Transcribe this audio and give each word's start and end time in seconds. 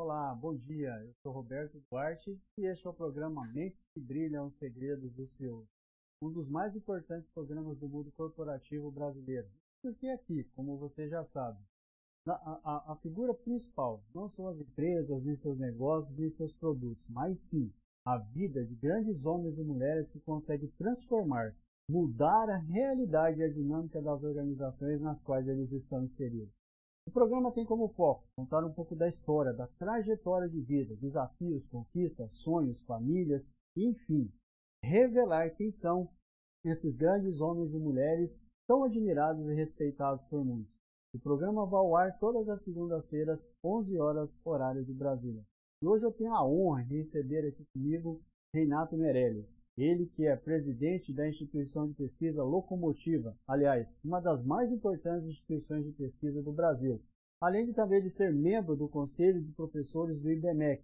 Olá, 0.00 0.32
bom 0.32 0.54
dia. 0.54 0.94
Eu 1.04 1.12
sou 1.14 1.32
Roberto 1.32 1.82
Duarte 1.90 2.40
e 2.56 2.66
este 2.66 2.86
é 2.86 2.90
o 2.90 2.94
programa 2.94 3.44
Mentes 3.48 3.84
que 3.92 3.98
Brilham 3.98 4.46
os 4.46 4.54
Segredos 4.54 5.12
dos 5.12 5.30
CEOs, 5.30 5.66
um 6.22 6.30
dos 6.30 6.48
mais 6.48 6.76
importantes 6.76 7.28
programas 7.28 7.76
do 7.76 7.88
mundo 7.88 8.12
corporativo 8.12 8.92
brasileiro. 8.92 9.48
Porque 9.82 10.06
aqui, 10.06 10.44
como 10.54 10.78
você 10.78 11.08
já 11.08 11.24
sabe, 11.24 11.58
a, 12.28 12.32
a, 12.32 12.92
a 12.92 12.96
figura 13.02 13.34
principal 13.34 14.00
não 14.14 14.28
são 14.28 14.46
as 14.46 14.60
empresas, 14.60 15.24
nem 15.24 15.34
seus 15.34 15.58
negócios, 15.58 16.16
nem 16.16 16.30
seus 16.30 16.52
produtos, 16.52 17.08
mas 17.08 17.40
sim 17.40 17.72
a 18.06 18.18
vida 18.18 18.64
de 18.64 18.76
grandes 18.76 19.26
homens 19.26 19.58
e 19.58 19.64
mulheres 19.64 20.12
que 20.12 20.20
conseguem 20.20 20.70
transformar, 20.78 21.56
mudar 21.90 22.48
a 22.48 22.56
realidade 22.56 23.40
e 23.40 23.42
a 23.42 23.52
dinâmica 23.52 24.00
das 24.00 24.22
organizações 24.22 25.02
nas 25.02 25.20
quais 25.24 25.48
eles 25.48 25.72
estão 25.72 26.04
inseridos. 26.04 26.54
O 27.08 27.10
programa 27.10 27.50
tem 27.50 27.64
como 27.64 27.88
foco 27.88 28.28
contar 28.36 28.62
um 28.62 28.70
pouco 28.70 28.94
da 28.94 29.08
história, 29.08 29.54
da 29.54 29.66
trajetória 29.66 30.46
de 30.46 30.60
vida, 30.60 30.94
desafios, 30.94 31.66
conquistas, 31.66 32.34
sonhos, 32.34 32.82
famílias, 32.82 33.50
enfim, 33.74 34.30
revelar 34.84 35.48
quem 35.56 35.70
são 35.70 36.10
esses 36.62 36.98
grandes 36.98 37.40
homens 37.40 37.72
e 37.72 37.78
mulheres 37.78 38.44
tão 38.68 38.84
admirados 38.84 39.48
e 39.48 39.54
respeitados 39.54 40.22
por 40.24 40.44
muitos. 40.44 40.78
O 41.14 41.18
programa 41.18 41.64
vai 41.64 41.80
ao 41.80 41.96
ar 41.96 42.18
todas 42.18 42.50
as 42.50 42.60
segundas-feiras, 42.60 43.50
11 43.64 43.98
horas, 43.98 44.38
horário 44.44 44.84
de 44.84 44.92
Brasília. 44.92 45.42
E 45.82 45.86
hoje 45.86 46.04
eu 46.04 46.12
tenho 46.12 46.34
a 46.34 46.46
honra 46.46 46.84
de 46.84 46.98
receber 46.98 47.48
aqui 47.48 47.64
comigo 47.72 48.20
Renato 48.54 48.96
Meirelles. 48.96 49.58
Ele 49.76 50.06
que 50.06 50.26
é 50.26 50.34
presidente 50.34 51.12
da 51.12 51.28
instituição 51.28 51.86
de 51.86 51.94
pesquisa 51.94 52.42
Locomotiva, 52.42 53.36
aliás, 53.46 53.98
uma 54.02 54.20
das 54.20 54.42
mais 54.42 54.72
importantes 54.72 55.28
instituições 55.28 55.84
de 55.84 55.92
pesquisa 55.92 56.42
do 56.42 56.52
Brasil, 56.52 57.00
além 57.40 57.66
de 57.66 57.72
também 57.72 58.02
de 58.02 58.10
ser 58.10 58.32
membro 58.32 58.74
do 58.74 58.88
Conselho 58.88 59.42
de 59.42 59.52
Professores 59.52 60.18
do 60.18 60.30
IBMEC. 60.30 60.82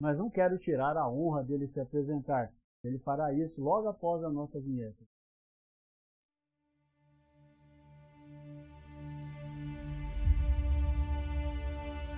Mas 0.00 0.18
não 0.18 0.28
quero 0.28 0.58
tirar 0.58 0.96
a 0.96 1.10
honra 1.10 1.42
dele 1.42 1.66
se 1.66 1.80
apresentar. 1.80 2.52
Ele 2.84 2.98
fará 2.98 3.32
isso 3.32 3.62
logo 3.62 3.88
após 3.88 4.22
a 4.22 4.30
nossa 4.30 4.60
vinheta. 4.60 5.04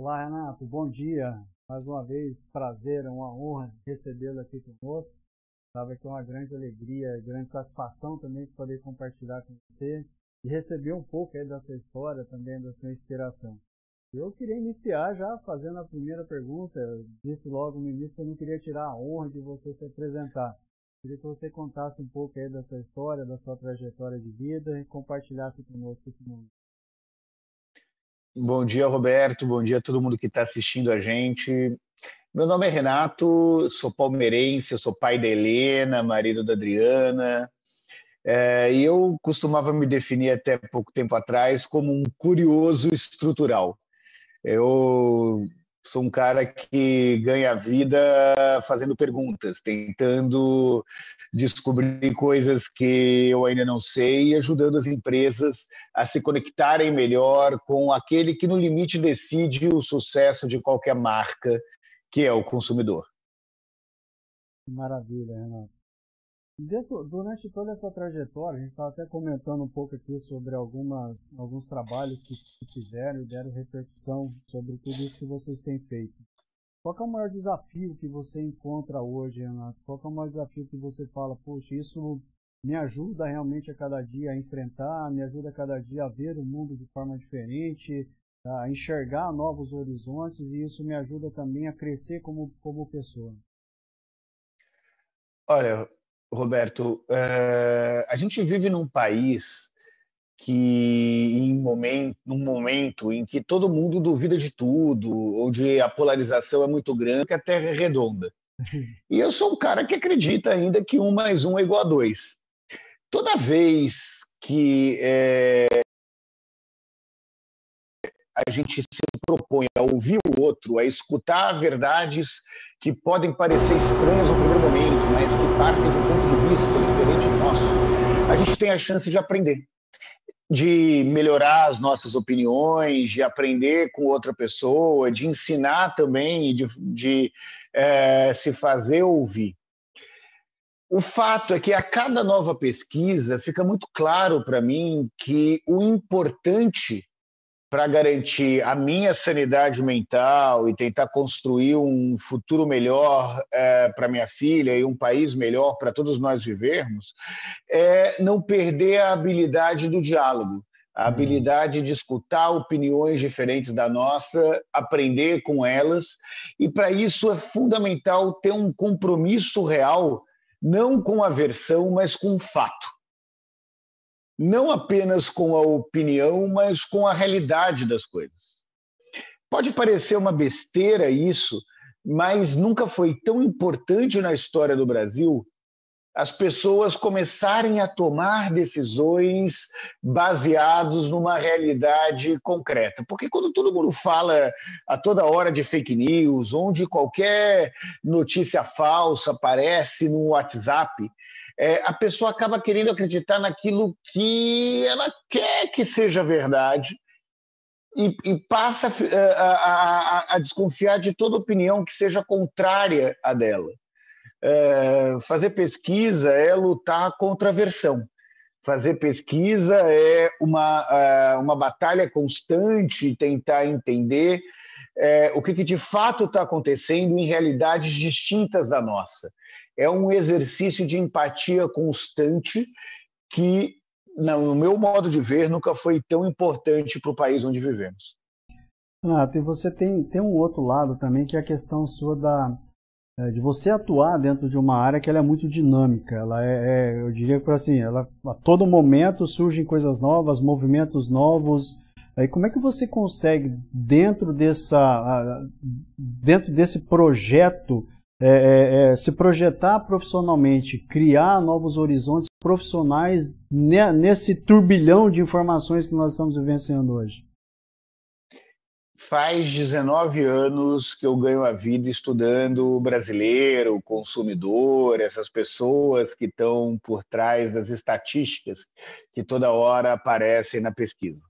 Olá, 0.00 0.24
Renato, 0.24 0.64
bom 0.64 0.88
dia. 0.88 1.44
Mais 1.68 1.88
uma 1.88 2.04
vez, 2.04 2.44
prazer, 2.52 3.04
uma 3.08 3.34
honra 3.34 3.74
recebê-lo 3.84 4.38
aqui 4.38 4.60
conosco. 4.60 5.18
Sabe 5.76 5.98
que 5.98 6.06
é 6.06 6.10
uma 6.10 6.22
grande 6.22 6.54
alegria, 6.54 7.20
grande 7.20 7.48
satisfação 7.48 8.16
também 8.16 8.46
poder 8.46 8.80
compartilhar 8.80 9.42
com 9.42 9.56
você 9.68 10.06
e 10.44 10.48
receber 10.48 10.92
um 10.92 11.02
pouco 11.02 11.36
aí 11.36 11.44
da 11.44 11.58
sua 11.58 11.74
história, 11.74 12.24
também 12.24 12.62
da 12.62 12.72
sua 12.72 12.92
inspiração. 12.92 13.60
Eu 14.14 14.30
queria 14.30 14.56
iniciar 14.56 15.14
já 15.14 15.36
fazendo 15.38 15.80
a 15.80 15.84
primeira 15.84 16.24
pergunta. 16.24 16.78
Eu 16.78 17.04
disse 17.24 17.48
logo 17.48 17.80
no 17.80 17.88
início 17.88 18.14
que 18.14 18.22
eu 18.22 18.26
não 18.26 18.36
queria 18.36 18.60
tirar 18.60 18.84
a 18.84 18.96
honra 18.96 19.30
de 19.30 19.40
você 19.40 19.74
se 19.74 19.84
apresentar. 19.84 20.56
Queria 21.02 21.16
que 21.16 21.26
você 21.26 21.50
contasse 21.50 22.00
um 22.00 22.08
pouco 22.08 22.38
aí 22.38 22.48
da 22.48 22.62
sua 22.62 22.78
história, 22.78 23.26
da 23.26 23.36
sua 23.36 23.56
trajetória 23.56 24.20
de 24.20 24.30
vida 24.30 24.78
e 24.78 24.84
compartilhasse 24.84 25.64
conosco 25.64 26.08
esse 26.08 26.22
momento. 26.22 26.57
Bom 28.40 28.64
dia, 28.64 28.86
Roberto. 28.86 29.44
Bom 29.44 29.64
dia 29.64 29.78
a 29.78 29.82
todo 29.82 30.00
mundo 30.00 30.16
que 30.16 30.28
está 30.28 30.42
assistindo 30.42 30.92
a 30.92 31.00
gente. 31.00 31.76
Meu 32.32 32.46
nome 32.46 32.68
é 32.68 32.70
Renato, 32.70 33.68
sou 33.68 33.92
palmeirense, 33.92 34.70
eu 34.70 34.78
sou 34.78 34.94
pai 34.94 35.18
da 35.18 35.26
Helena, 35.26 36.04
marido 36.04 36.44
da 36.44 36.52
Adriana. 36.52 37.50
É, 38.24 38.72
e 38.72 38.84
eu 38.84 39.18
costumava 39.22 39.72
me 39.72 39.86
definir 39.86 40.30
até 40.30 40.56
pouco 40.56 40.92
tempo 40.92 41.16
atrás 41.16 41.66
como 41.66 41.92
um 41.92 42.04
curioso 42.16 42.94
estrutural. 42.94 43.76
Eu 44.44 45.48
sou 45.90 46.02
um 46.02 46.10
cara 46.10 46.44
que 46.44 47.18
ganha 47.18 47.54
vida 47.54 47.98
fazendo 48.66 48.94
perguntas, 48.94 49.60
tentando 49.60 50.84
descobrir 51.32 52.12
coisas 52.14 52.68
que 52.68 53.28
eu 53.30 53.46
ainda 53.46 53.64
não 53.64 53.80
sei 53.80 54.28
e 54.28 54.34
ajudando 54.34 54.76
as 54.76 54.86
empresas 54.86 55.66
a 55.94 56.04
se 56.04 56.22
conectarem 56.22 56.92
melhor 56.92 57.58
com 57.60 57.90
aquele 57.92 58.34
que, 58.34 58.46
no 58.46 58.56
limite, 58.56 58.98
decide 58.98 59.68
o 59.68 59.80
sucesso 59.80 60.46
de 60.46 60.60
qualquer 60.60 60.94
marca, 60.94 61.60
que 62.12 62.24
é 62.24 62.32
o 62.32 62.44
consumidor. 62.44 63.06
Maravilha, 64.68 65.34
Renato. 65.34 65.77
Dentro, 66.58 67.04
durante 67.04 67.48
toda 67.48 67.70
essa 67.70 67.88
trajetória, 67.88 68.58
a 68.58 68.60
gente 68.60 68.72
estava 68.72 68.88
até 68.88 69.06
comentando 69.06 69.62
um 69.62 69.68
pouco 69.68 69.94
aqui 69.94 70.18
sobre 70.18 70.56
algumas, 70.56 71.32
alguns 71.38 71.68
trabalhos 71.68 72.20
que, 72.20 72.34
fizeram 72.72 73.22
e 73.22 73.26
deram 73.26 73.52
repercussão 73.52 74.34
sobre 74.48 74.76
tudo 74.78 74.96
isso 74.96 75.16
que 75.16 75.24
vocês 75.24 75.60
têm 75.60 75.78
feito. 75.78 76.20
Qual 76.82 76.96
é 76.98 77.02
o 77.02 77.06
maior 77.06 77.30
desafio 77.30 77.94
que 77.94 78.08
você 78.08 78.42
encontra 78.42 79.00
hoje, 79.00 79.40
Renato? 79.40 79.80
Qual 79.86 80.00
é 80.02 80.06
o 80.08 80.10
maior 80.10 80.28
desafio 80.28 80.66
que 80.66 80.76
você 80.76 81.06
fala, 81.06 81.36
poxa, 81.36 81.76
isso 81.76 82.20
me 82.64 82.74
ajuda 82.74 83.26
realmente 83.26 83.70
a 83.70 83.74
cada 83.74 84.02
dia 84.02 84.32
a 84.32 84.36
enfrentar, 84.36 85.12
me 85.12 85.22
ajuda 85.22 85.50
a 85.50 85.52
cada 85.52 85.78
dia 85.78 86.04
a 86.04 86.08
ver 86.08 86.36
o 86.36 86.44
mundo 86.44 86.76
de 86.76 86.86
forma 86.86 87.16
diferente, 87.16 88.10
a 88.44 88.68
enxergar 88.68 89.32
novos 89.32 89.72
horizontes 89.72 90.52
e 90.52 90.64
isso 90.64 90.84
me 90.84 90.94
ajuda 90.94 91.30
também 91.30 91.68
a 91.68 91.72
crescer 91.72 92.18
como, 92.18 92.52
como 92.60 92.84
pessoa? 92.86 93.32
Olha, 95.46 95.88
Roberto, 96.32 97.02
é, 97.08 98.06
a 98.08 98.16
gente 98.16 98.42
vive 98.42 98.68
num 98.68 98.86
país 98.86 99.70
que, 100.36 100.52
em 100.52 101.58
momento, 101.58 102.16
num 102.24 102.38
momento 102.38 103.12
em 103.12 103.26
que 103.26 103.42
todo 103.42 103.68
mundo 103.68 103.98
duvida 103.98 104.36
de 104.36 104.50
tudo, 104.50 105.10
onde 105.40 105.80
a 105.80 105.88
polarização 105.88 106.62
é 106.62 106.66
muito 106.66 106.94
grande, 106.94 107.26
que 107.26 107.34
a 107.34 107.40
Terra 107.40 107.68
é 107.68 107.72
redonda. 107.72 108.32
E 109.10 109.18
eu 109.18 109.32
sou 109.32 109.52
um 109.52 109.56
cara 109.56 109.86
que 109.86 109.94
acredita 109.94 110.50
ainda 110.50 110.84
que 110.84 110.98
um 110.98 111.10
mais 111.10 111.44
um 111.44 111.58
é 111.58 111.62
igual 111.62 111.80
a 111.80 111.88
dois. 111.88 112.36
Toda 113.10 113.36
vez 113.36 114.18
que 114.40 114.98
é, 115.00 115.67
a 118.46 118.50
gente 118.50 118.82
se 118.82 119.00
propõe 119.26 119.66
a 119.76 119.82
ouvir 119.82 120.18
o 120.26 120.40
outro, 120.40 120.78
a 120.78 120.84
escutar 120.84 121.58
verdades 121.58 122.42
que 122.80 122.92
podem 122.92 123.32
parecer 123.32 123.76
estranhas 123.76 124.28
no 124.28 124.36
primeiro 124.36 124.60
momento, 124.60 125.06
mas 125.12 125.34
que 125.34 125.58
partem 125.58 125.90
de 125.90 125.96
um 125.96 126.06
ponto 126.06 126.42
de 126.42 126.48
vista 126.48 126.72
diferente 126.72 127.28
do 127.28 127.38
nosso, 127.38 127.64
a 128.30 128.36
gente 128.36 128.56
tem 128.56 128.70
a 128.70 128.78
chance 128.78 129.10
de 129.10 129.18
aprender, 129.18 129.64
de 130.48 131.02
melhorar 131.06 131.66
as 131.66 131.80
nossas 131.80 132.14
opiniões, 132.14 133.10
de 133.10 133.22
aprender 133.22 133.90
com 133.90 134.04
outra 134.04 134.32
pessoa, 134.32 135.10
de 135.10 135.26
ensinar 135.26 135.94
também, 135.96 136.54
de, 136.54 136.66
de 136.78 137.32
é, 137.74 138.32
se 138.34 138.52
fazer 138.52 139.02
ouvir. 139.02 139.56
O 140.90 141.00
fato 141.00 141.52
é 141.52 141.60
que 141.60 141.72
a 141.72 141.82
cada 141.82 142.24
nova 142.24 142.54
pesquisa 142.54 143.38
fica 143.38 143.62
muito 143.62 143.86
claro 143.92 144.42
para 144.42 144.60
mim 144.60 145.10
que 145.18 145.60
o 145.66 145.82
importante 145.82 147.07
para 147.70 147.86
garantir 147.86 148.62
a 148.62 148.74
minha 148.74 149.12
sanidade 149.12 149.82
mental 149.82 150.68
e 150.68 150.74
tentar 150.74 151.08
construir 151.08 151.76
um 151.76 152.16
futuro 152.18 152.66
melhor 152.66 153.42
é, 153.52 153.92
para 153.92 154.08
minha 154.08 154.26
filha 154.26 154.76
e 154.76 154.84
um 154.84 154.96
país 154.96 155.34
melhor 155.34 155.76
para 155.76 155.92
todos 155.92 156.18
nós 156.18 156.42
vivermos, 156.42 157.12
é 157.70 158.22
não 158.22 158.40
perder 158.40 158.98
a 158.98 159.12
habilidade 159.12 159.88
do 159.88 160.00
diálogo, 160.00 160.64
a 160.94 161.02
uhum. 161.02 161.08
habilidade 161.08 161.82
de 161.82 161.92
escutar 161.92 162.48
opiniões 162.50 163.20
diferentes 163.20 163.74
da 163.74 163.88
nossa, 163.88 164.62
aprender 164.72 165.42
com 165.42 165.64
elas, 165.64 166.16
e 166.58 166.70
para 166.70 166.90
isso 166.90 167.30
é 167.30 167.36
fundamental 167.36 168.32
ter 168.32 168.52
um 168.52 168.72
compromisso 168.72 169.64
real, 169.64 170.24
não 170.60 171.02
com 171.02 171.22
a 171.22 171.28
versão, 171.28 171.90
mas 171.90 172.16
com 172.16 172.34
o 172.34 172.38
fato. 172.38 172.97
Não 174.38 174.70
apenas 174.70 175.28
com 175.28 175.56
a 175.56 175.60
opinião, 175.60 176.48
mas 176.48 176.84
com 176.84 177.06
a 177.06 177.12
realidade 177.12 177.84
das 177.84 178.04
coisas. 178.04 178.58
Pode 179.50 179.72
parecer 179.72 180.16
uma 180.16 180.30
besteira 180.30 181.10
isso, 181.10 181.60
mas 182.04 182.54
nunca 182.54 182.86
foi 182.86 183.18
tão 183.24 183.42
importante 183.42 184.20
na 184.20 184.32
história 184.32 184.76
do 184.76 184.86
Brasil 184.86 185.44
as 186.18 186.32
pessoas 186.32 186.96
começarem 186.96 187.80
a 187.80 187.86
tomar 187.86 188.52
decisões 188.52 189.68
baseados 190.02 191.12
numa 191.12 191.38
realidade 191.38 192.40
concreta. 192.40 193.04
Porque 193.06 193.28
quando 193.28 193.52
todo 193.52 193.72
mundo 193.72 193.92
fala 193.92 194.52
a 194.88 194.98
toda 194.98 195.24
hora 195.24 195.52
de 195.52 195.62
fake 195.62 195.94
news, 195.94 196.52
onde 196.52 196.88
qualquer 196.88 197.72
notícia 198.02 198.64
falsa 198.64 199.30
aparece 199.30 200.08
no 200.08 200.30
WhatsApp, 200.30 201.08
é, 201.58 201.82
a 201.84 201.92
pessoa 201.92 202.30
acaba 202.30 202.60
querendo 202.60 202.90
acreditar 202.90 203.38
naquilo 203.38 203.96
que 204.12 204.86
ela 204.86 205.12
quer 205.28 205.66
que 205.72 205.84
seja 205.84 206.22
verdade 206.22 206.96
e, 207.96 208.14
e 208.24 208.38
passa 208.48 208.86
a, 209.36 209.42
a, 209.42 210.36
a 210.36 210.38
desconfiar 210.38 210.98
de 210.98 211.12
toda 211.12 211.36
opinião 211.36 211.84
que 211.84 211.92
seja 211.92 212.24
contrária 212.24 213.16
à 213.24 213.34
dela. 213.34 213.70
É, 214.40 215.18
fazer 215.22 215.50
pesquisa 215.50 216.30
é 216.30 216.54
lutar 216.54 217.12
contra 217.18 217.48
a 217.48 217.52
versão. 217.52 218.04
Fazer 218.64 218.94
pesquisa 218.96 219.76
é 219.76 220.30
uma, 220.40 220.86
é, 220.90 221.36
uma 221.38 221.56
batalha 221.56 222.08
constante, 222.08 223.16
tentar 223.16 223.66
entender 223.66 224.40
é, 224.96 225.32
o 225.34 225.42
que, 225.42 225.54
que, 225.54 225.64
de 225.64 225.78
fato 225.78 226.24
está 226.24 226.42
acontecendo 226.42 227.18
em 227.18 227.26
realidades 227.26 227.92
distintas 227.92 228.68
da 228.68 228.80
nossa. 228.80 229.28
É 229.78 229.88
um 229.88 230.10
exercício 230.10 230.86
de 230.86 230.98
empatia 230.98 231.68
constante 231.68 232.66
que, 233.30 233.76
no 234.16 234.54
meu 234.54 234.76
modo 234.76 235.08
de 235.08 235.20
ver, 235.20 235.48
nunca 235.48 235.74
foi 235.74 236.00
tão 236.08 236.26
importante 236.26 237.00
para 237.00 237.10
o 237.10 237.16
país 237.16 237.44
onde 237.44 237.60
vivemos. 237.60 238.16
Renato, 239.04 239.38
e 239.38 239.40
você 239.40 239.70
tem, 239.70 240.02
tem 240.02 240.20
um 240.20 240.34
outro 240.34 240.62
lado 240.62 240.96
também, 240.96 241.24
que 241.24 241.36
é 241.36 241.40
a 241.40 241.44
questão 241.44 241.86
sua 241.86 242.16
da, 242.16 242.58
é, 243.18 243.32
de 243.32 243.40
você 243.40 243.68
atuar 243.68 244.16
dentro 244.16 244.48
de 244.48 244.56
uma 244.56 244.76
área 244.76 245.00
que 245.00 245.10
ela 245.10 245.18
é 245.18 245.22
muito 245.22 245.48
dinâmica. 245.48 246.14
Ela 246.14 246.44
é, 246.44 246.94
é 246.94 247.00
eu 247.00 247.10
diria 247.10 247.40
que 247.40 247.50
assim, 247.50 247.80
ela, 247.80 248.08
a 248.24 248.34
todo 248.34 248.64
momento 248.64 249.26
surgem 249.26 249.64
coisas 249.64 249.98
novas, 249.98 250.40
movimentos 250.40 251.08
novos. 251.08 251.82
Aí 252.16 252.28
como 252.28 252.46
é 252.46 252.50
que 252.50 252.60
você 252.60 252.86
consegue 252.86 253.56
dentro 253.72 254.32
dessa, 254.32 255.44
dentro 255.96 256.52
desse 256.52 256.86
projeto 256.86 257.88
é, 258.20 258.28
é, 258.28 258.90
é, 258.90 258.96
se 258.96 259.12
projetar 259.12 259.78
profissionalmente, 259.80 260.76
criar 260.76 261.40
novos 261.40 261.76
horizontes 261.76 262.28
profissionais 262.40 263.32
nesse 263.48 264.44
turbilhão 264.44 265.08
de 265.08 265.20
informações 265.20 265.86
que 265.86 265.94
nós 265.94 266.12
estamos 266.12 266.36
vivenciando 266.36 266.94
hoje? 266.94 267.24
Faz 268.96 269.48
19 269.52 270.24
anos 270.24 270.94
que 270.94 271.06
eu 271.06 271.16
ganho 271.16 271.44
a 271.44 271.52
vida 271.52 271.88
estudando 271.88 272.76
o 272.76 272.80
brasileiro, 272.80 273.76
o 273.76 273.82
consumidor, 273.82 275.00
essas 275.00 275.30
pessoas 275.30 276.12
que 276.12 276.24
estão 276.24 276.76
por 276.82 277.04
trás 277.04 277.54
das 277.54 277.70
estatísticas 277.70 278.66
que 279.12 279.22
toda 279.22 279.52
hora 279.52 279.92
aparecem 279.92 280.60
na 280.60 280.72
pesquisa. 280.72 281.27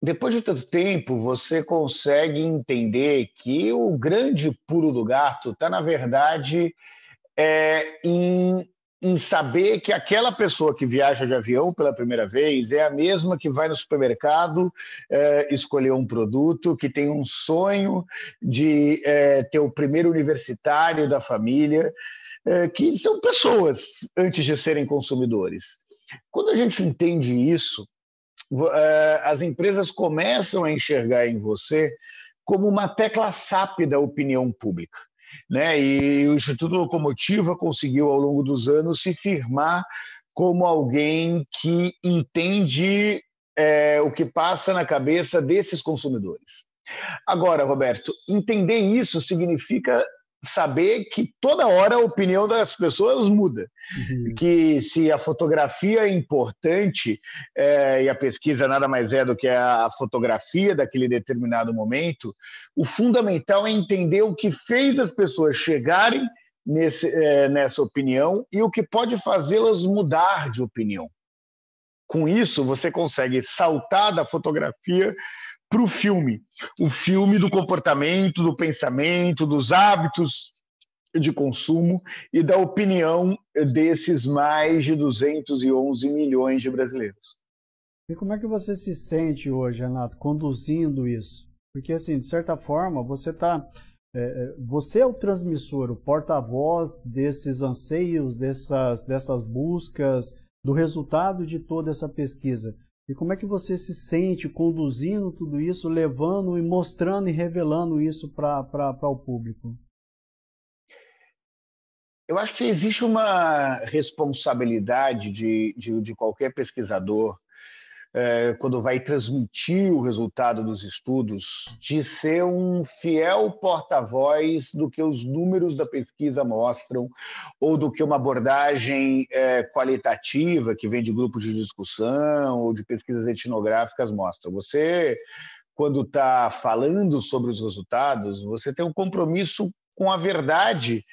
Depois 0.00 0.32
de 0.32 0.42
tanto 0.42 0.64
tempo, 0.64 1.20
você 1.20 1.62
consegue 1.62 2.40
entender 2.40 3.30
que 3.36 3.72
o 3.72 3.96
grande 3.98 4.56
pulo 4.66 4.92
do 4.92 5.04
gato 5.04 5.50
está, 5.50 5.68
na 5.68 5.80
verdade, 5.80 6.74
é, 7.36 7.98
em 8.04 8.68
em 9.00 9.16
saber 9.16 9.80
que 9.80 9.92
aquela 9.92 10.32
pessoa 10.32 10.74
que 10.74 10.84
viaja 10.84 11.24
de 11.24 11.34
avião 11.34 11.72
pela 11.72 11.94
primeira 11.94 12.26
vez 12.26 12.72
é 12.72 12.84
a 12.84 12.90
mesma 12.90 13.38
que 13.38 13.48
vai 13.48 13.68
no 13.68 13.74
supermercado 13.74 14.72
é, 15.08 15.54
escolher 15.54 15.92
um 15.92 16.06
produto, 16.06 16.76
que 16.76 16.88
tem 16.88 17.08
um 17.08 17.24
sonho 17.24 18.04
de 18.42 19.00
é, 19.04 19.44
ter 19.44 19.60
o 19.60 19.70
primeiro 19.70 20.10
universitário 20.10 21.08
da 21.08 21.20
família, 21.20 21.92
é, 22.44 22.68
que 22.68 22.98
são 22.98 23.20
pessoas 23.20 24.00
antes 24.16 24.44
de 24.44 24.56
serem 24.56 24.84
consumidores. 24.84 25.78
Quando 26.30 26.50
a 26.50 26.56
gente 26.56 26.82
entende 26.82 27.34
isso, 27.34 27.86
as 29.24 29.42
empresas 29.42 29.90
começam 29.90 30.64
a 30.64 30.72
enxergar 30.72 31.26
em 31.26 31.38
você 31.38 31.92
como 32.44 32.66
uma 32.66 32.88
tecla 32.88 33.30
SAP 33.30 33.80
da 33.86 33.98
opinião 33.98 34.50
pública. 34.50 34.98
Né? 35.50 35.80
E 35.80 36.28
o 36.28 36.34
Instituto 36.34 36.74
Locomotiva 36.74 37.56
conseguiu, 37.56 38.10
ao 38.10 38.18
longo 38.18 38.42
dos 38.42 38.68
anos, 38.68 39.02
se 39.02 39.14
firmar 39.14 39.84
como 40.32 40.64
alguém 40.64 41.46
que 41.60 41.92
entende 42.02 43.22
é, 43.56 44.00
o 44.00 44.10
que 44.10 44.24
passa 44.24 44.72
na 44.72 44.84
cabeça 44.84 45.42
desses 45.42 45.82
consumidores. 45.82 46.64
Agora, 47.26 47.64
Roberto, 47.64 48.14
entender 48.28 48.78
isso 48.78 49.20
significa 49.20 50.02
saber 50.44 51.04
que 51.06 51.32
toda 51.40 51.66
hora 51.66 51.96
a 51.96 52.00
opinião 52.00 52.46
das 52.46 52.76
pessoas 52.76 53.28
muda. 53.28 53.68
Uhum. 53.96 54.34
Que 54.34 54.80
se 54.80 55.10
a 55.10 55.18
fotografia 55.18 56.02
é 56.02 56.08
importante, 56.08 57.20
é, 57.56 58.04
e 58.04 58.08
a 58.08 58.14
pesquisa 58.14 58.68
nada 58.68 58.86
mais 58.86 59.12
é 59.12 59.24
do 59.24 59.36
que 59.36 59.48
a 59.48 59.88
fotografia 59.96 60.74
daquele 60.74 61.08
determinado 61.08 61.74
momento, 61.74 62.34
o 62.76 62.84
fundamental 62.84 63.66
é 63.66 63.70
entender 63.70 64.22
o 64.22 64.34
que 64.34 64.50
fez 64.50 64.98
as 64.98 65.10
pessoas 65.10 65.56
chegarem 65.56 66.24
nesse, 66.64 67.08
é, 67.08 67.48
nessa 67.48 67.82
opinião 67.82 68.46
e 68.52 68.62
o 68.62 68.70
que 68.70 68.82
pode 68.82 69.16
fazê-las 69.20 69.84
mudar 69.84 70.50
de 70.50 70.62
opinião. 70.62 71.10
Com 72.06 72.26
isso, 72.26 72.64
você 72.64 72.90
consegue 72.90 73.42
saltar 73.42 74.14
da 74.14 74.24
fotografia 74.24 75.14
para 75.68 75.82
o 75.82 75.86
filme. 75.86 76.42
O 76.78 76.88
filme 76.88 77.38
do 77.38 77.50
comportamento, 77.50 78.42
do 78.42 78.56
pensamento, 78.56 79.46
dos 79.46 79.72
hábitos 79.72 80.52
de 81.14 81.32
consumo 81.32 82.00
e 82.32 82.42
da 82.42 82.56
opinião 82.58 83.36
desses 83.72 84.26
mais 84.26 84.84
de 84.84 84.94
211 84.94 86.08
milhões 86.10 86.62
de 86.62 86.70
brasileiros. 86.70 87.36
E 88.10 88.14
como 88.14 88.32
é 88.32 88.38
que 88.38 88.46
você 88.46 88.74
se 88.74 88.94
sente 88.94 89.50
hoje, 89.50 89.82
Renato, 89.82 90.16
conduzindo 90.16 91.06
isso? 91.06 91.46
Porque, 91.74 91.92
assim, 91.92 92.16
de 92.16 92.24
certa 92.24 92.56
forma, 92.56 93.02
você 93.02 93.30
está. 93.30 93.68
É, 94.14 94.20
é, 94.20 94.54
você 94.58 95.00
é 95.00 95.06
o 95.06 95.12
transmissor, 95.12 95.90
o 95.90 95.96
porta-voz 95.96 97.02
desses 97.04 97.62
anseios, 97.62 98.36
dessas, 98.38 99.04
dessas 99.04 99.42
buscas, 99.42 100.34
do 100.64 100.72
resultado 100.72 101.46
de 101.46 101.58
toda 101.58 101.90
essa 101.90 102.08
pesquisa. 102.08 102.74
E 103.08 103.14
como 103.14 103.32
é 103.32 103.36
que 103.36 103.46
você 103.46 103.76
se 103.78 103.94
sente 103.94 104.48
conduzindo 104.50 105.32
tudo 105.32 105.58
isso, 105.58 105.88
levando 105.88 106.58
e 106.58 106.62
mostrando 106.62 107.28
e 107.28 107.32
revelando 107.32 108.02
isso 108.02 108.28
para 108.34 108.94
o 109.02 109.16
público? 109.16 109.74
Eu 112.28 112.38
acho 112.38 112.54
que 112.54 112.64
existe 112.64 113.06
uma 113.06 113.76
responsabilidade 113.86 115.32
de, 115.32 115.74
de, 115.78 116.02
de 116.02 116.14
qualquer 116.14 116.52
pesquisador 116.52 117.38
é, 118.14 118.54
quando 118.58 118.80
vai 118.80 118.98
transmitir 118.98 119.92
o 119.92 120.00
resultado 120.00 120.64
dos 120.64 120.82
estudos, 120.82 121.76
de 121.78 122.02
ser 122.02 122.44
um 122.44 122.82
fiel 122.84 123.50
porta-voz 123.50 124.70
do 124.72 124.90
que 124.90 125.02
os 125.02 125.24
números 125.24 125.76
da 125.76 125.86
pesquisa 125.86 126.42
mostram, 126.44 127.08
ou 127.60 127.76
do 127.76 127.90
que 127.92 128.02
uma 128.02 128.16
abordagem 128.16 129.26
é, 129.30 129.62
qualitativa 129.62 130.74
que 130.74 130.88
vem 130.88 131.02
de 131.02 131.12
grupos 131.12 131.42
de 131.42 131.54
discussão 131.54 132.60
ou 132.60 132.72
de 132.72 132.84
pesquisas 132.84 133.26
etnográficas 133.26 134.10
mostra. 134.10 134.50
Você, 134.50 135.16
quando 135.74 136.02
está 136.02 136.50
falando 136.50 137.20
sobre 137.20 137.50
os 137.50 137.60
resultados, 137.60 138.42
você 138.42 138.72
tem 138.72 138.84
um 138.84 138.92
compromisso 138.92 139.70
com 139.94 140.10
a 140.10 140.16
verdade 140.16 141.04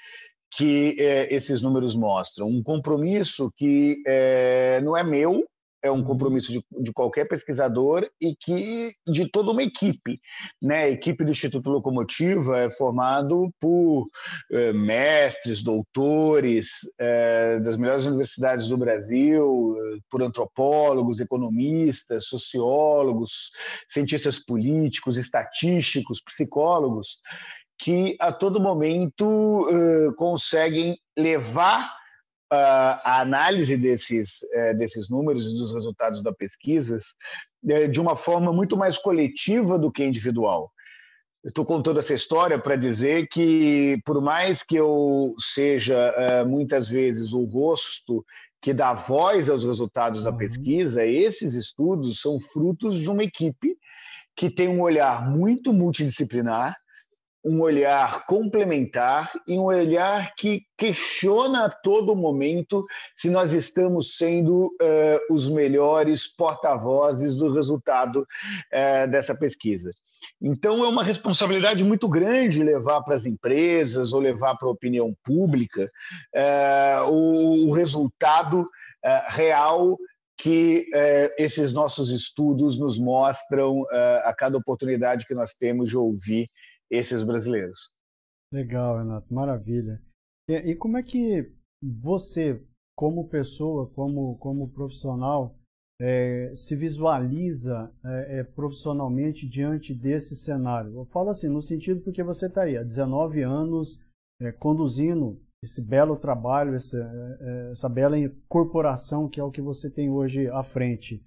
que 0.51 0.95
é, 0.97 1.33
esses 1.33 1.61
números 1.61 1.95
mostram, 1.95 2.47
um 2.47 2.63
compromisso 2.63 3.51
que 3.57 4.01
é, 4.07 4.79
não 4.81 4.95
é 4.95 5.03
meu, 5.03 5.45
é 5.86 5.92
um 5.92 6.04
compromisso 6.04 6.51
de, 6.51 6.65
de, 6.82 6.92
qualquer 6.92 7.25
pesquisador 7.25 8.10
e 8.20 8.36
que 8.36 8.92
de 9.06 9.30
toda 9.30 9.51
uma 9.51 9.62
equipe. 9.62 10.20
Né? 10.60 10.84
A 10.86 10.89
equipe 10.89 11.24
do 11.24 11.32
Instituto 11.32 11.70
Locomotiva 11.70 12.58
é 12.58 12.72
formado 12.72 13.54
por 13.60 14.08
eh, 14.51 14.74
mestres, 14.74 15.62
doutores 15.62 16.70
eh, 17.00 17.60
das 17.60 17.77
melhores 17.77 18.06
universidades 18.06 18.68
do 18.68 18.77
Brasil, 18.77 19.75
eh, 19.77 20.00
por 20.10 20.24
antropólogos, 20.24 21.20
economistas, 21.20 22.25
sociólogos, 22.25 23.51
cientistas 23.88 24.39
políticos, 24.39 25.18
estatísticos, 25.18 26.20
psicólogos, 26.20 27.20
que 27.77 28.15
a 28.20 28.32
todo 28.32 28.60
momento 28.62 29.68
conseguem 30.15 30.98
levar 31.18 31.92
a 32.55 33.21
análise 33.21 33.77
desses, 33.77 34.43
é, 34.53 34.74
desses 34.74 35.09
números 35.09 35.45
e 35.45 35.57
dos 35.57 35.74
resultados 35.74 36.21
da 36.21 36.33
pesquisa 36.33 37.00
é, 37.67 37.88
de 37.88 38.00
uma 38.00 38.15
forma 38.15 38.53
muito 38.53 38.77
mais 38.77 38.97
coletiva 38.97 39.77
do 39.77 39.91
que 39.91 40.03
individual. 40.03 40.71
Estou 41.43 41.63
contando 41.63 42.00
essa 42.00 42.13
história 42.13 42.57
para 42.57 42.75
dizer 42.75 43.27
que, 43.27 44.00
por 44.03 44.19
mais 44.19 44.63
que 44.63 44.75
eu 44.75 45.35
seja 45.38 45.95
é, 45.95 46.43
muitas 46.43 46.89
vezes 46.89 47.33
o 47.33 47.43
rosto 47.43 48.25
que 48.59 48.74
dá 48.74 48.95
voz 48.95 49.47
aos 49.47 49.63
resultados 49.63 50.24
da 50.24 50.31
uhum. 50.31 50.38
pesquisa, 50.38 51.05
esses 51.05 51.53
estudos 51.53 52.19
são 52.19 52.39
frutos 52.39 52.97
de 52.97 53.07
uma 53.07 53.24
equipe 53.24 53.77
que 54.35 54.50
tem 54.50 54.67
um 54.67 54.81
olhar 54.81 55.29
muito 55.29 55.71
multidisciplinar, 55.71 56.75
um 57.45 57.61
olhar 57.61 58.25
complementar 58.25 59.31
e 59.47 59.53
um 59.53 59.65
olhar 59.65 60.33
que 60.35 60.63
questiona 60.75 61.65
a 61.65 61.69
todo 61.69 62.15
momento 62.15 62.83
se 63.15 63.29
nós 63.29 63.53
estamos 63.53 64.17
sendo 64.17 64.75
uh, 64.81 65.33
os 65.33 65.47
melhores 65.47 66.27
porta-vozes 66.27 67.35
do 67.35 67.53
resultado 67.53 68.21
uh, 68.21 69.11
dessa 69.11 69.35
pesquisa. 69.35 69.91
Então, 70.41 70.83
é 70.83 70.87
uma 70.87 71.03
responsabilidade 71.03 71.83
muito 71.83 72.09
grande 72.09 72.63
levar 72.63 73.03
para 73.03 73.13
as 73.13 73.27
empresas 73.27 74.11
ou 74.11 74.19
levar 74.19 74.55
para 74.55 74.67
a 74.67 74.71
opinião 74.71 75.15
pública 75.23 75.91
uh, 76.35 77.11
o, 77.11 77.67
o, 77.67 77.71
resultado 77.73 78.67
real 79.27 79.95
que 80.35 80.87
esses 81.37 81.71
nossos 81.71 82.09
estudos 82.09 82.79
nos 82.79 82.97
mostram 82.97 83.85
a 84.23 84.33
cada 84.33 84.57
oportunidade 84.57 85.27
que 85.27 85.35
nós 85.35 85.53
temos 85.53 85.89
de 85.89 85.95
ouvir 85.95 86.49
esses 86.89 87.24
brasileiros. 87.24 87.92
Legal, 88.51 88.98
Renato, 88.98 89.34
maravilha. 89.34 90.01
E, 90.50 90.72
e 90.72 90.75
como 90.75 90.98
é 90.98 91.04
que 91.04 91.51
você, 91.82 92.63
como 92.96 93.27
pessoa, 93.27 93.89
como, 93.89 94.38
como 94.38 94.72
profissional, 94.72 95.56
é, 96.00 96.51
se 96.56 96.75
visualiza 96.75 97.92
é, 98.04 98.39
é, 98.39 98.44
profissionalmente 98.44 99.48
diante 99.48 99.94
desse 99.94 100.36
cenário? 100.36 100.96
Eu 100.96 101.06
falo 101.06 101.30
assim, 101.30 101.50
no 101.50 101.62
sentido 101.62 102.01
porque 102.01 102.24
você 102.24 102.48
está 102.48 102.63
aí 102.63 102.77
há 102.77 102.84
19 102.84 103.42
anos 103.42 104.01
é, 104.42 104.51
conduzindo 104.51 105.42
esse 105.63 105.82
belo 105.82 106.15
trabalho, 106.18 106.75
essa, 106.75 106.98
é, 106.98 107.38
é, 107.39 107.72
essa 107.72 107.89
bela 107.89 108.18
corporação 108.48 109.27
que 109.27 109.39
é 109.39 109.44
o 109.44 109.51
que 109.51 109.62
você 109.62 109.89
tem 109.89 110.10
hoje 110.10 110.48
à 110.50 110.63
frente. 110.63 111.25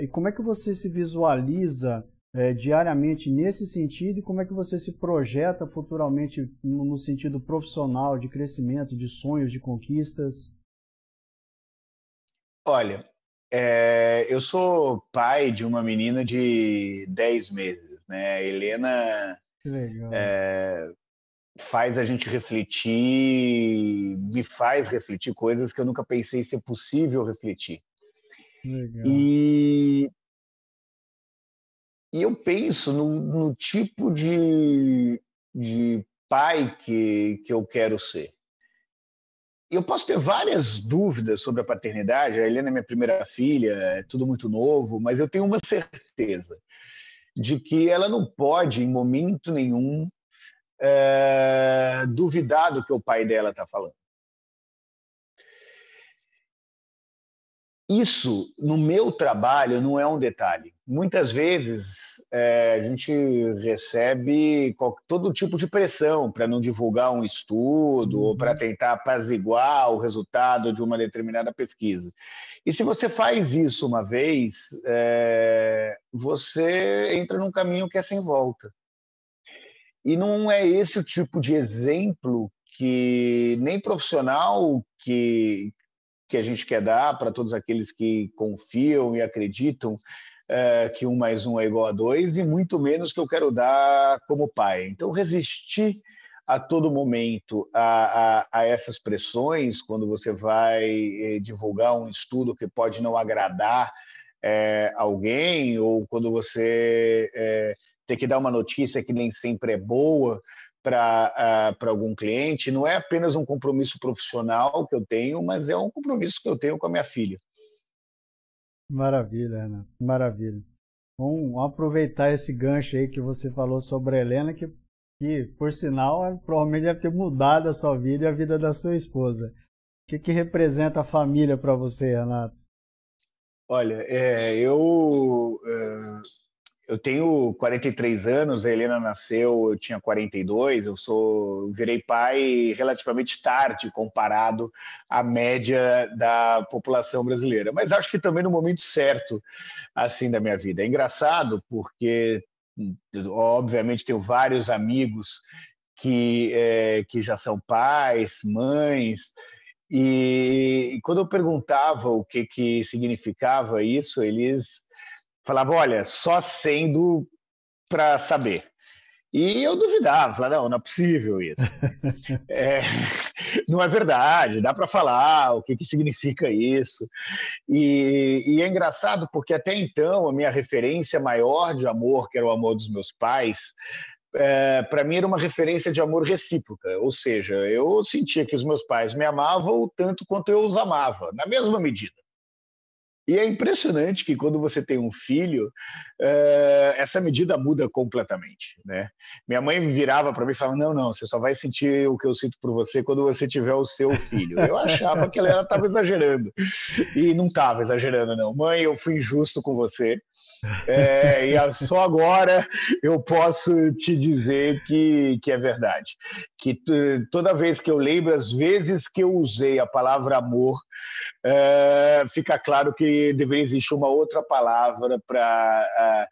e 0.00 0.06
como 0.06 0.28
é 0.28 0.32
que 0.32 0.42
você 0.42 0.74
se 0.74 0.88
visualiza 0.88 2.06
é, 2.34 2.54
diariamente 2.54 3.30
nesse 3.30 3.66
sentido 3.66 4.18
e 4.18 4.22
como 4.22 4.40
é 4.40 4.46
que 4.46 4.54
você 4.54 4.78
se 4.78 4.98
projeta 4.98 5.66
futuramente 5.66 6.50
no, 6.62 6.96
sentido 6.96 7.38
profissional, 7.38 8.18
de 8.18 8.28
crescimento, 8.28 8.96
de 8.96 9.08
sonhos, 9.08 9.52
de 9.52 9.60
conquistas? 9.60 10.54
Olha, 12.64 13.06
é, 13.50 14.26
eu 14.30 14.40
sou 14.40 15.02
pai 15.12 15.52
de 15.52 15.64
uma 15.64 15.82
menina 15.82 16.24
de 16.24 17.06
10 17.08 17.50
meses, 17.50 18.00
né? 18.08 18.36
A 18.36 18.42
Helena 18.42 19.38
é, 20.12 20.90
faz 21.58 21.98
a 21.98 22.04
gente 22.04 22.30
refletir, 22.30 24.16
me 24.18 24.42
faz 24.42 24.88
refletir 24.88 25.34
coisas 25.34 25.72
que 25.72 25.80
eu 25.80 25.84
nunca 25.84 26.04
pensei 26.04 26.42
ser 26.42 26.62
possível 26.62 27.24
refletir. 27.24 27.82
Legal. 28.64 29.04
E 29.04 30.10
e 32.12 32.22
eu 32.22 32.36
penso 32.36 32.92
no, 32.92 33.08
no 33.08 33.54
tipo 33.54 34.12
de, 34.12 35.20
de 35.54 36.04
pai 36.28 36.76
que, 36.84 37.42
que 37.46 37.52
eu 37.52 37.64
quero 37.64 37.98
ser. 37.98 38.34
Eu 39.70 39.82
posso 39.82 40.06
ter 40.06 40.18
várias 40.18 40.80
dúvidas 40.80 41.40
sobre 41.40 41.62
a 41.62 41.64
paternidade. 41.64 42.38
A 42.38 42.46
Helena 42.46 42.68
é 42.68 42.70
minha 42.70 42.84
primeira 42.84 43.24
filha, 43.24 43.72
é 43.72 44.02
tudo 44.02 44.26
muito 44.26 44.46
novo, 44.46 45.00
mas 45.00 45.18
eu 45.18 45.28
tenho 45.28 45.46
uma 45.46 45.58
certeza 45.64 46.58
de 47.34 47.58
que 47.58 47.88
ela 47.88 48.10
não 48.10 48.26
pode, 48.26 48.82
em 48.82 48.88
momento 48.88 49.50
nenhum, 49.50 50.06
é, 50.78 52.04
duvidar 52.08 52.74
do 52.74 52.84
que 52.84 52.92
o 52.92 53.00
pai 53.00 53.24
dela 53.24 53.48
está 53.48 53.66
falando. 53.66 53.94
Isso, 58.00 58.52
no 58.58 58.78
meu 58.78 59.10
trabalho, 59.10 59.80
não 59.80 59.98
é 59.98 60.06
um 60.06 60.18
detalhe 60.18 60.72
muitas 60.92 61.32
vezes 61.32 62.22
é, 62.30 62.74
a 62.74 62.82
gente 62.82 63.12
recebe 63.60 64.76
todo 65.06 65.32
tipo 65.32 65.56
de 65.56 65.66
pressão 65.66 66.30
para 66.30 66.46
não 66.46 66.60
divulgar 66.60 67.12
um 67.12 67.24
estudo 67.24 68.18
uhum. 68.18 68.24
ou 68.24 68.36
para 68.36 68.54
tentar 68.54 68.92
apaziguar 68.92 69.90
o 69.90 69.98
resultado 69.98 70.72
de 70.72 70.82
uma 70.82 70.98
determinada 70.98 71.52
pesquisa. 71.52 72.12
E 72.64 72.72
se 72.72 72.82
você 72.82 73.08
faz 73.08 73.54
isso 73.54 73.86
uma 73.86 74.02
vez, 74.02 74.68
é, 74.84 75.96
você 76.12 77.14
entra 77.14 77.38
num 77.38 77.50
caminho 77.50 77.88
que 77.88 77.98
é 77.98 78.02
sem 78.02 78.20
volta. 78.20 78.72
E 80.04 80.16
não 80.16 80.50
é 80.50 80.66
esse 80.66 80.98
o 80.98 81.04
tipo 81.04 81.40
de 81.40 81.54
exemplo 81.54 82.52
que 82.76 83.56
nem 83.60 83.80
profissional 83.80 84.84
que, 84.98 85.72
que 86.32 86.38
a 86.38 86.42
gente 86.42 86.64
quer 86.64 86.80
dar 86.80 87.18
para 87.18 87.30
todos 87.30 87.52
aqueles 87.52 87.92
que 87.92 88.32
confiam 88.34 89.14
e 89.14 89.20
acreditam 89.20 90.00
é, 90.48 90.88
que 90.88 91.04
um 91.04 91.14
mais 91.14 91.46
um 91.46 91.60
é 91.60 91.66
igual 91.66 91.84
a 91.84 91.92
dois 91.92 92.38
e 92.38 92.42
muito 92.42 92.78
menos 92.78 93.12
que 93.12 93.20
eu 93.20 93.26
quero 93.26 93.52
dar 93.52 94.18
como 94.26 94.48
pai. 94.48 94.88
Então, 94.88 95.10
resistir 95.10 96.00
a 96.46 96.58
todo 96.58 96.90
momento 96.90 97.68
a, 97.74 98.38
a, 98.40 98.48
a 98.50 98.66
essas 98.66 98.98
pressões, 98.98 99.82
quando 99.82 100.06
você 100.08 100.32
vai 100.32 100.84
eh, 100.86 101.38
divulgar 101.38 102.00
um 102.00 102.08
estudo 102.08 102.56
que 102.56 102.66
pode 102.66 103.02
não 103.02 103.14
agradar 103.14 103.92
é, 104.42 104.90
alguém, 104.96 105.78
ou 105.78 106.06
quando 106.06 106.30
você 106.30 107.30
é, 107.34 107.76
tem 108.06 108.16
que 108.16 108.26
dar 108.26 108.38
uma 108.38 108.50
notícia 108.50 109.04
que 109.04 109.12
nem 109.12 109.30
sempre 109.30 109.74
é 109.74 109.78
boa 109.78 110.40
para 110.82 111.76
uh, 111.80 111.88
algum 111.88 112.14
cliente, 112.14 112.70
não 112.70 112.86
é 112.86 112.96
apenas 112.96 113.36
um 113.36 113.44
compromisso 113.44 113.98
profissional 114.00 114.86
que 114.86 114.96
eu 114.96 115.04
tenho, 115.06 115.42
mas 115.42 115.68
é 115.68 115.76
um 115.76 115.90
compromisso 115.90 116.40
que 116.42 116.48
eu 116.48 116.58
tenho 116.58 116.76
com 116.76 116.86
a 116.86 116.90
minha 116.90 117.04
filha. 117.04 117.38
Maravilha, 118.90 119.62
Renato. 119.62 119.88
Maravilha. 120.00 120.62
Vamos 121.18 121.64
aproveitar 121.64 122.32
esse 122.32 122.52
gancho 122.52 122.96
aí 122.96 123.08
que 123.08 123.20
você 123.20 123.50
falou 123.52 123.80
sobre 123.80 124.16
a 124.16 124.20
Helena, 124.20 124.52
que, 124.52 124.66
que 125.20 125.44
por 125.56 125.72
sinal, 125.72 126.38
provavelmente 126.44 126.84
deve 126.84 127.00
ter 127.00 127.10
mudado 127.10 127.68
a 127.68 127.72
sua 127.72 127.96
vida 127.96 128.24
e 128.24 128.28
a 128.28 128.32
vida 128.32 128.58
da 128.58 128.72
sua 128.72 128.96
esposa. 128.96 129.48
O 129.48 130.10
que, 130.10 130.18
que 130.18 130.32
representa 130.32 131.00
a 131.00 131.04
família 131.04 131.56
para 131.56 131.74
você, 131.74 132.18
Renato? 132.18 132.60
Olha, 133.68 134.04
é, 134.08 134.56
eu 134.56 135.58
é, 135.64 136.22
eu 136.88 136.98
tenho 136.98 137.54
43 137.54 138.26
anos, 138.26 138.66
a 138.66 138.70
Helena 138.70 138.98
nasceu, 138.98 139.70
eu 139.70 139.78
tinha 139.78 140.00
42, 140.00 140.86
eu 140.86 140.96
sou 140.96 141.70
virei 141.72 142.02
pai 142.02 142.74
relativamente 142.76 143.40
tarde 143.40 143.90
comparado 143.92 144.70
à 145.08 145.22
média 145.22 146.08
da 146.16 146.66
população 146.70 147.24
brasileira, 147.24 147.72
mas 147.72 147.92
acho 147.92 148.10
que 148.10 148.18
também 148.18 148.42
no 148.42 148.50
momento 148.50 148.82
certo 148.82 149.42
assim 149.94 150.30
da 150.30 150.40
minha 150.40 150.58
vida. 150.58 150.82
É 150.82 150.86
engraçado 150.86 151.62
porque 151.68 152.42
obviamente 153.28 154.04
tenho 154.04 154.20
vários 154.20 154.68
amigos 154.68 155.42
que 155.96 156.52
é, 156.54 157.04
que 157.08 157.22
já 157.22 157.36
são 157.36 157.60
pais, 157.60 158.40
mães, 158.44 159.32
e, 159.94 160.94
e 160.94 161.00
quando 161.02 161.18
eu 161.18 161.28
perguntava 161.28 162.08
o 162.08 162.24
que 162.24 162.46
que 162.46 162.82
significava 162.82 163.82
isso, 163.82 164.22
eles 164.22 164.82
Falava, 165.44 165.72
olha, 165.72 166.04
só 166.04 166.40
sendo 166.40 167.26
para 167.88 168.16
saber. 168.18 168.72
E 169.32 169.64
eu 169.64 169.76
duvidava, 169.76 170.34
falava, 170.34 170.56
não, 170.56 170.68
não 170.68 170.76
é 170.76 170.80
possível 170.80 171.40
isso. 171.40 171.62
é, 172.50 172.82
não 173.66 173.82
é 173.82 173.88
verdade, 173.88 174.60
dá 174.60 174.74
para 174.74 174.86
falar 174.86 175.54
o 175.54 175.62
que, 175.62 175.74
que 175.74 175.86
significa 175.86 176.50
isso. 176.50 177.08
E, 177.66 178.44
e, 178.46 178.62
é 178.62 178.68
engraçado 178.68 179.26
porque 179.32 179.54
até 179.54 179.74
então 179.74 180.28
a 180.28 180.32
minha 180.34 180.50
referência 180.50 181.18
maior 181.18 181.74
de 181.74 181.86
amor, 181.86 182.28
que 182.28 182.36
era 182.36 182.46
o 182.46 182.50
amor 182.50 182.74
dos 182.74 182.90
meus 182.90 183.10
pais, 183.10 183.72
é, 184.34 184.82
para 184.82 185.02
mim 185.02 185.16
era 185.16 185.26
uma 185.26 185.38
referência 185.38 185.90
de 185.90 186.00
amor 186.00 186.24
recíproca, 186.24 186.98
ou 186.98 187.10
seja, 187.10 187.54
eu 187.54 188.04
sentia 188.04 188.44
que 188.44 188.56
os 188.56 188.64
meus 188.64 188.82
pais 188.82 189.14
me 189.14 189.24
amavam 189.24 189.90
tanto 189.96 190.24
quanto 190.26 190.50
eu 190.50 190.60
os 190.60 190.76
amava, 190.76 191.30
na 191.32 191.46
mesma 191.46 191.80
medida. 191.80 192.21
E 193.32 193.38
é 193.38 193.46
impressionante 193.46 194.26
que 194.26 194.36
quando 194.36 194.60
você 194.60 194.84
tem 194.84 194.98
um 194.98 195.10
filho, 195.10 195.68
uh, 196.20 196.92
essa 196.98 197.18
medida 197.18 197.56
muda 197.56 197.88
completamente. 197.88 198.78
Né? 198.84 199.08
Minha 199.48 199.62
mãe 199.62 199.88
virava 199.88 200.34
para 200.34 200.44
mim 200.44 200.52
e 200.52 200.54
falava: 200.54 200.76
Não, 200.76 200.92
não, 200.92 201.14
você 201.14 201.26
só 201.26 201.40
vai 201.40 201.54
sentir 201.54 202.06
o 202.10 202.18
que 202.18 202.26
eu 202.26 202.34
sinto 202.34 202.58
por 202.60 202.74
você 202.74 203.02
quando 203.02 203.22
você 203.22 203.48
tiver 203.48 203.72
o 203.72 203.86
seu 203.86 204.10
filho. 204.10 204.60
Eu 204.60 204.76
achava 204.76 205.30
que 205.30 205.38
ela 205.38 205.62
estava 205.62 205.86
exagerando. 205.86 206.52
E 207.16 207.32
não 207.32 207.46
estava 207.46 207.80
exagerando, 207.80 208.36
não. 208.36 208.54
Mãe, 208.54 208.82
eu 208.82 208.98
fui 208.98 209.16
injusto 209.16 209.62
com 209.62 209.74
você. 209.74 210.20
É, 210.86 211.46
e 211.46 211.72
só 211.72 212.04
agora 212.04 212.66
eu 213.02 213.20
posso 213.20 213.92
te 213.94 214.16
dizer 214.16 214.82
que, 214.84 215.38
que 215.42 215.50
é 215.50 215.58
verdade. 215.58 216.16
Que 216.58 216.80
toda 217.30 217.54
vez 217.54 217.80
que 217.80 217.90
eu 217.90 217.98
lembro, 217.98 218.34
as 218.34 218.52
vezes 218.52 219.08
que 219.08 219.22
eu 219.22 219.34
usei 219.34 219.78
a 219.78 219.86
palavra 219.86 220.38
amor, 220.38 220.78
é, 221.44 222.24
fica 222.30 222.58
claro 222.58 222.94
que 222.94 223.32
deveria 223.32 223.64
existir 223.64 223.94
uma 223.94 224.08
outra 224.08 224.42
palavra 224.42 225.20
para 225.26 225.86
é, 225.98 226.26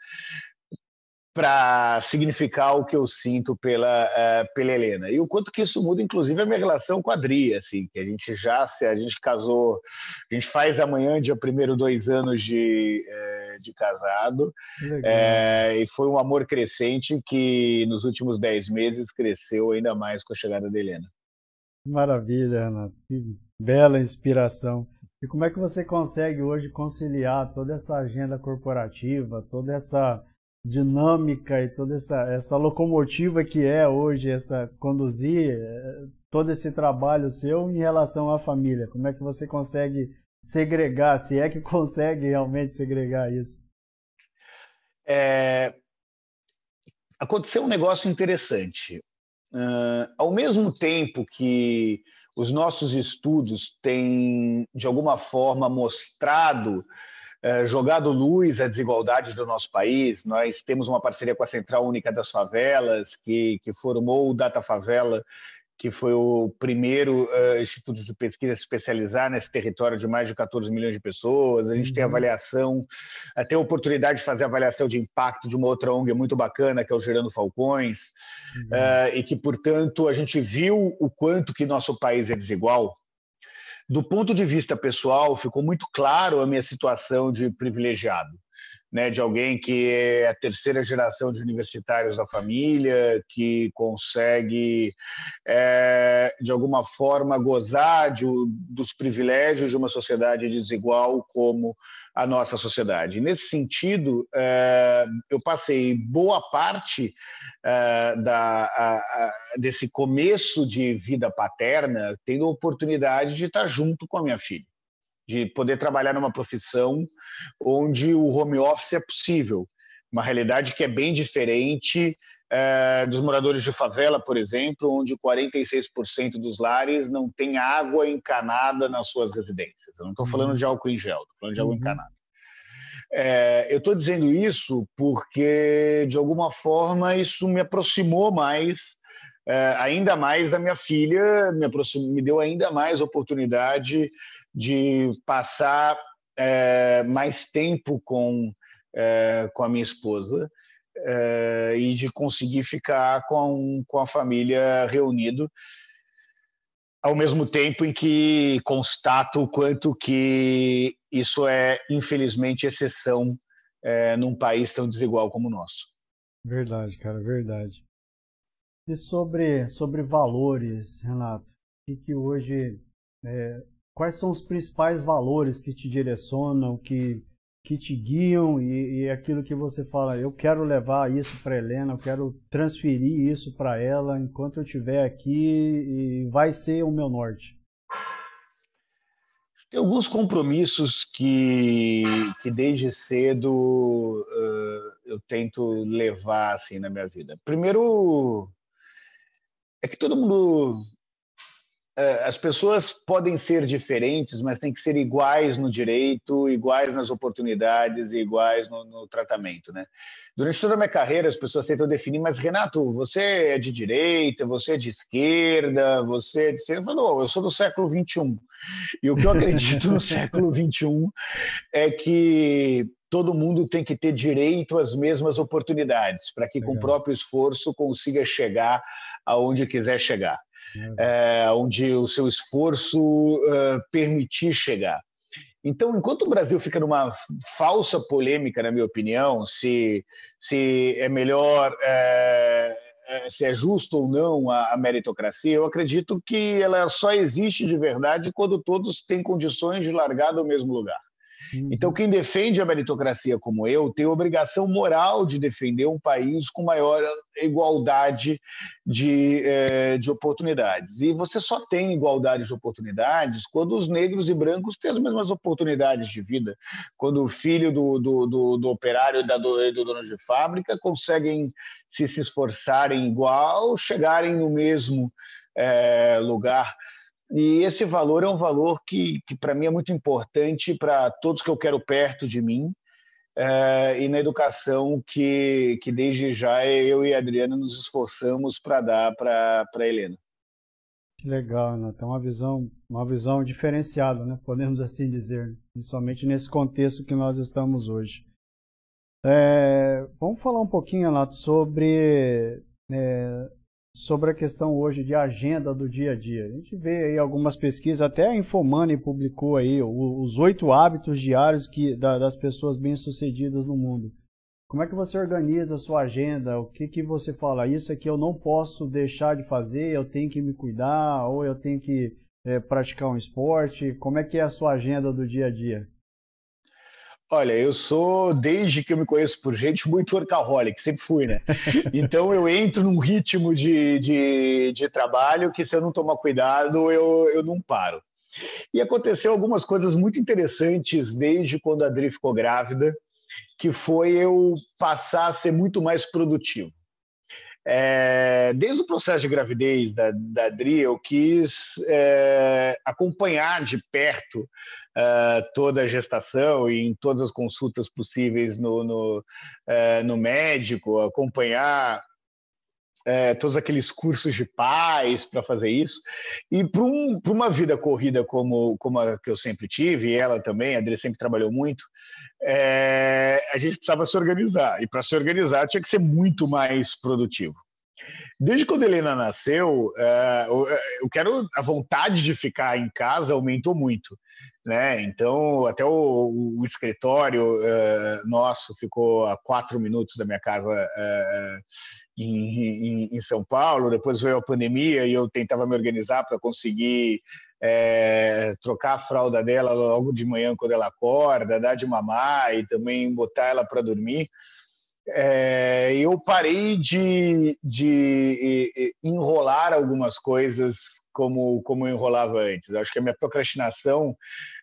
para 1.40 1.98
significar 2.02 2.76
o 2.76 2.84
que 2.84 2.94
eu 2.94 3.06
sinto 3.06 3.56
pela, 3.56 4.04
uh, 4.04 4.54
pela 4.54 4.72
Helena. 4.72 5.10
E 5.10 5.18
o 5.18 5.26
quanto 5.26 5.50
que 5.50 5.62
isso 5.62 5.82
muda, 5.82 6.02
inclusive, 6.02 6.38
a 6.38 6.44
minha 6.44 6.58
relação 6.58 7.00
com 7.00 7.10
a 7.10 7.14
Adri, 7.14 7.54
assim, 7.54 7.88
que 7.90 7.98
a 7.98 8.04
gente 8.04 8.34
já 8.34 8.66
se 8.66 8.84
a 8.84 8.94
gente 8.94 9.18
casou, 9.18 9.80
a 10.30 10.34
gente 10.34 10.46
faz 10.46 10.78
amanhã, 10.78 11.18
dia 11.18 11.34
primeiro, 11.34 11.78
dois 11.78 12.10
anos 12.10 12.42
de, 12.42 13.02
uh, 13.08 13.60
de 13.62 13.72
casado, 13.72 14.48
uh, 14.82 15.72
e 15.78 15.86
foi 15.86 16.08
um 16.08 16.18
amor 16.18 16.46
crescente 16.46 17.18
que 17.26 17.86
nos 17.86 18.04
últimos 18.04 18.38
dez 18.38 18.68
meses 18.68 19.10
cresceu 19.10 19.72
ainda 19.72 19.94
mais 19.94 20.22
com 20.22 20.34
a 20.34 20.36
chegada 20.36 20.70
da 20.70 20.78
Helena. 20.78 21.08
Maravilha, 21.86 22.64
Renato, 22.64 23.02
que 23.08 23.34
bela 23.58 23.98
inspiração. 23.98 24.86
E 25.22 25.26
como 25.26 25.46
é 25.46 25.50
que 25.50 25.58
você 25.58 25.86
consegue 25.86 26.42
hoje 26.42 26.68
conciliar 26.68 27.50
toda 27.54 27.72
essa 27.72 27.96
agenda 27.96 28.38
corporativa, 28.38 29.40
toda 29.50 29.74
essa 29.74 30.22
dinâmica 30.64 31.62
e 31.62 31.68
toda 31.68 31.94
essa, 31.94 32.22
essa 32.32 32.56
locomotiva 32.56 33.42
que 33.44 33.64
é 33.64 33.88
hoje 33.88 34.30
essa 34.30 34.70
conduzir 34.78 35.58
eh, 35.58 36.06
todo 36.30 36.50
esse 36.52 36.70
trabalho 36.72 37.30
seu 37.30 37.70
em 37.70 37.78
relação 37.78 38.30
à 38.32 38.38
família? 38.38 38.86
Como 38.88 39.08
é 39.08 39.12
que 39.12 39.22
você 39.22 39.46
consegue 39.46 40.14
segregar, 40.42 41.18
se 41.18 41.38
é 41.38 41.48
que 41.48 41.60
consegue 41.62 42.28
realmente 42.28 42.74
segregar 42.74 43.32
isso? 43.32 43.58
É... 45.06 45.74
Aconteceu 47.18 47.64
um 47.64 47.68
negócio 47.68 48.10
interessante. 48.10 48.98
Uh, 49.52 50.06
ao 50.16 50.32
mesmo 50.32 50.72
tempo 50.72 51.26
que 51.26 52.02
os 52.36 52.50
nossos 52.52 52.94
estudos 52.94 53.76
têm, 53.82 54.64
de 54.74 54.86
alguma 54.86 55.18
forma, 55.18 55.68
mostrado 55.68 56.84
jogado 57.64 58.10
luz 58.10 58.60
à 58.60 58.68
desigualdade 58.68 59.34
do 59.34 59.46
nosso 59.46 59.70
país. 59.70 60.24
Nós 60.24 60.62
temos 60.62 60.88
uma 60.88 61.00
parceria 61.00 61.34
com 61.34 61.42
a 61.42 61.46
Central 61.46 61.86
Única 61.86 62.12
das 62.12 62.30
Favelas, 62.30 63.16
que, 63.16 63.58
que 63.62 63.72
formou 63.72 64.30
o 64.30 64.34
Data 64.34 64.62
Favela, 64.62 65.24
que 65.80 65.90
foi 65.90 66.12
o 66.12 66.54
primeiro 66.58 67.24
uh, 67.24 67.62
instituto 67.62 68.04
de 68.04 68.14
pesquisa 68.14 68.52
a 68.52 68.54
se 68.54 68.60
especializar 68.60 69.30
nesse 69.30 69.50
território 69.50 69.96
de 69.96 70.06
mais 70.06 70.28
de 70.28 70.34
14 70.34 70.70
milhões 70.70 70.92
de 70.92 71.00
pessoas. 71.00 71.70
A 71.70 71.74
gente 71.74 71.88
uhum. 71.88 71.94
tem 71.94 72.04
avaliação, 72.04 72.86
uh, 73.34 73.48
tem 73.48 73.56
a 73.56 73.60
oportunidade 73.62 74.18
de 74.18 74.24
fazer 74.24 74.44
avaliação 74.44 74.86
de 74.86 74.98
impacto 74.98 75.48
de 75.48 75.56
uma 75.56 75.68
outra 75.68 75.90
ONG 75.90 76.12
muito 76.12 76.36
bacana, 76.36 76.84
que 76.84 76.92
é 76.92 76.96
o 76.96 77.00
Gerando 77.00 77.30
Falcões, 77.30 78.12
uhum. 78.54 78.62
uh, 78.66 79.16
e 79.16 79.22
que, 79.22 79.34
portanto, 79.34 80.06
a 80.06 80.12
gente 80.12 80.38
viu 80.38 80.94
o 81.00 81.08
quanto 81.08 81.54
que 81.54 81.64
nosso 81.64 81.98
país 81.98 82.28
é 82.28 82.36
desigual, 82.36 82.94
do 83.90 84.04
ponto 84.04 84.32
de 84.32 84.44
vista 84.44 84.76
pessoal, 84.76 85.36
ficou 85.36 85.64
muito 85.64 85.84
claro 85.92 86.40
a 86.40 86.46
minha 86.46 86.62
situação 86.62 87.32
de 87.32 87.50
privilegiado. 87.50 88.30
Né, 88.92 89.08
de 89.08 89.20
alguém 89.20 89.56
que 89.56 89.88
é 89.88 90.28
a 90.28 90.34
terceira 90.34 90.82
geração 90.82 91.32
de 91.32 91.40
universitários 91.40 92.16
da 92.16 92.26
família, 92.26 93.22
que 93.28 93.70
consegue, 93.72 94.92
é, 95.46 96.34
de 96.40 96.50
alguma 96.50 96.82
forma, 96.84 97.38
gozar 97.38 98.12
de, 98.12 98.24
dos 98.68 98.92
privilégios 98.92 99.70
de 99.70 99.76
uma 99.76 99.88
sociedade 99.88 100.48
desigual 100.48 101.24
como 101.32 101.76
a 102.14 102.26
nossa 102.26 102.56
sociedade. 102.56 103.20
Nesse 103.20 103.48
sentido, 103.48 104.28
é, 104.34 105.06
eu 105.30 105.40
passei 105.40 105.94
boa 105.94 106.40
parte 106.50 107.14
é, 107.64 108.16
da, 108.16 108.64
a, 108.64 109.32
desse 109.56 109.90
começo 109.90 110.68
de 110.68 110.94
vida 110.94 111.30
paterna 111.30 112.16
tendo 112.24 112.44
a 112.44 112.50
oportunidade 112.50 113.34
de 113.34 113.44
estar 113.44 113.66
junto 113.66 114.06
com 114.06 114.18
a 114.18 114.22
minha 114.22 114.38
filha, 114.38 114.66
de 115.30 115.46
poder 115.46 115.78
trabalhar 115.78 116.12
numa 116.12 116.32
profissão 116.32 117.06
onde 117.60 118.12
o 118.12 118.26
home 118.26 118.58
office 118.58 118.94
é 118.94 119.00
possível, 119.00 119.68
uma 120.12 120.24
realidade 120.24 120.74
que 120.74 120.82
é 120.82 120.88
bem 120.88 121.12
diferente 121.12 122.18
é, 122.52 123.06
dos 123.06 123.20
moradores 123.20 123.62
de 123.62 123.70
favela, 123.70 124.18
por 124.18 124.36
exemplo, 124.36 124.98
onde 124.98 125.16
46% 125.16 126.32
dos 126.32 126.58
lares 126.58 127.08
não 127.08 127.30
tem 127.30 127.56
água 127.56 128.08
encanada 128.08 128.88
nas 128.88 129.08
suas 129.08 129.32
residências. 129.32 129.96
Eu 129.96 130.04
não 130.04 130.10
estou 130.10 130.26
falando 130.26 130.50
uhum. 130.50 130.56
de 130.56 130.64
álcool 130.64 130.88
em 130.88 130.98
gel, 130.98 131.20
estou 131.20 131.36
falando 131.38 131.54
de 131.54 131.60
água 131.60 131.72
uhum. 131.72 131.78
encanada. 131.78 132.10
É, 133.12 133.72
eu 133.72 133.78
estou 133.78 133.94
dizendo 133.94 134.28
isso 134.32 134.84
porque, 134.96 136.06
de 136.08 136.16
alguma 136.16 136.50
forma, 136.50 137.14
isso 137.14 137.48
me 137.48 137.60
aproximou 137.60 138.32
mais, 138.32 138.96
é, 139.46 139.76
ainda 139.78 140.16
mais 140.16 140.50
da 140.50 140.58
minha 140.58 140.76
filha, 140.76 141.52
me, 141.52 141.66
aproximou, 141.66 142.12
me 142.12 142.22
deu 142.22 142.40
ainda 142.40 142.72
mais 142.72 143.00
oportunidade 143.00 144.10
de 144.54 145.10
passar 145.24 145.98
é, 146.36 147.02
mais 147.04 147.50
tempo 147.50 148.00
com, 148.04 148.52
é, 148.94 149.48
com 149.54 149.62
a 149.62 149.68
minha 149.68 149.82
esposa 149.82 150.50
uh, 150.96 151.76
e 151.76 151.94
de 151.94 152.10
conseguir 152.10 152.62
ficar 152.64 153.26
com, 153.26 153.82
com 153.86 153.98
a 153.98 154.06
família 154.06 154.86
reunido, 154.86 155.50
ao 157.02 157.14
mesmo 157.14 157.46
tempo 157.46 157.84
em 157.84 157.92
que 157.92 158.60
constato 158.64 159.42
o 159.42 159.48
quanto 159.48 159.94
que 159.94 160.94
isso 161.10 161.46
é, 161.46 161.78
infelizmente, 161.90 162.66
exceção 162.66 163.32
uh, 163.84 164.16
num 164.18 164.36
país 164.36 164.72
tão 164.72 164.88
desigual 164.88 165.30
como 165.30 165.48
o 165.48 165.50
nosso. 165.50 165.88
Verdade, 166.44 166.96
cara, 166.98 167.20
verdade. 167.20 167.84
E 168.86 168.96
sobre, 168.96 169.68
sobre 169.68 170.02
valores, 170.02 171.00
Renato, 171.02 171.46
que, 171.86 171.96
que 171.96 172.14
hoje, 172.14 172.80
é, 173.24 173.62
quais 174.00 174.14
são 174.14 174.30
os 174.30 174.40
principais 174.40 175.02
valores 175.02 175.60
que 175.60 175.74
te 175.74 175.86
direcionam, 175.86 176.78
que 176.78 177.22
que 177.62 177.76
te 177.76 177.94
guiam 177.94 178.58
e, 178.58 179.02
e 179.02 179.10
aquilo 179.10 179.42
que 179.42 179.54
você 179.54 179.84
fala, 179.84 180.16
eu 180.16 180.32
quero 180.32 180.64
levar 180.64 181.14
isso 181.14 181.36
para 181.42 181.58
Helena, 181.58 181.92
eu 181.92 181.98
quero 181.98 182.40
transferir 182.48 183.30
isso 183.30 183.54
para 183.54 183.78
ela 183.78 184.18
enquanto 184.18 184.56
eu 184.56 184.62
estiver 184.62 185.04
aqui 185.04 186.24
e 186.24 186.28
vai 186.30 186.50
ser 186.50 186.82
o 186.82 186.90
meu 186.90 187.10
norte. 187.10 187.54
Tem 189.70 189.78
alguns 189.78 190.08
compromissos 190.08 191.04
que, 191.04 192.02
que 192.42 192.50
desde 192.50 192.90
cedo 192.90 193.52
uh, 193.52 194.92
eu 195.04 195.20
tento 195.28 195.84
levar 195.84 196.54
assim 196.54 196.78
na 196.78 196.88
minha 196.88 197.06
vida. 197.06 197.38
Primeiro 197.44 198.50
é 199.82 199.86
que 199.86 199.98
todo 199.98 200.16
mundo 200.16 200.86
as 202.24 202.36
pessoas 202.36 202.92
podem 202.92 203.36
ser 203.36 203.66
diferentes, 203.66 204.40
mas 204.40 204.58
têm 204.58 204.72
que 204.72 204.80
ser 204.80 204.96
iguais 204.96 205.58
no 205.58 205.70
direito, 205.70 206.48
iguais 206.48 206.94
nas 206.94 207.10
oportunidades 207.10 208.12
e 208.12 208.18
iguais 208.18 208.70
no, 208.70 208.84
no, 208.84 209.08
tratamento, 209.08 209.72
né? 209.72 209.84
Durante 210.36 210.60
toda 210.60 210.74
a 210.74 210.76
minha 210.76 210.88
carreira, 210.88 211.28
as 211.28 211.36
pessoas 211.36 211.66
tentam 211.66 211.88
definir, 211.88 212.18
mas 212.20 212.38
Renato, 212.38 212.92
você 212.92 213.20
é 213.20 213.58
de 213.58 213.72
direita, 213.72 214.46
você 214.46 214.74
é 214.74 214.76
de 214.76 214.88
esquerda, 214.88 216.02
você 216.04 216.48
é 216.48 216.50
de 216.52 216.58
esquerda. 216.58 216.80
Eu 216.80 216.84
falo, 216.84 216.96
não, 216.96 217.20
eu 217.20 217.28
sou 217.28 217.42
do 217.42 217.50
século 217.50 217.88
XXI. 217.88 218.38
E 219.02 219.10
o 219.10 219.16
que 219.16 219.26
eu 219.26 219.32
acredito 219.32 219.90
no 219.90 220.00
século 220.00 220.54
XXI 220.54 221.08
é 221.72 221.90
que 221.90 222.86
todo 223.10 223.34
mundo 223.34 223.66
tem 223.66 223.82
que 223.82 223.96
ter 223.96 224.12
direito 224.12 224.78
às 224.78 224.94
mesmas 224.94 225.38
oportunidades, 225.38 226.32
para 226.32 226.48
que 226.48 226.60
com 226.60 226.76
o 226.76 226.80
próprio 226.80 227.12
esforço 227.12 227.74
consiga 227.74 228.24
chegar 228.24 228.82
aonde 229.26 229.66
quiser 229.66 229.98
chegar 229.98 230.38
é, 230.98 231.46
onde 231.52 231.94
o 231.94 232.06
seu 232.06 232.28
esforço 232.28 233.36
uh, 233.36 233.80
permitir 233.90 234.52
chegar. 234.52 235.00
Então, 235.62 235.96
enquanto 235.96 236.22
o 236.22 236.28
Brasil 236.28 236.58
fica 236.58 236.80
numa 236.80 237.12
falsa 237.56 238.00
polêmica, 238.00 238.62
na 238.62 238.70
minha 238.70 238.84
opinião, 238.84 239.44
se, 239.44 240.04
se 240.38 240.96
é 240.98 241.08
melhor, 241.08 241.76
é, 241.82 242.76
se 243.28 243.44
é 243.44 243.52
justo 243.52 243.98
ou 243.98 244.08
não 244.08 244.50
a, 244.50 244.72
a, 244.72 244.76
meritocracia, 244.76 245.56
eu 245.56 245.66
acredito 245.66 246.22
que 246.24 246.62
ela 246.62 246.88
só 246.88 247.12
existe 247.12 247.66
de 247.66 247.76
verdade 247.76 248.32
quando 248.32 248.62
todos 248.62 249.02
têm 249.02 249.22
condições 249.22 249.84
de 249.84 249.92
largar 249.92 250.32
do 250.32 250.44
mesmo 250.44 250.72
lugar. 250.72 251.00
Uhum. 251.52 251.68
Então, 251.72 251.92
quem 251.92 252.08
defende 252.08 252.60
a 252.60 252.64
meritocracia 252.64 253.38
como 253.38 253.66
eu 253.66 253.92
tem 253.92 254.06
obrigação 254.06 254.68
moral 254.68 255.26
de 255.26 255.38
defender 255.38 255.86
um 255.86 255.98
país 255.98 256.48
com 256.50 256.62
maior 256.62 257.02
igualdade 257.36 258.40
de, 258.84 259.42
eh, 259.44 259.98
de 259.98 260.10
oportunidades. 260.10 261.00
E 261.00 261.12
você 261.12 261.40
só 261.40 261.64
tem 261.66 261.92
igualdade 261.92 262.44
de 262.44 262.52
oportunidades 262.52 263.46
quando 263.46 263.76
os 263.76 263.88
negros 263.88 264.28
e 264.28 264.34
brancos 264.34 264.76
têm 264.76 264.90
as 264.90 264.98
mesmas 264.98 265.30
oportunidades 265.30 266.08
de 266.08 266.22
vida, 266.22 266.56
quando 266.96 267.22
o 267.22 267.28
filho 267.28 267.72
do, 267.72 267.98
do, 267.98 268.26
do, 268.26 268.56
do 268.56 268.68
operário 268.68 269.20
e 269.20 269.26
da, 269.26 269.38
do, 269.38 269.72
do 269.72 269.84
dono 269.84 270.02
de 270.02 270.16
fábrica 270.24 270.78
conseguem 270.78 271.52
se, 271.88 272.06
se 272.06 272.20
esforçarem 272.20 273.06
igual, 273.06 273.76
chegarem 273.76 274.36
no 274.36 274.50
mesmo 274.50 275.12
eh, 275.56 276.18
lugar. 276.20 276.76
E 277.32 277.62
esse 277.62 277.84
valor 277.84 278.24
é 278.24 278.28
um 278.28 278.36
valor 278.36 278.80
que, 278.86 279.20
que 279.26 279.36
para 279.36 279.54
mim 279.54 279.66
é 279.66 279.70
muito 279.70 279.92
importante 279.92 280.74
para 280.74 281.10
todos 281.10 281.42
que 281.42 281.50
eu 281.50 281.56
quero 281.56 281.78
perto 281.84 282.26
de 282.26 282.42
mim. 282.42 282.72
é, 283.36 284.02
e 284.02 284.08
na 284.08 284.18
educação 284.18 285.02
que, 285.06 285.78
que 285.82 285.92
desde 285.92 286.32
já 286.32 286.66
eu 286.66 287.04
e 287.04 287.14
a 287.14 287.18
Adriana 287.18 287.56
nos 287.56 287.78
esforçamos 287.78 288.58
para 288.58 288.80
dar 288.80 289.14
para 289.14 289.64
a 289.74 289.86
Helena. 289.86 290.16
Que 291.18 291.28
legal, 291.28 291.76
né? 291.76 291.92
Tem 291.96 292.08
uma 292.08 292.18
visão, 292.18 292.70
uma 292.88 293.06
visão 293.06 293.44
diferenciada, 293.44 294.24
né? 294.24 294.38
Podemos 294.44 294.80
assim 294.80 295.10
dizer, 295.10 295.56
principalmente 295.72 296.26
nesse 296.26 296.48
contexto 296.48 297.04
que 297.04 297.14
nós 297.14 297.38
estamos 297.38 297.88
hoje. 297.88 298.24
É, 299.24 300.06
vamos 300.18 300.40
falar 300.40 300.60
um 300.62 300.66
pouquinho, 300.66 301.08
Renato, 301.08 301.34
sobre 301.34 302.64
é, 302.90 303.50
sobre 303.94 304.30
a 304.30 304.34
questão 304.34 304.76
hoje 304.76 305.02
de 305.02 305.14
agenda 305.14 305.74
do 305.74 305.88
dia 305.88 306.12
a 306.12 306.14
dia. 306.14 306.46
A 306.46 306.48
gente 306.48 306.76
vê 306.76 307.04
aí 307.04 307.18
algumas 307.18 307.56
pesquisas, 307.56 308.02
até 308.02 308.28
a 308.28 308.36
Infomani 308.36 308.96
publicou 308.96 309.56
aí 309.56 309.82
os 309.82 310.38
oito 310.38 310.72
hábitos 310.72 311.20
diários 311.20 311.66
que, 311.66 311.96
da, 311.96 312.18
das 312.18 312.36
pessoas 312.36 312.76
bem-sucedidas 312.76 313.66
no 313.66 313.76
mundo. 313.76 314.12
Como 314.68 314.84
é 314.84 314.86
que 314.86 314.94
você 314.94 315.18
organiza 315.18 315.74
a 315.74 315.78
sua 315.78 316.02
agenda? 316.02 316.60
O 316.60 316.66
que, 316.66 316.86
que 316.86 317.02
você 317.02 317.34
fala? 317.34 317.66
Isso 317.66 317.92
aqui 317.92 318.08
eu 318.08 318.16
não 318.16 318.32
posso 318.32 318.86
deixar 318.86 319.34
de 319.34 319.42
fazer, 319.42 319.90
eu 319.92 320.04
tenho 320.04 320.30
que 320.30 320.40
me 320.40 320.54
cuidar, 320.54 321.26
ou 321.26 321.44
eu 321.44 321.56
tenho 321.56 321.80
que 321.80 322.16
é, 322.46 322.60
praticar 322.60 323.08
um 323.08 323.16
esporte. 323.16 323.94
Como 323.94 324.18
é 324.18 324.24
que 324.24 324.38
é 324.38 324.42
a 324.42 324.48
sua 324.48 324.74
agenda 324.74 325.12
do 325.12 325.26
dia 325.26 325.46
a 325.46 325.50
dia? 325.50 325.88
Olha, 327.32 327.52
eu 327.52 327.72
sou, 327.72 328.34
desde 328.34 328.82
que 328.82 328.92
eu 328.92 328.96
me 328.96 329.06
conheço 329.06 329.40
por 329.40 329.54
gente, 329.54 329.88
muito 329.88 330.16
workaholic, 330.16 330.82
sempre 330.82 331.00
fui, 331.00 331.26
né? 331.26 331.40
Então 331.94 332.34
eu 332.34 332.48
entro 332.48 332.82
num 332.82 332.98
ritmo 332.98 333.54
de, 333.54 334.00
de, 334.00 334.72
de 334.72 334.88
trabalho 334.88 335.52
que 335.52 335.64
se 335.64 335.76
eu 335.76 335.80
não 335.80 335.92
tomar 335.92 336.16
cuidado, 336.16 336.90
eu, 336.90 337.30
eu 337.30 337.44
não 337.44 337.60
paro. 337.60 338.02
E 338.74 338.80
aconteceu 338.80 339.30
algumas 339.30 339.64
coisas 339.64 339.94
muito 339.94 340.18
interessantes 340.18 341.14
desde 341.14 341.60
quando 341.60 341.84
a 341.84 341.86
Adri 341.86 342.10
ficou 342.10 342.34
grávida, 342.34 342.92
que 343.56 343.70
foi 343.70 344.10
eu 344.12 344.54
passar 344.76 345.28
a 345.28 345.32
ser 345.32 345.52
muito 345.52 345.80
mais 345.80 346.10
produtivo. 346.10 346.72
É, 347.66 348.52
desde 348.54 348.82
o 348.82 348.86
processo 348.86 349.20
de 349.20 349.28
gravidez 349.28 349.92
da, 349.92 350.10
da 350.14 350.46
Adri, 350.46 350.80
eu 350.80 350.98
quis 350.98 351.74
é, 351.88 352.78
acompanhar 352.84 353.62
de 353.62 353.82
perto 353.92 354.48
é, 354.96 355.42
toda 355.54 355.82
a 355.82 355.86
gestação 355.86 356.70
e 356.70 356.80
em 356.80 356.94
todas 356.94 357.22
as 357.22 357.30
consultas 357.30 357.88
possíveis 357.90 358.58
no, 358.58 358.82
no, 358.82 359.24
é, 359.68 360.02
no 360.02 360.16
médico, 360.16 361.00
acompanhar 361.00 362.02
é, 363.10 363.34
todos 363.34 363.56
aqueles 363.56 363.90
cursos 363.90 364.34
de 364.34 364.44
pais 364.44 365.26
para 365.26 365.42
fazer 365.42 365.68
isso. 365.68 366.00
E 366.50 366.64
para 366.64 366.82
um, 366.82 367.20
uma 367.28 367.50
vida 367.50 367.76
corrida 367.76 368.24
como, 368.24 368.76
como 368.78 369.00
a 369.00 369.18
que 369.18 369.30
eu 369.30 369.36
sempre 369.36 369.66
tive, 369.66 370.10
e 370.10 370.14
ela 370.14 370.40
também, 370.40 370.76
a 370.76 370.78
Adri 370.78 370.96
sempre 370.96 371.18
trabalhou 371.18 371.50
muito, 371.50 371.84
é, 372.40 373.40
a 373.52 373.58
gente 373.58 373.76
precisava 373.76 374.06
se 374.06 374.16
organizar. 374.16 374.80
E 374.80 374.86
para 374.86 375.02
se 375.02 375.16
organizar 375.16 375.66
tinha 375.66 375.82
que 375.82 375.88
ser 375.88 375.98
muito 375.98 376.46
mais 376.46 376.98
produtivo. 376.98 377.56
Desde 378.38 378.64
quando 378.64 378.84
a 378.84 378.86
Helena 378.86 379.14
nasceu, 379.14 379.92
é, 379.98 380.46
eu 380.48 381.08
quero 381.10 381.46
a 381.54 381.60
vontade 381.60 382.22
de 382.22 382.34
ficar 382.34 382.78
em 382.78 382.88
casa 382.94 383.34
aumentou 383.34 383.74
muito, 383.74 384.18
né? 384.64 385.02
Então 385.02 385.66
até 385.66 385.84
o, 385.84 386.56
o 386.58 386.64
escritório 386.64 387.60
é, 387.62 388.22
nosso 388.24 388.74
ficou 388.78 389.26
a 389.26 389.36
quatro 389.36 389.78
minutos 389.78 390.16
da 390.16 390.24
minha 390.24 390.40
casa 390.40 390.70
é, 390.72 391.58
em, 392.24 393.06
em, 393.06 393.08
em, 393.12 393.20
São 393.20 393.44
Paulo. 393.44 393.90
Depois 393.90 394.20
veio 394.20 394.38
a 394.38 394.42
pandemia 394.42 395.06
e 395.06 395.12
eu 395.12 395.28
tentava 395.28 395.66
me 395.66 395.74
organizar 395.74 396.24
para 396.24 396.38
conseguir 396.38 397.22
é, 397.62 398.54
trocar 398.62 398.94
a 398.94 398.98
fralda 398.98 399.42
dela 399.42 399.72
logo 399.72 400.12
de 400.12 400.24
manhã 400.24 400.54
quando 400.56 400.72
ela 400.72 400.86
acorda, 400.86 401.60
dar 401.60 401.74
de 401.74 401.86
mamar 401.86 402.54
e 402.54 402.66
também 402.66 403.12
botar 403.14 403.46
ela 403.46 403.64
para 403.64 403.82
dormir. 403.82 404.28
É, 405.08 405.92
eu 405.96 406.18
parei 406.20 406.76
de, 406.76 407.58
de, 407.62 408.94
enrolar 409.02 409.72
algumas 409.72 410.18
coisas 410.18 410.76
como, 411.12 411.62
como 411.62 411.86
eu 411.86 411.94
enrolava 411.94 412.38
antes. 412.40 412.74
Acho 412.74 412.92
que 412.92 412.98
a 412.98 413.02
minha 413.02 413.16
procrastinação 413.18 414.14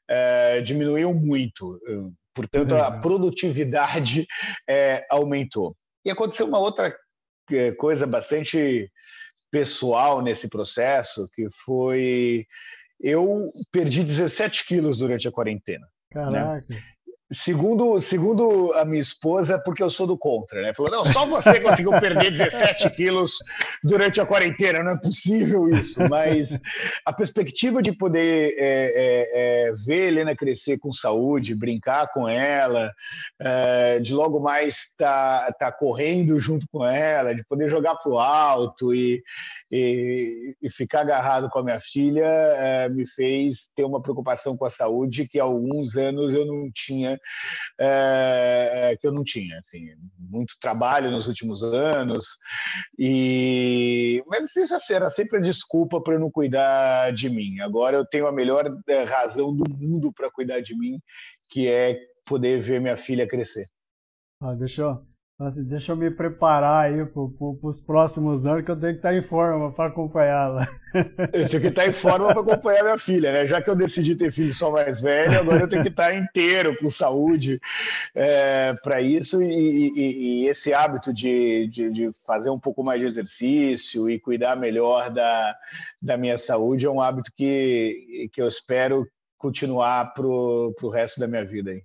é, 0.08 0.62
diminuiu 0.62 1.14
muito, 1.14 1.80
portanto, 2.34 2.76
a 2.76 2.92
produtividade 3.00 4.26
é, 4.70 5.06
aumentou. 5.10 5.76
E 6.06 6.10
aconteceu 6.10 6.46
uma 6.46 6.60
outra 6.60 6.96
coisa 7.78 8.06
bastante 8.06 8.92
pessoal 9.52 10.22
nesse 10.22 10.50
processo, 10.50 11.30
que 11.34 11.48
foi 11.66 12.46
eu 13.00 13.52
perdi 13.72 14.04
17 14.04 14.66
quilos 14.66 14.98
durante 14.98 15.28
a 15.28 15.32
quarentena. 15.32 15.86
Né? 16.14 16.22
Caraca. 16.32 16.66
Né? 16.70 16.82
Segundo, 17.30 18.00
segundo 18.00 18.72
a 18.76 18.86
minha 18.86 19.02
esposa, 19.02 19.60
porque 19.60 19.84
eu 19.84 19.90
sou 19.90 20.08
do 20.08 20.18
contra, 20.18 20.62
né? 20.62 20.74
Falou, 20.74 20.90
não, 20.90 21.04
só 21.04 21.26
você 21.26 21.60
conseguiu 21.60 21.92
perder 22.00 22.32
17 22.32 22.90
quilos 22.92 23.34
durante 23.84 24.22
a 24.22 24.26
quarentena, 24.26 24.82
não 24.82 24.92
é 24.92 24.98
possível 24.98 25.68
isso. 25.68 26.00
Mas 26.10 26.58
a 27.06 27.12
perspectiva 27.12 27.82
de 27.82 27.92
poder 27.92 28.56
é, 28.58 29.68
é, 29.68 29.68
é, 29.68 29.74
ver 29.74 30.04
a 30.04 30.08
Helena 30.08 30.36
crescer 30.38 30.80
com 30.80 30.94
saúde, 30.94 31.54
brincar 31.54 32.10
com 32.14 32.30
ela, 32.30 32.94
é, 33.42 34.00
de 34.00 34.14
logo 34.14 34.40
mais 34.40 34.78
estar 34.78 35.48
tá, 35.48 35.52
tá 35.52 35.72
correndo 35.72 36.40
junto 36.40 36.66
com 36.72 36.86
ela, 36.86 37.36
de 37.36 37.44
poder 37.44 37.68
jogar 37.68 37.96
para 37.96 38.10
o 38.10 38.20
alto 38.20 38.96
e, 38.96 39.22
e, 39.70 40.56
e, 40.62 40.70
ficar 40.70 41.02
agarrado 41.02 41.50
com 41.50 41.60
a 41.60 41.64
minha 41.64 41.80
filha, 41.82 42.26
é, 42.26 42.88
me 42.88 43.06
fez 43.06 43.68
ter 43.76 43.84
uma 43.84 44.02
preocupação 44.02 44.56
com 44.56 44.64
a 44.64 44.70
saúde 44.70 45.28
que 45.28 45.42
há 45.42 45.44
alguns 45.44 45.98
anos 45.98 46.34
eu 46.34 46.46
não 46.46 46.72
tinha 46.74 47.17
é, 47.80 48.98
que 49.00 49.08
eu 49.08 49.12
não 49.12 49.24
tinha. 49.24 49.60
Assim, 49.60 49.88
muito 50.18 50.56
trabalho 50.60 51.12
nos 51.12 51.28
últimos 51.28 51.64
anos, 51.64 52.38
e 52.98 54.24
mas 54.28 54.56
isso 54.56 54.76
era 54.92 55.10
sempre 55.10 55.38
a 55.38 55.42
desculpa 55.42 56.02
para 56.02 56.16
eu 56.16 56.20
não 56.20 56.32
cuidar 56.32 57.12
de 57.14 57.30
mim. 57.30 57.60
Agora 57.60 57.98
eu 57.98 58.06
tenho 58.06 58.28
a 58.28 58.32
melhor 58.32 58.66
é, 58.88 59.04
razão 59.04 59.56
do 59.56 59.64
mundo 59.70 60.12
para 60.14 60.32
cuidar 60.32 60.62
de 60.62 60.78
mim, 60.78 61.00
que 61.50 61.68
é 61.68 61.98
poder 62.26 62.60
ver 62.60 62.82
minha 62.82 62.98
filha 62.98 63.28
crescer. 63.28 63.68
Ah, 64.42 64.54
deixa 64.54 64.84
eu 64.84 65.07
nossa, 65.40 65.64
deixa 65.64 65.92
eu 65.92 65.96
me 65.96 66.10
preparar 66.10 66.86
aí 66.86 67.06
para 67.06 67.22
os 67.62 67.80
próximos 67.80 68.48
anos, 68.48 68.66
que 68.66 68.72
eu 68.72 68.80
tenho 68.80 68.94
que 68.94 69.00
estar 69.00 69.14
em 69.14 69.22
forma 69.22 69.72
para 69.72 69.90
acompanhá-la. 69.90 70.68
Eu 71.32 71.48
tenho 71.48 71.62
que 71.62 71.68
estar 71.68 71.86
em 71.86 71.94
forma 71.94 72.30
para 72.30 72.42
acompanhar 72.42 72.84
minha 72.84 72.98
filha, 72.98 73.32
né? 73.32 73.46
Já 73.46 73.62
que 73.62 73.70
eu 73.70 73.76
decidi 73.76 74.16
ter 74.16 74.32
filho 74.32 74.52
só 74.52 74.72
mais 74.72 75.00
velho, 75.00 75.38
agora 75.38 75.62
eu 75.62 75.70
tenho 75.70 75.84
que 75.84 75.90
estar 75.90 76.16
inteiro, 76.16 76.76
com 76.78 76.90
saúde 76.90 77.60
é, 78.16 78.74
para 78.82 79.00
isso. 79.00 79.44
E, 79.44 79.90
e, 79.90 80.44
e, 80.46 80.48
esse 80.48 80.74
hábito 80.74 81.14
de, 81.14 81.68
de, 81.68 81.92
de, 81.92 82.12
fazer 82.26 82.50
um 82.50 82.60
pouco 82.60 82.84
mais 82.84 83.00
de 83.00 83.06
exercício 83.06 84.10
e 84.10 84.20
cuidar 84.20 84.56
melhor 84.56 85.12
da, 85.12 85.56
da 86.02 86.18
minha 86.18 86.38
saúde 86.38 86.88
é 86.88 86.90
um 86.90 87.02
hábito 87.02 87.32
que, 87.36 88.28
que 88.34 88.42
eu 88.42 88.48
espero 88.48 89.08
continuar 89.38 90.14
para 90.14 90.26
o 90.26 90.90
resto 90.92 91.20
da 91.20 91.28
minha 91.28 91.46
vida. 91.46 91.72
Aí. 91.72 91.84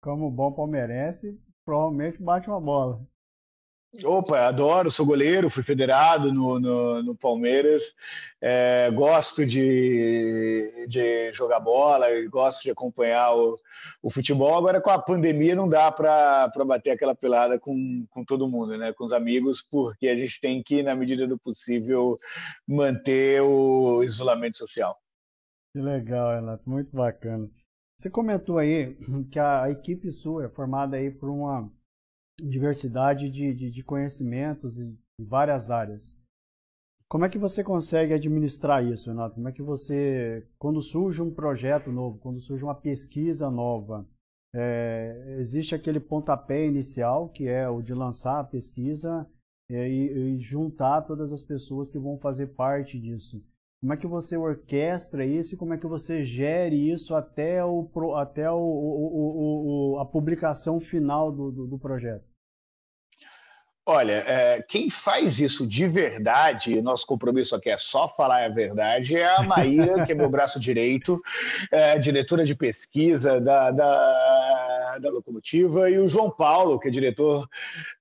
Como 0.00 0.28
bom 0.28 0.50
palmeirense, 0.50 1.38
provavelmente 1.64 2.22
bate 2.22 2.48
uma 2.48 2.60
bola. 2.60 3.00
Opa, 4.04 4.46
adoro, 4.46 4.88
sou 4.88 5.04
goleiro, 5.04 5.50
fui 5.50 5.64
federado 5.64 6.32
no, 6.32 6.60
no, 6.60 7.02
no 7.02 7.16
Palmeiras, 7.16 7.92
é, 8.40 8.88
gosto 8.92 9.44
de, 9.44 10.86
de 10.86 11.32
jogar 11.32 11.58
bola, 11.58 12.06
gosto 12.30 12.62
de 12.62 12.70
acompanhar 12.70 13.34
o, 13.34 13.58
o 14.00 14.08
futebol. 14.08 14.56
Agora, 14.56 14.80
com 14.80 14.90
a 14.90 14.98
pandemia, 14.98 15.56
não 15.56 15.68
dá 15.68 15.90
para 15.90 16.48
bater 16.64 16.90
aquela 16.90 17.16
pelada 17.16 17.58
com, 17.58 18.06
com 18.10 18.24
todo 18.24 18.48
mundo, 18.48 18.78
né? 18.78 18.92
com 18.92 19.04
os 19.04 19.12
amigos, 19.12 19.60
porque 19.60 20.06
a 20.06 20.14
gente 20.14 20.40
tem 20.40 20.62
que, 20.62 20.84
na 20.84 20.94
medida 20.94 21.26
do 21.26 21.36
possível, 21.36 22.16
manter 22.68 23.42
o 23.42 24.04
isolamento 24.04 24.56
social. 24.56 24.96
Que 25.74 25.80
legal, 25.80 26.36
Renato, 26.36 26.70
muito 26.70 26.94
bacana. 26.94 27.50
Você 28.00 28.08
comentou 28.08 28.56
aí 28.56 28.96
que 29.30 29.38
a 29.38 29.70
equipe 29.70 30.10
sua 30.10 30.46
é 30.46 30.48
formada 30.48 30.96
aí 30.96 31.10
por 31.10 31.28
uma 31.28 31.70
diversidade 32.42 33.28
de, 33.28 33.52
de, 33.52 33.70
de 33.70 33.82
conhecimentos 33.82 34.80
em 34.80 34.98
várias 35.20 35.70
áreas. 35.70 36.18
Como 37.06 37.26
é 37.26 37.28
que 37.28 37.36
você 37.36 37.62
consegue 37.62 38.14
administrar 38.14 38.82
isso, 38.82 39.10
Renato? 39.10 39.34
Como 39.34 39.50
é 39.50 39.52
que 39.52 39.60
você, 39.60 40.48
quando 40.58 40.80
surge 40.80 41.20
um 41.20 41.30
projeto 41.30 41.92
novo, 41.92 42.18
quando 42.20 42.40
surge 42.40 42.64
uma 42.64 42.74
pesquisa 42.74 43.50
nova, 43.50 44.08
é, 44.54 45.36
existe 45.38 45.74
aquele 45.74 46.00
pontapé 46.00 46.64
inicial, 46.64 47.28
que 47.28 47.48
é 47.48 47.68
o 47.68 47.82
de 47.82 47.92
lançar 47.92 48.40
a 48.40 48.44
pesquisa 48.44 49.30
é, 49.70 49.86
e, 49.86 50.38
e, 50.38 50.40
juntar 50.40 51.02
todas 51.02 51.34
as 51.34 51.42
pessoas 51.42 51.90
que 51.90 51.98
vão 51.98 52.16
fazer 52.16 52.46
parte 52.46 52.98
disso. 52.98 53.44
Como 53.80 53.94
é 53.94 53.96
que 53.96 54.06
você 54.06 54.36
orquestra 54.36 55.24
isso 55.24 55.54
e 55.54 55.58
como 55.58 55.72
é 55.72 55.78
que 55.78 55.86
você 55.86 56.22
gere 56.22 56.90
isso 56.90 57.14
até, 57.14 57.64
o, 57.64 57.88
até 58.14 58.50
o, 58.50 58.58
o, 58.58 59.94
o 59.94 59.98
a 59.98 60.04
publicação 60.04 60.78
final 60.78 61.32
do, 61.32 61.50
do, 61.50 61.66
do 61.66 61.78
projeto? 61.78 62.30
Olha, 63.86 64.22
é, 64.26 64.62
quem 64.62 64.90
faz 64.90 65.40
isso 65.40 65.66
de 65.66 65.86
verdade, 65.86 66.80
nosso 66.82 67.06
compromisso 67.06 67.56
aqui 67.56 67.70
é 67.70 67.78
só 67.78 68.06
falar 68.06 68.44
a 68.44 68.48
verdade, 68.48 69.16
é 69.16 69.34
a 69.34 69.42
Maíra, 69.42 70.04
que 70.04 70.12
é 70.12 70.14
meu 70.14 70.28
braço 70.28 70.60
direito, 70.60 71.18
é, 71.72 71.98
diretora 71.98 72.44
de 72.44 72.54
pesquisa 72.54 73.40
da, 73.40 73.70
da, 73.70 74.79
da 75.00 75.10
Locomotiva, 75.10 75.90
e 75.90 75.98
o 75.98 76.08
João 76.08 76.30
Paulo, 76.30 76.78
que 76.78 76.88
é 76.88 76.90
diretor 76.90 77.48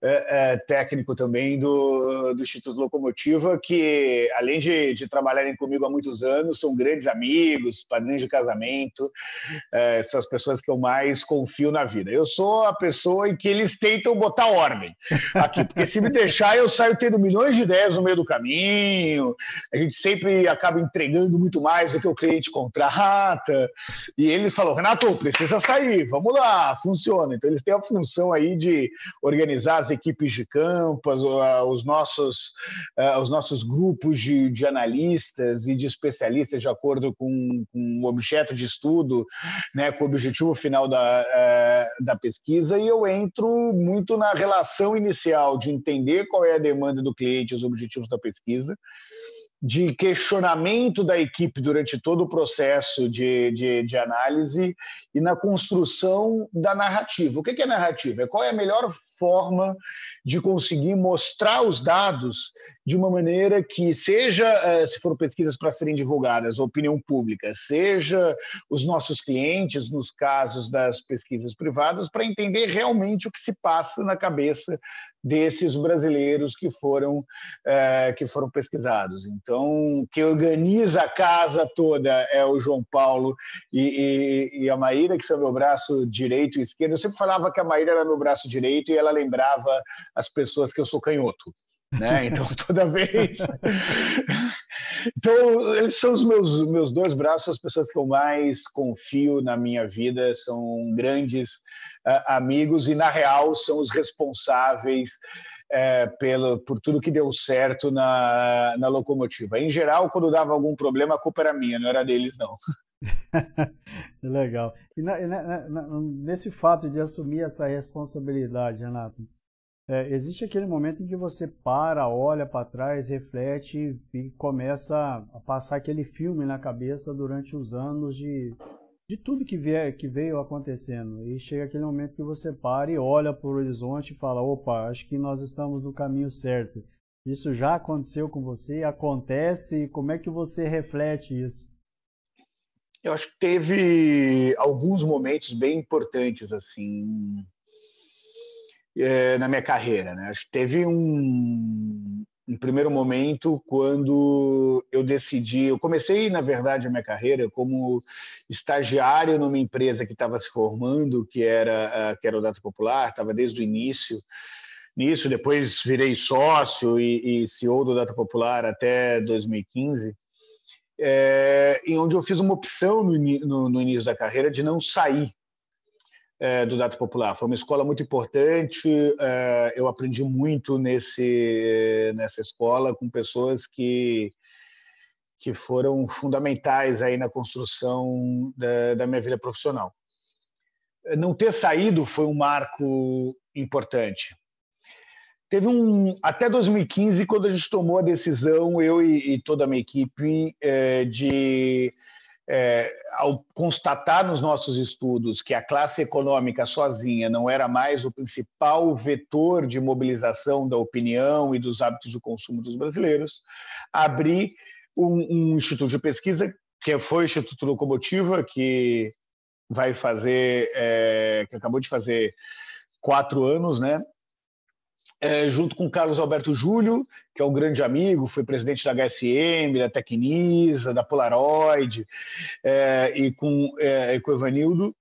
é, 0.02 0.54
é, 0.54 0.58
técnico 0.58 1.16
também 1.16 1.60
do, 1.60 2.34
do 2.34 2.42
Instituto 2.42 2.80
Locomotiva, 2.80 3.60
que, 3.62 4.30
além 4.36 4.60
de, 4.60 4.94
de, 4.94 5.08
trabalharem 5.08 5.56
comigo 5.56 5.86
há 5.86 5.90
muitos 5.90 6.24
anos, 6.24 6.60
são 6.60 6.76
grandes 6.76 7.08
amigos, 7.08 7.84
padrinhos 7.84 8.22
de 8.22 8.28
casamento, 8.28 9.12
é, 9.74 10.04
são 10.04 10.20
as 10.20 10.28
pessoas 10.28 10.62
que 10.62 10.70
eu 10.70 10.78
mais 10.78 11.24
confio 11.24 11.72
na 11.72 11.86
vida. 11.86 12.12
Eu 12.12 12.26
sou 12.26 12.66
a 12.66 12.74
pessoa 12.74 13.30
em 13.30 13.36
que 13.36 13.48
eles 13.48 13.78
tentam 13.78 14.16
botar 14.16 14.48
ordem 14.48 14.96
aqui, 15.36 15.64
porque 15.64 15.86
se 15.86 16.02
me 16.02 16.10
deixar, 16.10 16.58
eu 16.58 16.68
saio 16.68 16.98
tendo 16.98 17.20
milhões 17.20 17.56
de 17.56 17.64
ideias 17.64 17.96
no 17.96 18.02
meio 18.02 18.16
do 18.16 18.26
caminho, 18.26 19.36
a 19.74 19.78
gente 19.78 19.96
sempre 19.96 20.48
acaba 20.48 20.80
entregando 20.80 21.38
muito 21.38 21.62
mais 21.62 21.94
do 21.94 22.00
que 22.00 22.08
o 22.08 22.16
cliente 22.16 22.52
contrata, 22.52 23.70
e 24.18 24.30
eles 24.30 24.54
falam, 24.54 24.74
Renato, 24.74 25.16
precisa 25.16 25.60
sair, 25.60 26.08
vamos 26.08 26.34
lá, 26.34 26.76
funciona. 26.90 27.36
Então, 27.36 27.50
eles 27.50 27.62
têm 27.62 27.74
a 27.74 27.82
função 27.82 28.34
aí 28.34 28.58
de 28.58 28.90
organizar 29.22 29.78
as 29.80 29.92
equipes 29.92 30.32
de 30.32 30.46
campo, 30.46 31.12
os 31.12 31.86
nossos, 31.86 32.54
os 33.22 33.30
nossos 33.30 33.64
grupos 33.64 34.20
de, 34.20 34.50
de 34.50 34.66
analistas 34.66 35.68
e 35.68 35.76
de 35.76 35.86
especialistas, 35.86 36.62
de 36.62 36.68
acordo 36.68 37.14
com, 37.14 37.64
com 37.72 38.02
o 38.04 38.08
objeto 38.08 38.56
de 38.56 38.66
estudo, 38.66 39.26
né, 39.76 39.92
com 39.92 40.04
o 40.04 40.08
objetivo 40.08 40.56
final 40.56 40.88
da, 40.88 41.88
da 42.02 42.16
pesquisa, 42.16 42.78
e 42.78 42.88
eu 42.88 43.06
entro 43.06 43.48
muito 43.74 44.18
na 44.18 44.34
relação 44.34 44.98
inicial 44.98 45.58
de 45.58 45.70
entender 45.70 46.26
qual 46.28 46.44
é 46.44 46.56
a 46.56 46.60
demanda 46.60 47.02
do 47.02 47.14
cliente, 47.14 47.56
os 47.56 47.64
objetivos 47.64 48.10
da 48.10 48.18
pesquisa, 48.18 48.76
de 49.62 49.94
questionamento 49.94 51.04
da 51.04 51.20
equipe 51.20 51.60
durante 51.60 52.00
todo 52.00 52.24
o 52.24 52.30
processo 52.30 53.10
de, 53.10 53.52
de, 53.52 53.84
de, 53.84 53.98
análise 53.98 54.76
e 55.14 55.20
na 55.20 55.36
construção 55.36 56.48
da 56.54 56.74
narrativa. 56.74 57.40
O 57.40 57.44
que 57.44 57.62
é 57.62 57.66
narrativa? 57.66 58.26
Qual 58.28 58.44
é 58.44 58.50
a 58.50 58.54
melhor 58.54 58.90
forma 59.20 59.76
de 60.26 60.40
conseguir 60.40 60.96
mostrar 60.96 61.62
os 61.62 61.84
dados 61.84 62.52
de 62.90 62.96
uma 62.96 63.12
maneira 63.12 63.64
que 63.64 63.94
seja, 63.94 64.48
eh, 64.48 64.88
se 64.88 65.00
for 65.00 65.16
pesquisas 65.16 65.56
para 65.56 65.70
serem 65.70 65.94
divulgadas, 65.94 66.58
opinião 66.58 67.00
pública, 67.00 67.54
seja 67.56 68.36
os 68.68 68.84
nossos 68.84 69.22
clientes, 69.22 69.92
nos 69.92 70.10
casos 70.10 70.72
das 70.72 71.00
pesquisas 71.00 71.54
privadas, 71.54 72.10
para 72.10 72.26
entender 72.26 72.68
realmente 72.68 73.28
o 73.28 73.32
que 73.32 73.40
se 73.40 73.54
passa 73.62 74.04
na 74.04 74.18
cabeça 74.18 74.80
desses 75.24 75.76
brasileiros 75.76 76.56
que 76.56 76.72
foram 76.72 77.26
é, 77.66 78.14
que 78.18 78.26
foram 78.26 78.50
pesquisados. 78.50 79.28
Então, 79.28 80.08
quem 80.12 80.24
organiza 80.24 81.02
a 81.02 81.10
casa 81.10 81.70
toda 81.76 82.12
é 82.32 82.44
o 82.46 82.60
João 82.60 82.84
Paulo 82.90 83.36
e, 83.72 84.50
e, 84.54 84.64
e, 84.64 84.70
a 84.70 84.78
Maíra, 84.78 85.18
que 85.18 85.26
são 85.26 85.40
meu 85.40 85.52
braço 85.52 86.06
direito 86.08 86.60
e 86.60 86.62
esquerdo. 86.62 86.94
Eu 86.94 86.98
sempre 86.98 87.18
falava 87.18 87.52
que 87.52 87.60
a 87.60 87.64
Maíra 87.64 87.92
era 87.92 88.06
meu 88.06 88.18
braço 88.18 88.50
direito 88.50 88.92
e 88.92 88.98
ela 88.98 89.09
lembrava 89.12 89.82
as 90.16 90.30
pessoas 90.30 90.74
que 90.74 90.82
eu 90.82 90.86
sou 90.86 91.02
canhoto. 91.02 91.54
Né? 91.98 92.26
Então, 92.28 92.46
toda 92.68 92.86
vez. 92.86 93.40
então, 95.18 95.76
eles 95.76 96.00
são 96.00 96.14
os 96.14 96.24
meus, 96.24 96.64
meus 96.66 96.92
dois 96.92 97.14
braços, 97.14 97.50
as 97.50 97.60
pessoas 97.60 97.92
que 97.92 97.98
eu 97.98 98.06
mais 98.06 98.68
confio 98.68 99.42
na 99.42 99.58
minha 99.58 99.88
vida, 99.88 100.34
são 100.36 100.94
grandes 100.96 101.50
uh, 102.08 102.22
amigos 102.28 102.88
e, 102.88 102.96
na 102.96 103.10
real, 103.10 103.56
são 103.56 103.80
os 103.80 103.90
responsáveis 103.90 105.12
uh, 105.74 106.18
pelo, 106.20 106.60
por 106.60 106.80
tudo 106.80 107.02
que 107.02 107.12
deu 107.12 107.32
certo 107.32 107.90
na, 107.90 108.76
na 108.78 108.88
locomotiva. 108.88 109.60
Em 109.60 109.70
geral, 109.70 110.10
quando 110.10 110.32
dava 110.32 110.54
algum 110.54 110.76
problema, 110.76 111.16
a 111.16 111.20
culpa 111.20 111.42
era 111.42 111.54
minha, 111.54 111.80
não 111.80 111.90
era 111.90 112.04
deles, 112.04 112.38
não. 112.38 112.56
Legal. 114.22 114.74
E 114.96 115.02
na, 115.02 115.28
na, 115.28 115.70
na, 115.70 116.02
nesse 116.02 116.52
fato 116.52 116.90
de 116.90 117.00
assumir 117.00 117.42
essa 117.42 117.68
responsabilidade, 117.68 118.84
Renato, 118.84 119.22
é, 119.88 120.14
existe 120.14 120.46
aquele 120.46 120.68
momento 120.68 121.02
em 121.02 121.08
que 121.08 121.16
você 121.16 121.48
para, 121.48 122.08
olha 122.08 122.46
para 122.46 122.66
trás, 122.66 123.10
reflete 123.10 123.96
e 124.14 124.30
começa 124.32 125.28
a 125.34 125.40
passar 125.40 125.78
aquele 125.78 126.04
filme 126.04 126.46
na 126.46 126.60
cabeça 126.60 127.14
durante 127.14 127.56
os 127.56 127.74
anos 127.74 128.16
de, 128.16 128.56
de 129.10 129.18
tudo 129.18 129.44
que, 129.44 129.58
vier, 129.58 129.96
que 129.98 130.08
veio 130.08 130.40
acontecendo. 130.40 131.26
E 131.26 131.40
chega 131.40 131.64
aquele 131.64 131.86
momento 131.86 132.16
que 132.16 132.24
você 132.24 132.54
para 132.54 132.92
e 132.92 133.00
olha 133.00 133.34
para 133.34 133.48
o 133.50 133.54
horizonte 133.54 134.14
e 134.14 134.18
fala: 134.18 134.42
opa, 134.42 134.88
acho 134.90 135.08
que 135.08 135.18
nós 135.18 135.42
estamos 135.42 135.82
no 135.82 135.92
caminho 135.92 136.30
certo. 136.30 136.84
Isso 137.26 137.54
já 137.54 137.76
aconteceu 137.76 138.30
com 138.30 138.44
você? 138.44 138.84
Acontece? 138.84 139.88
Como 139.88 140.12
é 140.12 140.20
que 140.20 140.30
você 140.30 140.68
reflete 140.68 141.34
isso? 141.34 141.79
Eu 143.04 143.14
acho 143.14 143.28
que 143.28 143.40
teve 143.40 144.54
alguns 144.58 145.04
momentos 145.04 145.54
bem 145.54 145.80
importantes 145.80 146.52
assim 146.52 147.46
é, 148.98 149.38
na 149.38 149.48
minha 149.48 149.62
carreira. 149.62 150.14
Né? 150.14 150.30
Acho 150.30 150.42
que 150.42 150.52
teve 150.52 150.86
um, 150.86 152.26
um 152.48 152.58
primeiro 152.58 152.92
momento 152.92 153.64
quando 153.68 154.86
eu 154.92 155.04
decidi. 155.04 155.66
Eu 155.66 155.80
comecei, 155.80 156.30
na 156.30 156.42
verdade, 156.42 156.88
a 156.88 156.90
minha 156.90 157.04
carreira 157.04 157.50
como 157.50 158.04
estagiário 158.50 159.38
numa 159.40 159.58
empresa 159.58 160.06
que 160.06 160.14
estava 160.14 160.38
se 160.38 160.50
formando, 160.50 161.26
que 161.26 161.44
era, 161.44 162.18
que 162.20 162.28
era 162.28 162.38
o 162.38 162.42
Data 162.42 162.60
Popular, 162.62 163.10
estava 163.10 163.34
desde 163.34 163.62
o 163.62 163.64
início 163.64 164.20
nisso, 164.98 165.30
depois 165.30 165.82
virei 165.86 166.14
sócio 166.14 167.00
e, 167.00 167.44
e 167.44 167.48
CEO 167.48 167.86
do 167.86 167.96
Data 167.96 168.14
Popular 168.14 168.66
até 168.66 169.22
2015, 169.22 170.14
é, 171.00 171.82
em 171.86 171.98
onde 171.98 172.16
eu 172.16 172.22
fiz 172.22 172.40
uma 172.40 172.54
opção 172.54 173.04
no, 173.04 173.18
no, 173.18 173.70
no, 173.70 173.82
início 173.82 174.06
da 174.06 174.16
carreira 174.16 174.52
de 174.52 174.62
não 174.62 174.80
sair 174.80 175.34
é, 176.40 176.66
do 176.66 176.78
Data 176.78 176.98
Popular. 176.98 177.36
Foi 177.36 177.46
uma 177.46 177.56
escola 177.56 177.86
muito 177.86 178.04
importante, 178.04 178.90
é, 179.20 179.74
eu 179.76 179.88
aprendi 179.88 180.24
muito 180.24 180.78
nesse, 180.78 182.12
nessa 182.16 182.42
escola 182.42 182.94
com 182.94 183.10
pessoas 183.10 183.66
que, 183.66 184.34
que 185.40 185.54
foram 185.54 186.06
fundamentais 186.08 187.02
aí 187.02 187.18
na 187.18 187.30
construção 187.30 188.54
da, 188.58 188.96
da 188.96 189.08
minha 189.08 189.22
vida 189.22 189.38
profissional. 189.38 189.94
Não 191.18 191.34
ter 191.34 191.52
saído 191.54 192.06
foi 192.06 192.26
um 192.26 192.36
marco 192.36 193.36
importante. 193.56 194.36
Teve 195.50 195.68
um 195.68 196.16
até 196.22 196.48
2015 196.48 197.26
quando 197.26 197.48
a 197.48 197.52
gente 197.52 197.70
tomou 197.70 197.98
a 197.98 198.04
decisão, 198.04 198.80
eu 198.82 199.02
e, 199.02 199.34
e 199.34 199.42
toda 199.42 199.64
a 199.64 199.68
minha 199.68 199.82
equipe, 199.82 200.56
é, 200.62 201.06
de 201.06 201.94
é, 202.48 202.92
ao 203.18 203.46
constatar 203.54 204.26
nos 204.26 204.42
nossos 204.42 204.78
estudos 204.78 205.42
que 205.42 205.54
a 205.54 205.62
classe 205.62 206.02
econômica 206.02 206.66
sozinha 206.66 207.30
não 207.30 207.50
era 207.50 207.68
mais 207.68 208.06
o 208.06 208.12
principal 208.12 208.94
vetor 208.96 209.68
de 209.68 209.80
mobilização 209.80 210.68
da 210.68 210.76
opinião 210.78 211.54
e 211.54 211.60
dos 211.60 211.82
hábitos 211.82 212.12
de 212.12 212.20
consumo 212.20 212.62
dos 212.62 212.76
brasileiros, 212.76 213.42
abrir 213.94 214.54
um, 214.98 215.54
um 215.54 215.58
instituto 215.58 215.90
de 215.90 216.00
pesquisa 216.00 216.54
que 216.82 216.98
foi 216.98 217.24
o 217.24 217.26
Instituto 217.26 217.66
Locomotiva, 217.66 218.44
que 218.44 219.14
vai 219.70 219.94
fazer, 219.94 220.72
é, 220.74 221.46
que 221.50 221.56
acabou 221.56 221.80
de 221.80 221.90
fazer 221.90 222.34
quatro 223.00 223.44
anos, 223.44 223.80
né? 223.80 224.00
É, 225.22 225.50
junto 225.50 225.76
com 225.76 225.90
Carlos 225.90 226.20
Alberto 226.20 226.54
Júlio, 226.56 227.06
que 227.36 227.42
é 227.42 227.46
um 227.46 227.54
grande 227.54 227.84
amigo, 227.84 228.28
foi 228.28 228.44
presidente 228.44 228.84
da 228.86 228.94
HSM, 228.94 229.78
da 229.78 229.90
Tecnisa, 229.90 230.94
da 230.94 231.04
Polaroid, 231.04 232.08
é, 232.64 233.14
e, 233.16 233.32
com, 233.34 233.74
é, 233.80 234.20
com 234.22 234.32
o 234.32 234.36
Evanildo, 234.36 234.96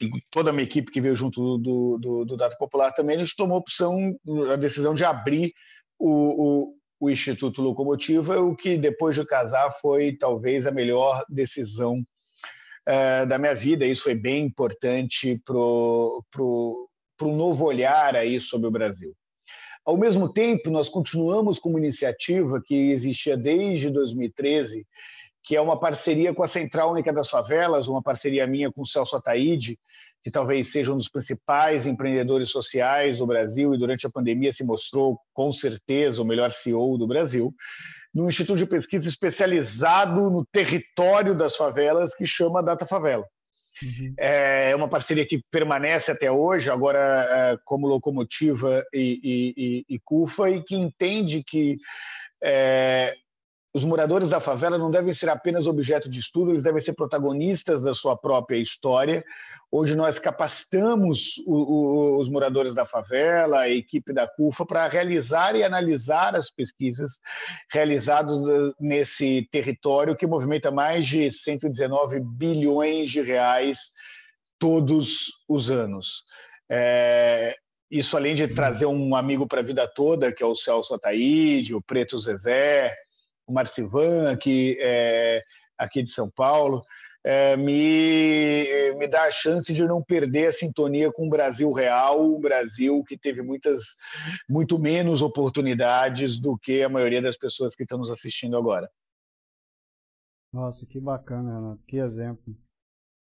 e 0.00 0.10
toda 0.30 0.50
a 0.50 0.52
minha 0.52 0.64
equipe 0.64 0.90
que 0.90 1.00
veio 1.00 1.14
junto 1.14 1.58
do, 1.58 1.98
do, 1.98 2.24
do 2.24 2.36
Data 2.36 2.56
Popular 2.56 2.92
também, 2.92 3.16
a 3.16 3.18
gente 3.20 3.36
tomou 3.36 3.56
a 3.56 3.60
opção, 3.60 4.16
a 4.50 4.56
decisão 4.56 4.94
de 4.94 5.04
abrir 5.04 5.52
o, 5.98 6.08
o, 6.10 6.74
o 7.00 7.10
Instituto 7.10 7.62
Locomotiva, 7.62 8.40
o 8.40 8.56
que 8.56 8.76
depois 8.76 9.14
de 9.14 9.24
casar 9.24 9.70
foi 9.70 10.16
talvez 10.16 10.66
a 10.66 10.72
melhor 10.72 11.24
decisão 11.28 12.02
é, 12.86 13.24
da 13.26 13.38
minha 13.38 13.54
vida. 13.54 13.86
Isso 13.86 14.04
foi 14.04 14.14
bem 14.14 14.46
importante 14.46 15.40
para 15.44 15.54
um 16.42 17.36
novo 17.36 17.64
olhar 17.64 18.16
aí 18.16 18.40
sobre 18.40 18.66
o 18.66 18.72
Brasil. 18.72 19.14
Ao 19.84 19.98
mesmo 19.98 20.32
tempo, 20.32 20.70
nós 20.70 20.88
continuamos 20.88 21.58
com 21.58 21.68
uma 21.68 21.78
iniciativa 21.78 22.60
que 22.64 22.90
existia 22.90 23.36
desde 23.36 23.90
2013, 23.90 24.86
que 25.42 25.54
é 25.54 25.60
uma 25.60 25.78
parceria 25.78 26.32
com 26.32 26.42
a 26.42 26.48
Central 26.48 26.90
Única 26.90 27.12
das 27.12 27.28
Favelas, 27.28 27.86
uma 27.86 28.02
parceria 28.02 28.46
minha 28.46 28.72
com 28.72 28.80
o 28.80 28.86
Celso 28.86 29.14
Ataíde, 29.14 29.78
que 30.22 30.30
talvez 30.30 30.72
seja 30.72 30.90
um 30.90 30.96
dos 30.96 31.10
principais 31.10 31.84
empreendedores 31.84 32.48
sociais 32.48 33.18
do 33.18 33.26
Brasil 33.26 33.74
e 33.74 33.78
durante 33.78 34.06
a 34.06 34.10
pandemia 34.10 34.54
se 34.54 34.64
mostrou 34.64 35.20
com 35.34 35.52
certeza 35.52 36.22
o 36.22 36.24
melhor 36.24 36.50
CEO 36.50 36.96
do 36.96 37.06
Brasil, 37.06 37.54
num 38.14 38.26
instituto 38.26 38.56
de 38.56 38.66
pesquisa 38.66 39.06
especializado 39.06 40.30
no 40.30 40.46
território 40.46 41.34
das 41.34 41.56
favelas 41.56 42.14
que 42.14 42.24
chama 42.24 42.62
Data 42.62 42.86
Favela. 42.86 43.26
Uhum. 43.82 44.14
É 44.18 44.74
uma 44.76 44.88
parceria 44.88 45.26
que 45.26 45.42
permanece 45.50 46.10
até 46.10 46.30
hoje, 46.30 46.70
agora 46.70 46.98
é, 46.98 47.58
como 47.64 47.86
locomotiva 47.86 48.84
e, 48.92 49.20
e, 49.22 49.54
e, 49.56 49.94
e 49.94 49.98
CUFA, 50.00 50.50
e 50.50 50.62
que 50.62 50.76
entende 50.76 51.42
que 51.42 51.76
é, 52.42 53.14
os 53.74 53.84
moradores 53.84 54.28
da 54.28 54.38
favela 54.38 54.78
não 54.78 54.88
devem 54.88 55.12
ser 55.12 55.28
apenas 55.28 55.66
objeto 55.66 56.08
de 56.08 56.20
estudo, 56.20 56.52
eles 56.52 56.62
devem 56.62 56.80
ser 56.80 56.94
protagonistas 56.94 57.82
da 57.82 57.92
sua 57.92 58.16
própria 58.16 58.56
história. 58.56 59.24
Hoje 59.68 59.96
nós 59.96 60.16
capacitamos 60.20 61.42
o, 61.44 61.54
o, 61.54 62.18
os 62.20 62.28
moradores 62.28 62.72
da 62.72 62.86
favela, 62.86 63.62
a 63.62 63.68
equipe 63.68 64.12
da 64.12 64.28
CUFA, 64.28 64.64
para 64.64 64.86
realizar 64.86 65.56
e 65.56 65.64
analisar 65.64 66.36
as 66.36 66.52
pesquisas 66.52 67.18
realizadas 67.68 68.38
nesse 68.78 69.48
território 69.50 70.14
que 70.14 70.24
movimenta 70.24 70.70
mais 70.70 71.04
de 71.04 71.28
119 71.28 72.20
bilhões 72.20 73.10
de 73.10 73.22
reais 73.22 73.90
todos 74.56 75.32
os 75.48 75.68
anos. 75.68 76.22
É, 76.70 77.56
isso 77.90 78.16
além 78.16 78.36
de 78.36 78.46
trazer 78.46 78.86
um 78.86 79.16
amigo 79.16 79.48
para 79.48 79.60
a 79.60 79.64
vida 79.64 79.86
toda, 79.88 80.32
que 80.32 80.44
é 80.44 80.46
o 80.46 80.54
Celso 80.54 80.94
Ataíde, 80.94 81.74
o 81.74 81.82
Preto 81.82 82.16
Zezé, 82.20 82.94
o 83.46 83.52
Marcivan, 83.52 84.30
aqui, 84.30 84.76
é, 84.80 85.42
aqui 85.78 86.02
de 86.02 86.10
São 86.10 86.30
Paulo, 86.30 86.82
é, 87.24 87.56
me, 87.56 88.94
me 88.98 89.08
dá 89.08 89.24
a 89.24 89.30
chance 89.30 89.72
de 89.72 89.84
não 89.86 90.02
perder 90.02 90.48
a 90.48 90.52
sintonia 90.52 91.10
com 91.10 91.26
o 91.26 91.30
Brasil 91.30 91.72
real, 91.72 92.22
um 92.22 92.40
Brasil 92.40 93.02
que 93.04 93.16
teve 93.16 93.40
muitas, 93.40 93.96
muito 94.48 94.78
menos 94.78 95.22
oportunidades 95.22 96.38
do 96.38 96.58
que 96.58 96.82
a 96.82 96.88
maioria 96.88 97.22
das 97.22 97.36
pessoas 97.36 97.74
que 97.74 97.82
estão 97.82 97.98
nos 97.98 98.10
assistindo 98.10 98.56
agora. 98.56 98.90
Nossa, 100.52 100.86
que 100.86 101.00
bacana, 101.00 101.54
Renato, 101.54 101.84
que 101.84 101.96
exemplo. 101.96 102.54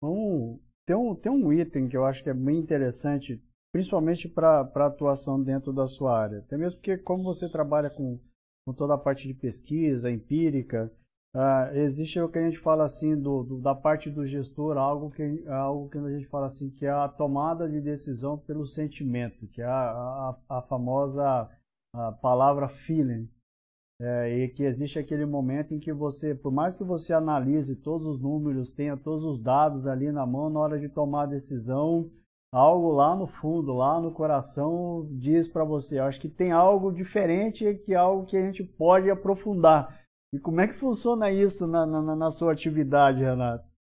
Um, 0.04 0.60
tem, 0.86 0.96
um, 0.96 1.16
tem 1.16 1.32
um 1.32 1.52
item 1.52 1.88
que 1.88 1.98
eu 1.98 2.06
acho 2.06 2.22
que 2.22 2.30
é 2.30 2.34
bem 2.34 2.58
interessante, 2.58 3.42
principalmente 3.72 4.28
para 4.28 4.60
a 4.60 4.86
atuação 4.86 5.42
dentro 5.42 5.74
da 5.74 5.88
sua 5.88 6.20
área. 6.20 6.40
Até 6.40 6.58
mesmo 6.58 6.80
porque, 6.80 6.98
como 6.98 7.24
você 7.24 7.50
trabalha 7.50 7.90
com 7.90 8.20
com 8.66 8.74
toda 8.74 8.96
a 8.96 8.98
parte 8.98 9.28
de 9.28 9.34
pesquisa 9.34 10.10
empírica, 10.10 10.92
uh, 11.36 11.76
existe 11.76 12.20
o 12.20 12.28
que 12.28 12.40
a 12.40 12.42
gente 12.42 12.58
fala 12.58 12.84
assim 12.84 13.16
do, 13.16 13.44
do, 13.44 13.62
da 13.62 13.76
parte 13.76 14.10
do 14.10 14.26
gestor, 14.26 14.78
algo 14.78 15.12
que, 15.12 15.44
algo 15.48 15.88
que 15.88 15.98
a 16.00 16.10
gente 16.10 16.28
fala 16.28 16.48
assim 16.48 16.72
que 16.72 16.86
é 16.86 16.90
a 16.90 17.08
tomada 17.08 17.70
de 17.70 17.80
decisão 17.80 18.38
pelo 18.38 18.66
sentimento, 18.66 19.48
que 19.48 19.62
é 19.62 19.66
a, 19.66 20.36
a, 20.50 20.58
a 20.58 20.62
famosa 20.64 21.50
a 21.94 22.12
palavra 22.12 22.68
feeling. 22.68 23.30
É, 23.98 24.38
e 24.38 24.50
que 24.50 24.64
existe 24.64 25.00
aquele 25.00 25.26
momento 25.26 25.74
em 25.74 25.80
que 25.80 25.94
você, 25.94 26.36
por 26.36 26.52
mais 26.52 26.76
que 26.76 26.84
você 26.84 27.14
analise 27.14 27.78
todos 27.78 28.06
os 28.06 28.20
números, 28.20 28.70
tenha 28.70 28.98
todos 28.98 29.24
os 29.24 29.40
dados 29.40 29.88
ali 29.88 30.12
na 30.12 30.26
mão, 30.26 30.50
na 30.50 30.60
hora 30.60 30.78
de 30.78 30.90
tomar 30.90 31.24
a 31.24 31.28
decisão, 31.28 32.12
algo 32.52 32.92
lá 32.92 33.16
no 33.16 33.28
fundo, 33.28 33.74
lá 33.74 34.00
no 34.00 34.12
coração, 34.12 35.08
diz 35.12 35.48
para 35.48 35.64
você. 35.64 36.00
Acho 36.00 36.20
que 36.20 36.30
tem 36.30 36.52
algo 36.52 36.92
diferente 36.92 37.76
que 37.86 37.94
é 37.94 37.98
algo 37.98 38.26
que 38.26 38.38
a 38.38 38.42
gente 38.42 38.64
pode 38.64 39.10
aprofundar. 39.10 40.02
E 40.34 40.40
como 40.40 40.62
é 40.62 40.68
que 40.68 40.74
funciona 40.74 41.32
isso 41.32 41.68
na, 41.68 41.86
na, 41.86 42.16
na 42.16 42.32
sua 42.32 42.52
atividade, 42.52 43.24
Renato? 43.24 43.76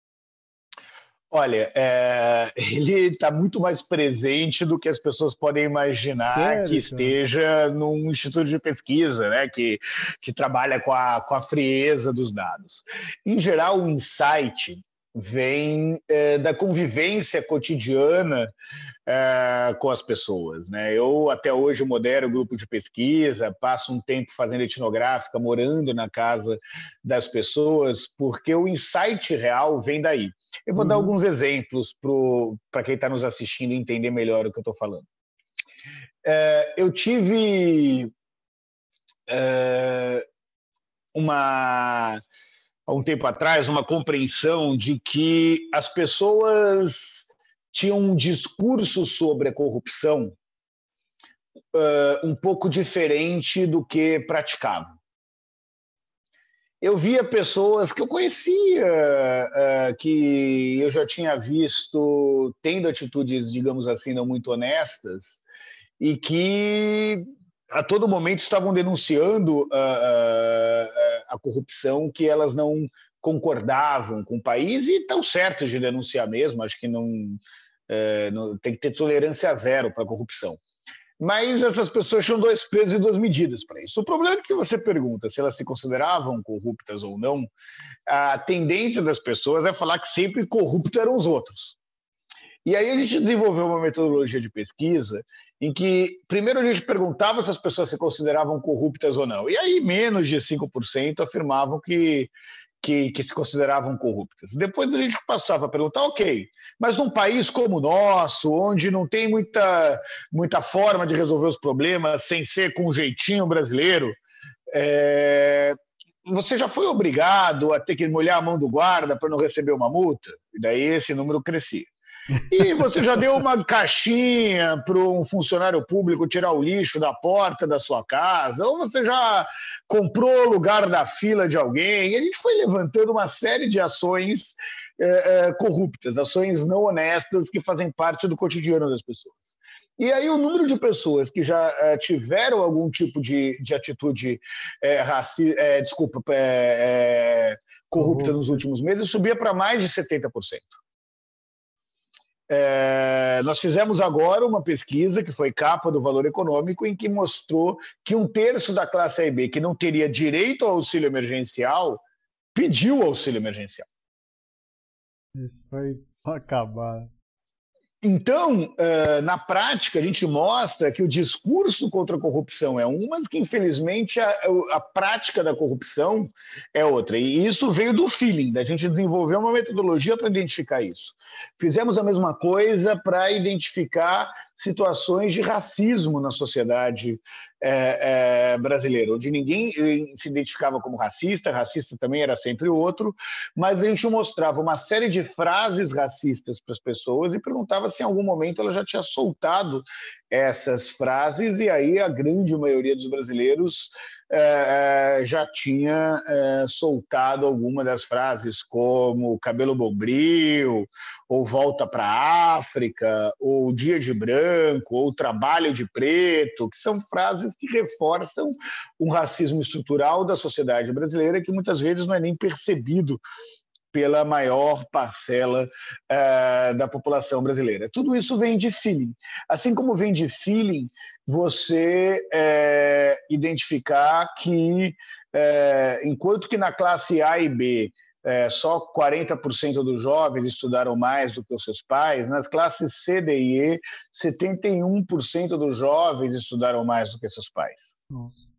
Olha, 1.35 1.73
é, 1.75 2.53
ele 2.57 3.07
está 3.07 3.31
muito 3.31 3.59
mais 3.59 3.81
presente 3.81 4.67
do 4.67 4.79
que 4.79 4.89
as 4.89 5.01
pessoas 5.01 5.35
podem 5.35 5.65
imaginar 5.65 6.35
Sério, 6.35 6.69
que 6.69 6.77
esteja 6.77 7.71
num 7.71 8.11
instituto 8.11 8.45
de 8.45 8.59
pesquisa, 8.59 9.31
né, 9.31 9.49
que, 9.49 9.79
que 10.21 10.33
trabalha 10.33 10.79
com 10.79 10.93
a, 10.93 11.23
com 11.23 11.35
a 11.35 11.41
frieza 11.41 12.13
dos 12.13 12.35
dados. 12.35 12.85
Em 13.25 13.39
geral, 13.39 13.81
o 13.81 13.89
insight 13.89 14.79
vem 15.15 16.01
é, 16.09 16.39
da 16.39 16.55
convivência 16.55 17.43
cotidiana 17.43 18.53
é, 19.07 19.77
com 19.79 19.91
as 19.91 20.01
pessoas. 20.01 20.71
Né? 20.71 20.95
Eu, 20.95 21.29
até 21.31 21.53
hoje, 21.53 21.85
modero 21.85 22.31
grupo 22.31 22.57
de 22.57 22.67
pesquisa, 22.67 23.55
passo 23.61 23.93
um 23.93 24.01
tempo 24.01 24.33
fazendo 24.33 24.63
etnográfica, 24.63 25.39
morando 25.39 25.93
na 25.93 26.09
casa 26.09 26.59
das 27.05 27.29
pessoas, 27.29 28.07
porque 28.17 28.55
o 28.55 28.67
insight 28.67 29.37
real 29.37 29.83
vem 29.83 30.01
daí. 30.01 30.31
Eu 30.67 30.75
vou 30.75 30.83
uhum. 30.83 30.89
dar 30.89 30.95
alguns 30.95 31.25
exemplos 31.25 31.95
para 32.71 32.83
quem 32.83 32.95
está 32.95 33.09
nos 33.09 33.25
assistindo 33.25 33.73
entender 33.73 34.11
melhor 34.11 34.47
o 34.47 34.53
que 34.53 34.59
eu 34.59 34.63
estou 34.63 34.77
falando. 34.77 35.07
É, 36.25 36.75
eu 36.79 36.91
tive 36.93 38.11
é, 39.29 40.27
uma 41.15 42.21
há 42.93 42.95
um 42.95 43.03
tempo 43.03 43.27
atrás, 43.27 43.69
uma 43.69 43.85
compreensão 43.85 44.77
de 44.77 45.01
que 45.01 45.69
as 45.73 45.93
pessoas 45.93 47.27
tinham 47.73 47.99
um 47.99 48.15
discurso 48.15 49.07
sobre 49.07 49.49
a 49.49 49.53
corrupção 49.53 50.33
uh, 51.75 52.27
um 52.27 52.35
pouco 52.35 52.69
diferente 52.69 53.67
do 53.67 53.85
que 53.85 54.21
praticavam. 54.21 54.93
Eu 56.83 56.97
via 56.97 57.23
pessoas 57.23 57.93
que 57.93 58.03
eu 58.03 58.09
conhecia, 58.09 58.85
uh, 58.85 59.97
que 59.97 60.81
eu 60.81 60.91
já 60.91 61.07
tinha 61.07 61.37
visto 61.37 62.55
tendo 62.61 62.89
atitudes, 62.89 63.51
digamos 63.51 63.89
assim, 63.89 64.13
não 64.13 64.27
muito 64.27 64.51
honestas, 64.51 65.41
e 65.99 66.17
que 66.17 67.25
a 67.71 67.83
todo 67.83 68.09
momento 68.09 68.41
estavam 68.41 68.75
denunciando 68.75 69.67
ah, 69.73 71.12
a, 71.33 71.39
corrupção 71.39 72.11
que 72.13 72.29
elas 72.29 72.55
não 72.55 72.87
concordavam 73.21 74.25
com 74.25 74.37
o 74.37 74.43
país 74.43 74.87
e 74.87 74.97
estão 74.97 75.23
certos 75.23 75.71
de 75.71 75.79
denunciar 75.79 76.29
mesmo. 76.29 76.63
Acho 76.63 76.79
que 76.79 76.89
não, 76.89 77.09
é, 77.89 78.31
não 78.31 78.59
tem 78.59 78.73
que 78.73 78.81
ter 78.81 78.91
tolerância 78.93 79.55
zero 79.55 79.93
para 79.93 80.05
a 80.05 80.07
corrupção. 80.07 80.57
Mas 81.21 81.63
essas 81.63 81.89
pessoas 81.89 82.25
tinham 82.25 82.41
dois 82.41 82.65
pesos 82.65 82.95
e 82.95 82.99
duas 82.99 83.17
medidas 83.17 83.65
para 83.65 83.81
isso. 83.81 84.01
O 84.01 84.05
problema 84.05 84.35
é 84.35 84.41
que, 84.41 84.49
se 84.49 84.55
você 84.55 84.77
pergunta 84.77 85.29
se 85.29 85.41
elas 85.41 85.57
se 85.57 85.65
consideravam 85.65 86.43
corruptas 86.43 87.05
ou 87.05 87.17
não, 87.17 87.47
a 88.09 88.37
tendência 88.39 89.01
das 89.01 89.21
pessoas 89.21 89.65
é 89.65 89.73
falar 89.73 90.01
que 90.01 90.09
sempre 90.09 90.45
corruptos 90.45 91.01
eram 91.01 91.15
os 91.15 91.25
outros. 91.25 91.77
E 92.65 92.77
aí 92.77 92.91
a 92.91 92.97
gente 92.97 93.21
desenvolveu 93.21 93.67
uma 93.67 93.81
metodologia 93.81 94.41
de 94.41 94.51
pesquisa 94.51 95.25
em 95.63 95.73
que 95.73 96.19
primeiro 96.27 96.59
a 96.59 96.65
gente 96.65 96.85
perguntava 96.85 97.43
se 97.45 97.49
as 97.49 97.57
pessoas 97.57 97.89
se 97.89 97.97
consideravam 97.97 98.61
corruptas 98.61 99.17
ou 99.17 99.29
não. 99.29 99.49
E 99.49 99.57
aí 99.57 99.81
menos 99.81 100.29
de 100.29 100.37
5% 100.37 101.21
afirmavam 101.21 101.81
que, 101.81 102.29
que, 102.83 103.13
que, 103.13 103.23
se 103.23 103.33
consideravam 103.33 103.97
corruptas. 103.97 104.51
Depois 104.57 104.93
a 104.93 104.99
gente 104.99 105.17
passava 105.25 105.67
a 105.67 105.69
perguntar, 105.69 106.03
ok, 106.03 106.49
mas 106.81 106.97
num 106.97 107.09
país 107.09 107.49
como 107.49 107.77
o 107.77 107.81
nosso, 107.81 108.53
onde 108.53 108.91
não 108.91 109.07
tem 109.07 109.29
muita, 109.29 110.03
muita 110.33 110.61
forma 110.61 111.07
de 111.07 111.15
resolver 111.15 111.47
os 111.47 111.61
problemas 111.61 112.25
sem 112.25 112.45
ser 112.45 112.75
com 112.75 112.89
um 112.89 112.93
jeitinho 112.93 113.47
brasileiro, 113.47 114.13
é, 114.75 115.77
você 116.27 116.57
já 116.57 116.67
foi 116.67 116.87
obrigado 116.87 117.73
a 117.73 117.79
ter 117.79 117.95
que 117.95 118.09
molhar 118.09 118.39
a 118.39 118.43
mão 118.43 118.59
do 118.59 118.69
guarda 118.69 119.17
para 119.17 119.29
não 119.29 119.39
receber 119.39 119.71
uma 119.71 119.89
multa? 119.89 120.29
E 120.53 120.61
daí 120.61 120.83
esse 120.83 121.15
número 121.15 121.41
crescia. 121.41 121.87
E 122.51 122.73
você 122.75 123.03
já 123.03 123.17
deu 123.17 123.37
uma 123.37 123.65
caixinha 123.65 124.81
para 124.87 124.99
um 124.99 125.25
funcionário 125.25 125.85
público 125.85 126.29
tirar 126.29 126.53
o 126.53 126.63
lixo 126.63 127.01
da 127.01 127.13
porta 127.13 127.67
da 127.67 127.79
sua 127.79 128.05
casa, 128.05 128.65
ou 128.65 128.79
você 128.79 129.05
já 129.05 129.47
comprou 129.89 130.47
o 130.47 130.51
lugar 130.51 130.89
da 130.89 131.05
fila 131.05 131.49
de 131.49 131.57
alguém. 131.57 132.13
E 132.13 132.17
a 132.17 132.23
gente 132.23 132.37
foi 132.37 132.55
levantando 132.55 133.11
uma 133.11 133.27
série 133.27 133.69
de 133.69 133.81
ações 133.81 134.55
é, 135.01 135.49
é, 135.49 135.55
corruptas, 135.55 136.17
ações 136.17 136.67
não 136.67 136.85
honestas 136.85 137.51
que 137.51 137.61
fazem 137.61 137.91
parte 137.91 138.29
do 138.29 138.37
cotidiano 138.37 138.89
das 138.89 139.03
pessoas. 139.03 139.35
E 139.99 140.13
aí 140.13 140.29
o 140.31 140.39
número 140.39 140.67
de 140.67 140.79
pessoas 140.79 141.29
que 141.29 141.43
já 141.43 141.75
é, 141.81 141.99
tiveram 141.99 142.63
algum 142.63 142.89
tipo 142.91 143.21
de, 143.21 143.59
de 143.61 143.75
atitude 143.75 144.41
raci 145.05 145.55
desculpa, 145.83 146.23
corrupta 147.91 148.33
nos 148.33 148.49
últimos 148.49 148.81
meses 148.81 149.11
subia 149.11 149.37
para 149.37 149.53
mais 149.53 149.83
de 149.83 149.89
70%. 149.89 150.31
É, 152.55 153.43
nós 153.45 153.59
fizemos 153.59 153.99
agora 153.99 154.45
uma 154.45 154.63
pesquisa 154.63 155.25
que 155.25 155.33
foi 155.33 155.51
capa 155.51 155.91
do 155.91 156.03
Valor 156.03 156.27
Econômico, 156.27 156.85
em 156.85 156.95
que 156.95 157.09
mostrou 157.09 157.79
que 158.05 158.15
um 158.15 158.29
terço 158.29 158.75
da 158.75 158.87
classe 158.87 159.23
A 159.23 159.25
e 159.25 159.31
B 159.31 159.49
que 159.49 159.59
não 159.59 159.75
teria 159.75 160.07
direito 160.07 160.67
ao 160.67 160.73
auxílio 160.73 161.07
emergencial 161.07 161.99
pediu 162.55 163.03
auxílio 163.03 163.39
emergencial. 163.39 163.89
Isso 165.35 165.67
foi 165.71 165.99
acabar. 166.27 167.09
Então, 168.05 168.75
na 169.23 169.39
prática, 169.39 170.01
a 170.01 170.03
gente 170.03 170.27
mostra 170.27 170.91
que 170.91 171.05
o 171.05 171.09
discurso 171.09 171.89
contra 171.89 172.17
a 172.17 172.21
corrupção 172.21 172.81
é 172.81 172.85
um, 172.85 173.07
mas 173.09 173.29
que, 173.29 173.39
infelizmente, 173.39 174.19
a, 174.19 174.29
a, 174.73 174.81
prática 174.81 175.45
da 175.45 175.55
corrupção 175.55 176.29
é 176.75 176.85
outra. 176.85 177.17
E 177.17 177.47
isso 177.47 177.71
veio 177.71 177.93
do 177.93 178.09
feeling, 178.09 178.53
da 178.53 178.65
gente 178.65 178.89
desenvolver 178.89 179.37
uma 179.37 179.53
metodologia 179.53 180.17
para 180.17 180.29
identificar 180.29 180.83
isso. 180.83 181.15
Fizemos 181.61 181.97
a 181.97 182.03
mesma 182.03 182.35
coisa 182.35 182.97
para 182.97 183.31
identificar 183.31 184.29
situações 184.63 185.33
de 185.33 185.41
racismo 185.41 186.21
na 186.21 186.31
sociedade 186.31 187.21
é, 187.63 188.53
é, 188.53 188.59
brasileira, 188.59 189.15
onde 189.15 189.31
ninguém 189.31 189.69
eh, 189.69 190.13
se 190.17 190.29
identificava 190.29 190.81
como 190.81 190.97
racista, 190.97 191.53
racista 191.53 191.97
também 191.99 192.23
era 192.23 192.35
sempre 192.35 192.69
outro, 192.69 193.15
mas 193.57 193.83
a 193.83 193.89
gente 193.89 194.07
mostrava 194.09 194.61
uma 194.61 194.77
série 194.77 195.09
de 195.09 195.23
frases 195.23 195.93
racistas 195.93 196.61
para 196.61 196.73
as 196.73 196.81
pessoas 196.81 197.35
e 197.35 197.41
perguntava 197.41 197.89
se 197.89 198.03
em 198.03 198.07
algum 198.07 198.23
momento 198.23 198.61
ela 198.61 198.73
já 198.73 198.85
tinha 198.85 199.03
soltado 199.03 199.83
essas 200.33 200.89
frases, 200.89 201.59
e 201.59 201.69
aí 201.69 201.99
a 201.99 202.09
grande 202.09 202.57
maioria 202.57 202.95
dos 202.97 203.07
brasileiros 203.07 203.91
é, 204.33 205.19
uh, 205.21 205.25
já 205.27 205.47
tinha 205.47 206.23
uh, 206.27 206.67
soltado 206.67 207.45
alguma 207.45 207.85
das 207.85 208.05
frases, 208.05 208.63
como 208.63 209.39
cabelo 209.39 209.75
bombril, 209.75 210.89
ou 211.29 211.45
volta 211.45 211.87
para 211.87 212.07
a 212.07 212.57
África, 212.57 213.31
ou 213.39 213.75
dia 213.75 214.01
de 214.01 214.15
branco, 214.15 214.97
ou 214.97 215.15
trabalho 215.15 215.71
de 215.71 215.87
preto, 215.93 216.71
que 216.71 216.79
são 216.79 216.99
frases 216.99 217.55
que 217.55 217.67
reforçam 217.67 218.53
um 218.99 219.11
racismo 219.11 219.61
estrutural 219.61 220.25
da 220.25 220.35
sociedade 220.35 220.91
brasileira 220.95 221.43
que 221.43 221.53
muitas 221.53 221.79
vezes 221.79 222.07
não 222.07 222.15
é 222.15 222.21
nem 222.21 222.35
percebido 222.35 223.21
pela 223.93 224.25
maior 224.25 224.85
parcela 224.91 225.65
uh, 225.65 226.77
da 226.77 226.89
população 226.89 227.43
brasileira. 227.43 227.91
Tudo 227.93 228.17
isso 228.17 228.37
vem 228.39 228.57
de 228.57 228.71
feeling. 228.73 229.15
Assim 229.49 229.75
como 229.75 229.95
vem 229.95 230.13
de 230.13 230.29
feeling, 230.29 230.89
você 231.27 232.27
é, 232.33 233.19
identificar 233.31 234.27
que, 234.39 234.95
é, 235.33 236.01
enquanto 236.05 236.49
que 236.49 236.57
na 236.57 236.73
classe 236.73 237.21
A 237.23 237.39
e 237.39 237.49
B 237.49 237.93
é, 238.25 238.49
só 238.49 238.81
40% 238.93 239.83
dos 239.85 240.03
jovens 240.03 240.47
estudaram 240.47 240.97
mais 240.97 241.35
do 241.35 241.45
que 241.45 241.55
os 241.55 241.65
seus 241.65 241.83
pais, 241.83 242.29
nas 242.29 242.47
classes 242.47 243.03
C, 243.05 243.21
D 243.21 243.37
e 243.37 243.75
E, 243.75 243.81
71% 244.15 245.49
dos 245.59 245.79
jovens 245.79 246.35
estudaram 246.35 246.85
mais 246.85 247.11
do 247.11 247.19
que 247.19 247.29
seus 247.29 247.51
pais. 247.51 247.95
Nossa. 248.09 248.52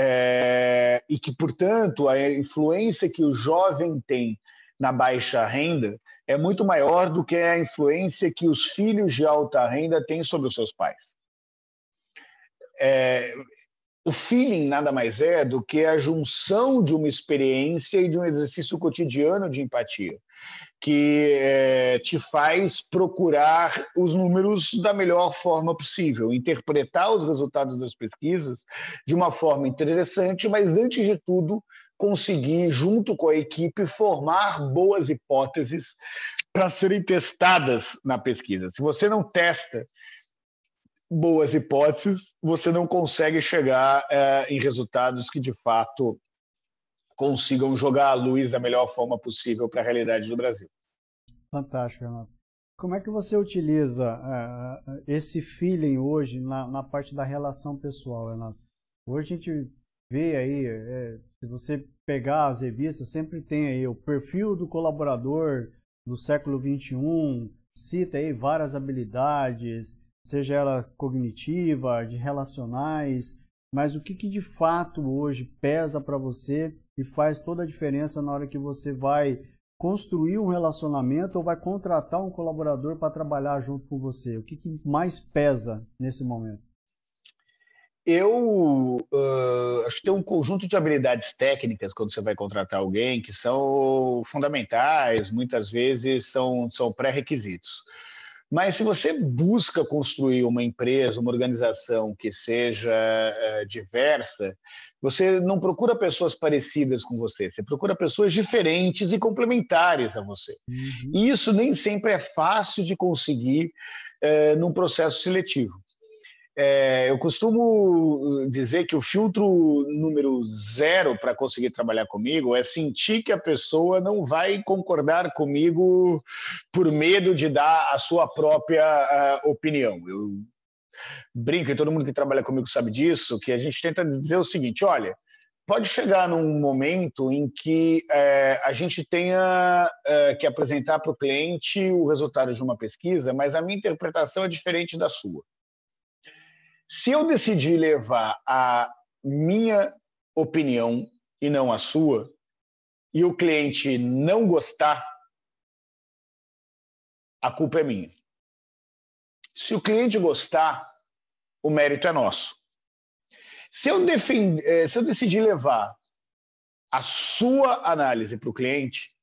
É, 0.00 1.02
e 1.08 1.18
que, 1.18 1.34
portanto, 1.34 2.08
a 2.08 2.30
influência 2.30 3.10
que 3.10 3.24
o 3.24 3.34
jovem 3.34 4.00
tem 4.06 4.38
na 4.78 4.92
baixa 4.92 5.44
renda 5.44 6.00
é 6.24 6.36
muito 6.36 6.64
maior 6.64 7.10
do 7.10 7.24
que 7.24 7.34
a 7.34 7.58
influência 7.58 8.32
que 8.32 8.48
os 8.48 8.66
filhos 8.66 9.12
de 9.12 9.26
alta 9.26 9.66
renda 9.66 10.04
têm 10.06 10.22
sobre 10.22 10.46
os 10.46 10.54
seus 10.54 10.72
pais. 10.72 11.16
É, 12.80 13.34
o 14.04 14.12
feeling 14.12 14.68
nada 14.68 14.92
mais 14.92 15.20
é 15.20 15.44
do 15.44 15.60
que 15.60 15.84
a 15.84 15.98
junção 15.98 16.80
de 16.80 16.94
uma 16.94 17.08
experiência 17.08 18.00
e 18.00 18.08
de 18.08 18.16
um 18.16 18.24
exercício 18.24 18.78
cotidiano 18.78 19.50
de 19.50 19.62
empatia, 19.62 20.16
que 20.80 21.32
é, 21.38 21.98
te 21.98 22.18
faz 22.18 22.80
procurar 22.80 23.84
os 23.96 24.14
números 24.14 24.70
da 24.80 24.92
melhor 24.92 25.34
forma 25.34 25.76
possível, 25.76 26.32
interpretar 26.32 27.12
os 27.12 27.24
resultados 27.24 27.78
das 27.78 27.94
pesquisas 27.94 28.64
de 29.06 29.14
uma 29.14 29.32
forma 29.32 29.66
interessante, 29.66 30.48
mas 30.48 30.76
antes 30.76 31.04
de 31.04 31.18
tudo, 31.26 31.62
conseguir, 31.96 32.70
junto 32.70 33.16
com 33.16 33.28
a 33.28 33.36
equipe, 33.36 33.84
formar 33.84 34.60
boas 34.72 35.08
hipóteses 35.08 35.96
para 36.52 36.70
serem 36.70 37.02
testadas 37.02 37.98
na 38.04 38.16
pesquisa. 38.16 38.70
Se 38.70 38.80
você 38.80 39.08
não 39.08 39.24
testa 39.24 39.84
boas 41.10 41.54
hipóteses, 41.54 42.34
você 42.40 42.70
não 42.70 42.86
consegue 42.86 43.40
chegar 43.40 44.06
é, 44.10 44.46
em 44.48 44.60
resultados 44.60 45.28
que 45.28 45.40
de 45.40 45.52
fato 45.60 46.20
consigam 47.18 47.76
jogar 47.76 48.10
a 48.10 48.14
luz 48.14 48.52
da 48.52 48.60
melhor 48.60 48.86
forma 48.86 49.18
possível 49.18 49.68
para 49.68 49.80
a 49.80 49.84
realidade 49.84 50.28
do 50.28 50.36
Brasil. 50.36 50.68
Fantástico, 51.52 52.04
Renato. 52.04 52.30
Como 52.78 52.94
é 52.94 53.00
que 53.00 53.10
você 53.10 53.36
utiliza 53.36 54.14
uh, 54.16 55.02
esse 55.04 55.42
feeling 55.42 55.98
hoje 55.98 56.38
na, 56.38 56.68
na, 56.68 56.80
parte 56.80 57.16
da 57.16 57.24
relação 57.24 57.76
pessoal, 57.76 58.30
Renato? 58.30 58.56
Hoje 59.04 59.34
a 59.34 59.36
gente 59.36 59.72
vê 60.12 60.36
aí, 60.36 60.66
é, 60.66 61.18
se 61.40 61.48
você 61.48 61.84
pegar 62.06 62.46
as 62.46 62.60
revistas, 62.60 63.08
sempre 63.08 63.42
tem 63.42 63.66
aí 63.66 63.88
o 63.88 63.96
perfil 63.96 64.54
do 64.54 64.68
colaborador 64.68 65.72
do 66.06 66.16
século 66.16 66.60
XXI, 66.60 67.52
cita 67.76 68.18
aí 68.18 68.32
várias 68.32 68.76
habilidades, 68.76 70.00
seja 70.24 70.54
ela 70.54 70.84
cognitiva, 70.96 72.04
de 72.04 72.16
relacionais, 72.16 73.40
mas 73.74 73.96
o 73.96 74.02
que, 74.02 74.14
que 74.14 74.28
de 74.28 74.40
fato 74.40 75.02
hoje 75.10 75.44
pesa 75.60 76.00
para 76.00 76.16
você 76.16 76.78
e 76.98 77.04
faz 77.04 77.38
toda 77.38 77.62
a 77.62 77.66
diferença 77.66 78.20
na 78.20 78.32
hora 78.32 78.46
que 78.46 78.58
você 78.58 78.92
vai 78.92 79.40
construir 79.78 80.38
um 80.38 80.48
relacionamento 80.48 81.38
ou 81.38 81.44
vai 81.44 81.56
contratar 81.56 82.20
um 82.20 82.30
colaborador 82.30 82.96
para 82.96 83.12
trabalhar 83.12 83.60
junto 83.60 83.86
com 83.86 83.98
você? 83.98 84.36
O 84.36 84.42
que, 84.42 84.56
que 84.56 84.80
mais 84.84 85.20
pesa 85.20 85.86
nesse 85.98 86.24
momento? 86.24 86.66
Eu 88.04 88.96
uh, 89.12 89.86
acho 89.86 89.96
que 89.96 90.02
tem 90.02 90.12
um 90.12 90.22
conjunto 90.22 90.66
de 90.66 90.76
habilidades 90.76 91.36
técnicas 91.36 91.92
quando 91.92 92.12
você 92.12 92.20
vai 92.20 92.34
contratar 92.34 92.80
alguém 92.80 93.22
que 93.22 93.32
são 93.32 94.22
fundamentais, 94.24 95.30
muitas 95.30 95.70
vezes 95.70 96.26
são, 96.26 96.68
são 96.70 96.92
pré-requisitos. 96.92 97.82
Mas 98.50 98.76
se 98.76 98.82
você 98.82 99.12
busca 99.12 99.84
construir 99.84 100.44
uma 100.44 100.62
empresa, 100.62 101.20
uma 101.20 101.30
organização 101.30 102.14
que 102.18 102.32
seja 102.32 102.90
uh, 102.90 103.66
diversa, 103.66 104.56
você 105.02 105.38
não 105.38 105.60
procura 105.60 105.94
pessoas 105.94 106.34
parecidas 106.34 107.04
com 107.04 107.18
você, 107.18 107.50
você 107.50 107.62
procura 107.62 107.94
pessoas 107.94 108.32
diferentes 108.32 109.12
e 109.12 109.18
complementares 109.18 110.16
a 110.16 110.22
você. 110.22 110.56
Uhum. 110.68 111.10
E 111.14 111.28
isso 111.28 111.52
nem 111.52 111.74
sempre 111.74 112.12
é 112.12 112.18
fácil 112.18 112.82
de 112.84 112.96
conseguir 112.96 113.70
uh, 114.24 114.58
num 114.58 114.72
processo 114.72 115.22
seletivo. 115.22 115.74
É, 116.60 117.08
eu 117.08 117.16
costumo 117.18 118.44
dizer 118.50 118.84
que 118.84 118.96
o 118.96 119.00
filtro 119.00 119.46
número 119.88 120.42
zero 120.44 121.16
para 121.16 121.32
conseguir 121.32 121.70
trabalhar 121.70 122.04
comigo 122.04 122.56
é 122.56 122.64
sentir 122.64 123.22
que 123.22 123.30
a 123.30 123.38
pessoa 123.38 124.00
não 124.00 124.24
vai 124.24 124.60
concordar 124.64 125.32
comigo 125.34 126.20
por 126.72 126.90
medo 126.90 127.32
de 127.32 127.48
dar 127.48 127.92
a 127.92 127.98
sua 127.98 128.26
própria 128.26 129.40
uh, 129.44 129.48
opinião. 129.48 130.02
Eu 130.08 130.32
brinco, 131.32 131.70
e 131.70 131.76
todo 131.76 131.92
mundo 131.92 132.04
que 132.04 132.12
trabalha 132.12 132.42
comigo 132.42 132.66
sabe 132.66 132.90
disso, 132.90 133.38
que 133.38 133.52
a 133.52 133.58
gente 133.58 133.80
tenta 133.80 134.04
dizer 134.04 134.36
o 134.36 134.42
seguinte: 134.42 134.84
olha, 134.84 135.16
pode 135.64 135.88
chegar 135.88 136.28
num 136.28 136.58
momento 136.58 137.30
em 137.30 137.48
que 137.48 138.04
é, 138.10 138.60
a 138.64 138.72
gente 138.72 139.06
tenha 139.08 139.88
é, 140.04 140.34
que 140.34 140.44
apresentar 140.44 140.98
para 140.98 141.12
o 141.12 141.16
cliente 141.16 141.88
o 141.88 142.08
resultado 142.08 142.52
de 142.52 142.60
uma 142.60 142.76
pesquisa, 142.76 143.32
mas 143.32 143.54
a 143.54 143.62
minha 143.62 143.78
interpretação 143.78 144.42
é 144.42 144.48
diferente 144.48 144.98
da 144.98 145.08
sua. 145.08 145.44
Se 146.88 147.10
eu 147.10 147.26
decidir 147.26 147.76
levar 147.76 148.40
a 148.46 148.92
minha 149.22 149.94
opinião 150.34 151.10
e 151.40 151.50
não 151.50 151.70
a 151.70 151.78
sua, 151.78 152.32
e 153.12 153.24
o 153.24 153.36
cliente 153.36 153.98
não 153.98 154.46
gostar, 154.48 155.06
a 157.42 157.52
culpa 157.52 157.80
é 157.80 157.84
minha. 157.84 158.14
Se 159.54 159.74
o 159.74 159.80
cliente 159.80 160.18
gostar, 160.18 160.88
o 161.62 161.68
mérito 161.68 162.08
é 162.08 162.12
nosso. 162.12 162.56
Se 163.70 163.90
eu, 163.90 164.06
defend... 164.06 164.60
Eh, 164.64 164.88
se 164.88 164.98
eu 164.98 165.04
decidir 165.04 165.42
levar 165.42 165.94
a 166.90 167.02
sua 167.02 167.90
análise 167.90 168.38
para 168.38 168.48
o 168.48 168.54
cliente 168.54 169.14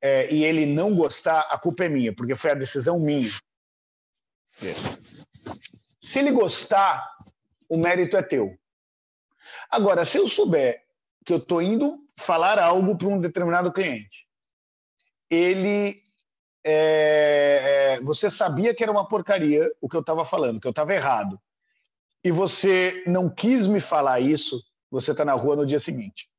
é, 0.00 0.32
e 0.32 0.44
ele 0.44 0.66
não 0.66 0.94
gostar, 0.94 1.40
a 1.50 1.58
culpa 1.58 1.84
é 1.84 1.88
minha, 1.88 2.14
porque 2.14 2.34
foi 2.34 2.52
a 2.52 2.54
decisão 2.54 2.98
minha. 2.98 3.30
Se 6.04 6.18
ele 6.18 6.32
gostar, 6.32 7.16
o 7.66 7.78
mérito 7.78 8.14
é 8.14 8.22
teu. 8.22 8.58
Agora, 9.70 10.04
se 10.04 10.18
eu 10.18 10.28
souber 10.28 10.84
que 11.24 11.32
eu 11.32 11.38
estou 11.38 11.62
indo 11.62 11.98
falar 12.14 12.58
algo 12.58 12.96
para 12.96 13.08
um 13.08 13.18
determinado 13.18 13.72
cliente, 13.72 14.28
ele. 15.30 16.02
É, 16.66 17.96
é, 17.98 18.00
você 18.02 18.30
sabia 18.30 18.74
que 18.74 18.82
era 18.82 18.90
uma 18.90 19.06
porcaria 19.06 19.70
o 19.82 19.88
que 19.88 19.96
eu 19.96 20.00
estava 20.00 20.24
falando, 20.24 20.58
que 20.60 20.66
eu 20.66 20.70
estava 20.70 20.94
errado, 20.94 21.38
e 22.22 22.30
você 22.30 23.04
não 23.06 23.28
quis 23.28 23.66
me 23.66 23.80
falar 23.80 24.20
isso, 24.20 24.62
você 24.90 25.10
está 25.10 25.26
na 25.26 25.34
rua 25.34 25.56
no 25.56 25.66
dia 25.66 25.78
seguinte. 25.78 26.30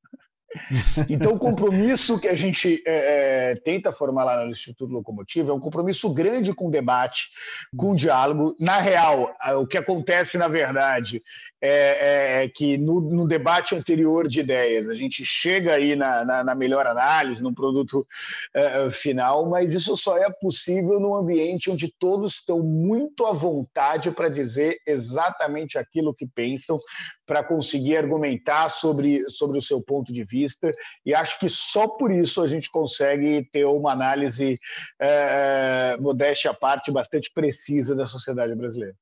Então, 1.10 1.34
o 1.34 1.40
compromisso 1.40 2.20
que 2.20 2.28
a 2.28 2.36
gente 2.36 2.82
é, 2.86 3.52
é, 3.52 3.54
tenta 3.56 3.92
formar 3.92 4.24
lá 4.24 4.44
no 4.44 4.50
Instituto 4.50 4.92
Locomotivo 4.92 5.52
é 5.52 5.54
um 5.54 5.60
compromisso 5.60 6.14
grande 6.14 6.54
com 6.54 6.68
o 6.68 6.72
debate, 6.72 7.30
com 7.76 7.96
diálogo. 7.96 8.56
Na 8.60 8.80
real, 8.80 9.36
o 9.58 9.68
que 9.68 9.78
acontece, 9.78 10.38
na 10.38 10.48
verdade, 10.48 11.22
é, 11.66 12.42
é, 12.42 12.44
é 12.44 12.50
que 12.50 12.78
no, 12.78 13.02
no, 13.02 13.28
debate 13.28 13.74
anterior 13.74 14.28
de 14.28 14.40
ideias 14.40 14.88
a 14.88 14.94
gente 14.94 15.26
chega 15.26 15.74
aí 15.74 15.96
na, 15.96 16.24
na, 16.24 16.44
na 16.44 16.56
melhor 16.56 16.86
análise, 16.86 17.42
no 17.42 17.54
produto 17.54 18.06
é, 18.54 18.90
final, 18.92 19.50
mas 19.50 19.74
isso 19.74 19.98
só 19.98 20.18
é 20.18 20.30
possível 20.30 21.00
num 21.00 21.16
ambiente 21.16 21.72
onde 21.72 21.92
todos 21.98 22.34
estão 22.34 22.62
muito 22.62 23.26
à 23.26 23.34
vontade 23.34 24.12
para 24.12 24.30
dizer 24.30 24.78
exatamente 24.86 25.78
aquilo 25.78 26.14
que 26.14 26.28
pensam, 26.28 26.80
para 27.26 27.44
conseguir 27.44 27.98
argumentar 27.98 28.70
sobre, 28.70 29.28
sobre 29.30 29.58
o 29.58 29.62
seu 29.62 29.82
ponto 29.82 30.14
de 30.14 30.24
vista, 30.24 30.72
e 31.04 31.16
acho 31.16 31.40
que 31.40 31.50
só 31.50 31.88
por 31.88 32.12
isso 32.12 32.42
a 32.42 32.48
gente 32.48 32.70
consegue 32.70 33.50
ter 33.52 33.66
uma 33.66 33.92
análise, 33.92 34.60
é, 35.02 35.98
modéstia 36.00 36.52
à 36.52 36.54
parte, 36.54 36.92
bastante 36.92 37.32
precisa 37.34 37.96
da 37.96 38.06
sociedade 38.06 38.54
brasileira. 38.54 38.96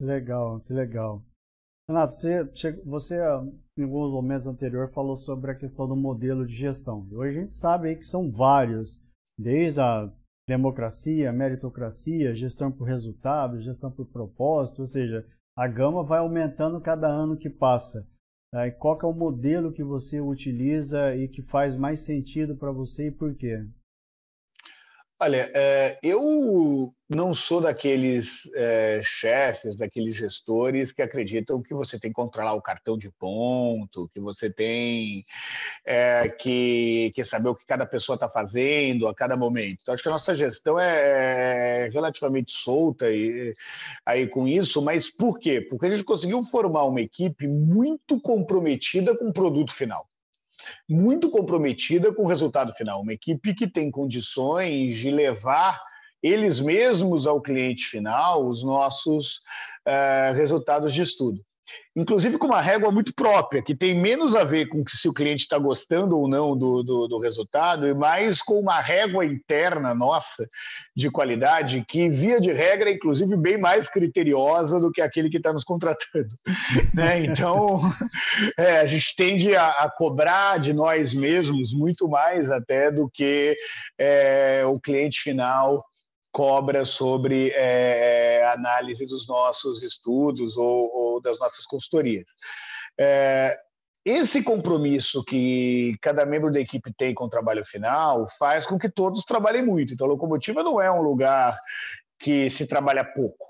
Legal, 0.00 0.60
que 0.60 0.72
legal. 0.72 1.22
Renato, 1.88 2.12
você, 2.12 2.44
você 2.84 3.16
em 3.76 3.82
alguns 3.82 4.12
momentos 4.12 4.46
anteriores 4.46 4.94
falou 4.94 5.16
sobre 5.16 5.50
a 5.50 5.54
questão 5.54 5.88
do 5.88 5.96
modelo 5.96 6.46
de 6.46 6.54
gestão. 6.54 7.06
Hoje 7.12 7.36
a 7.36 7.40
gente 7.40 7.52
sabe 7.52 7.88
aí 7.88 7.96
que 7.96 8.04
são 8.04 8.30
vários, 8.30 9.04
desde 9.38 9.80
a 9.80 10.10
democracia, 10.48 11.32
meritocracia, 11.32 12.34
gestão 12.34 12.70
por 12.70 12.84
resultado, 12.84 13.60
gestão 13.60 13.90
por 13.90 14.06
propósito, 14.06 14.80
ou 14.80 14.86
seja, 14.86 15.26
a 15.56 15.66
gama 15.66 16.02
vai 16.02 16.20
aumentando 16.20 16.80
cada 16.80 17.08
ano 17.08 17.36
que 17.36 17.50
passa. 17.50 18.08
Né? 18.52 18.70
Qual 18.70 18.98
é 19.02 19.06
o 19.06 19.12
modelo 19.12 19.72
que 19.72 19.82
você 19.82 20.20
utiliza 20.20 21.14
e 21.16 21.28
que 21.28 21.42
faz 21.42 21.74
mais 21.74 22.00
sentido 22.00 22.56
para 22.56 22.70
você 22.70 23.08
e 23.08 23.10
por 23.10 23.34
quê? 23.34 23.66
Olha, 25.24 25.48
é, 25.54 26.00
eu 26.02 26.92
não 27.08 27.32
sou 27.32 27.60
daqueles 27.60 28.52
é, 28.56 29.00
chefes, 29.04 29.76
daqueles 29.76 30.16
gestores 30.16 30.90
que 30.90 31.00
acreditam 31.00 31.62
que 31.62 31.72
você 31.72 31.96
tem 31.96 32.10
que 32.10 32.16
controlar 32.16 32.54
o 32.54 32.60
cartão 32.60 32.98
de 32.98 33.08
ponto, 33.08 34.08
que 34.12 34.18
você 34.18 34.52
tem 34.52 35.24
é, 35.86 36.28
que, 36.28 37.12
que 37.14 37.22
saber 37.22 37.50
o 37.50 37.54
que 37.54 37.64
cada 37.64 37.86
pessoa 37.86 38.16
está 38.16 38.28
fazendo 38.28 39.06
a 39.06 39.14
cada 39.14 39.36
momento. 39.36 39.78
Então, 39.82 39.94
acho 39.94 40.02
que 40.02 40.08
a 40.08 40.12
nossa 40.12 40.34
gestão 40.34 40.76
é, 40.76 41.84
é 41.84 41.88
relativamente 41.92 42.50
solta 42.50 43.08
e, 43.08 43.54
aí 44.04 44.26
com 44.26 44.48
isso, 44.48 44.82
mas 44.82 45.08
por 45.08 45.38
quê? 45.38 45.60
Porque 45.60 45.86
a 45.86 45.90
gente 45.90 46.02
conseguiu 46.02 46.42
formar 46.42 46.82
uma 46.86 47.00
equipe 47.00 47.46
muito 47.46 48.20
comprometida 48.20 49.16
com 49.16 49.28
o 49.28 49.32
produto 49.32 49.72
final 49.72 50.11
muito 50.88 51.30
comprometida 51.30 52.12
com 52.12 52.24
o 52.24 52.28
resultado 52.28 52.72
final. 52.74 53.02
Uma 53.02 53.12
equipe 53.12 53.54
que 53.54 53.66
tem 53.66 53.90
condições 53.90 54.96
de 54.96 55.10
levar 55.10 55.80
eles 56.22 56.60
mesmos 56.60 57.26
ao 57.26 57.40
cliente 57.40 57.84
final 57.84 58.46
os 58.46 58.62
nossos 58.62 59.38
uh, 59.86 60.34
resultados 60.34 60.94
de 60.94 61.02
estudo 61.02 61.44
inclusive 61.94 62.38
com 62.38 62.46
uma 62.46 62.60
régua 62.60 62.90
muito 62.90 63.14
própria, 63.14 63.62
que 63.62 63.74
tem 63.74 63.94
menos 63.94 64.34
a 64.34 64.44
ver 64.44 64.66
com 64.66 64.82
se 64.88 65.08
o 65.08 65.12
cliente 65.12 65.42
está 65.42 65.58
gostando 65.58 66.18
ou 66.18 66.26
não 66.26 66.56
do, 66.56 66.82
do, 66.82 67.06
do, 67.06 67.18
resultado, 67.18 67.86
e 67.86 67.94
mais 67.94 68.40
com 68.40 68.58
uma 68.58 68.80
régua 68.80 69.24
interna 69.26 69.94
nossa 69.94 70.48
de 70.96 71.10
qualidade, 71.10 71.84
que, 71.86 72.08
via 72.08 72.40
de 72.40 72.52
regra, 72.52 72.90
é 72.90 72.94
inclusive 72.94 73.36
bem 73.36 73.58
mais 73.58 73.88
criteriosa 73.88 74.80
do 74.80 74.90
que 74.90 75.02
aquele 75.02 75.28
que 75.28 75.36
está 75.36 75.52
nos 75.52 75.64
contratando. 75.64 76.34
né? 76.94 77.24
Então, 77.24 77.80
é, 78.58 78.80
a 78.80 78.86
gente 78.86 79.14
tende 79.14 79.54
a, 79.54 79.68
a, 79.68 79.90
cobrar 79.90 80.58
de 80.58 80.72
nós 80.72 81.12
mesmos 81.14 81.74
muito 81.74 82.08
mais 82.08 82.50
até 82.50 82.90
do 82.90 83.08
que 83.08 83.54
é, 83.98 84.64
o 84.66 84.80
cliente 84.80 85.20
final 85.20 85.78
cobra 86.32 86.84
sobre 86.84 87.50
é, 87.54 88.44
análise 88.54 89.06
dos 89.06 89.28
nossos 89.28 89.82
estudos 89.82 90.56
ou, 90.56 90.90
ou 90.92 91.20
das 91.20 91.38
nossas 91.38 91.66
consultorias. 91.66 92.26
É, 92.98 93.56
esse 94.04 94.42
compromisso 94.42 95.22
que 95.22 95.96
cada 96.00 96.26
membro 96.26 96.50
da 96.50 96.58
equipe 96.58 96.92
tem 96.96 97.14
com 97.14 97.24
o 97.24 97.30
trabalho 97.30 97.64
final 97.64 98.26
faz 98.38 98.66
com 98.66 98.78
que 98.78 98.88
todos 98.90 99.24
trabalhem 99.24 99.64
muito. 99.64 99.94
Então, 99.94 100.06
a 100.06 100.10
locomotiva 100.10 100.62
não 100.62 100.80
é 100.80 100.90
um 100.90 101.02
lugar 101.02 101.56
que 102.18 102.48
se 102.50 102.66
trabalha 102.66 103.04
pouco. 103.04 103.46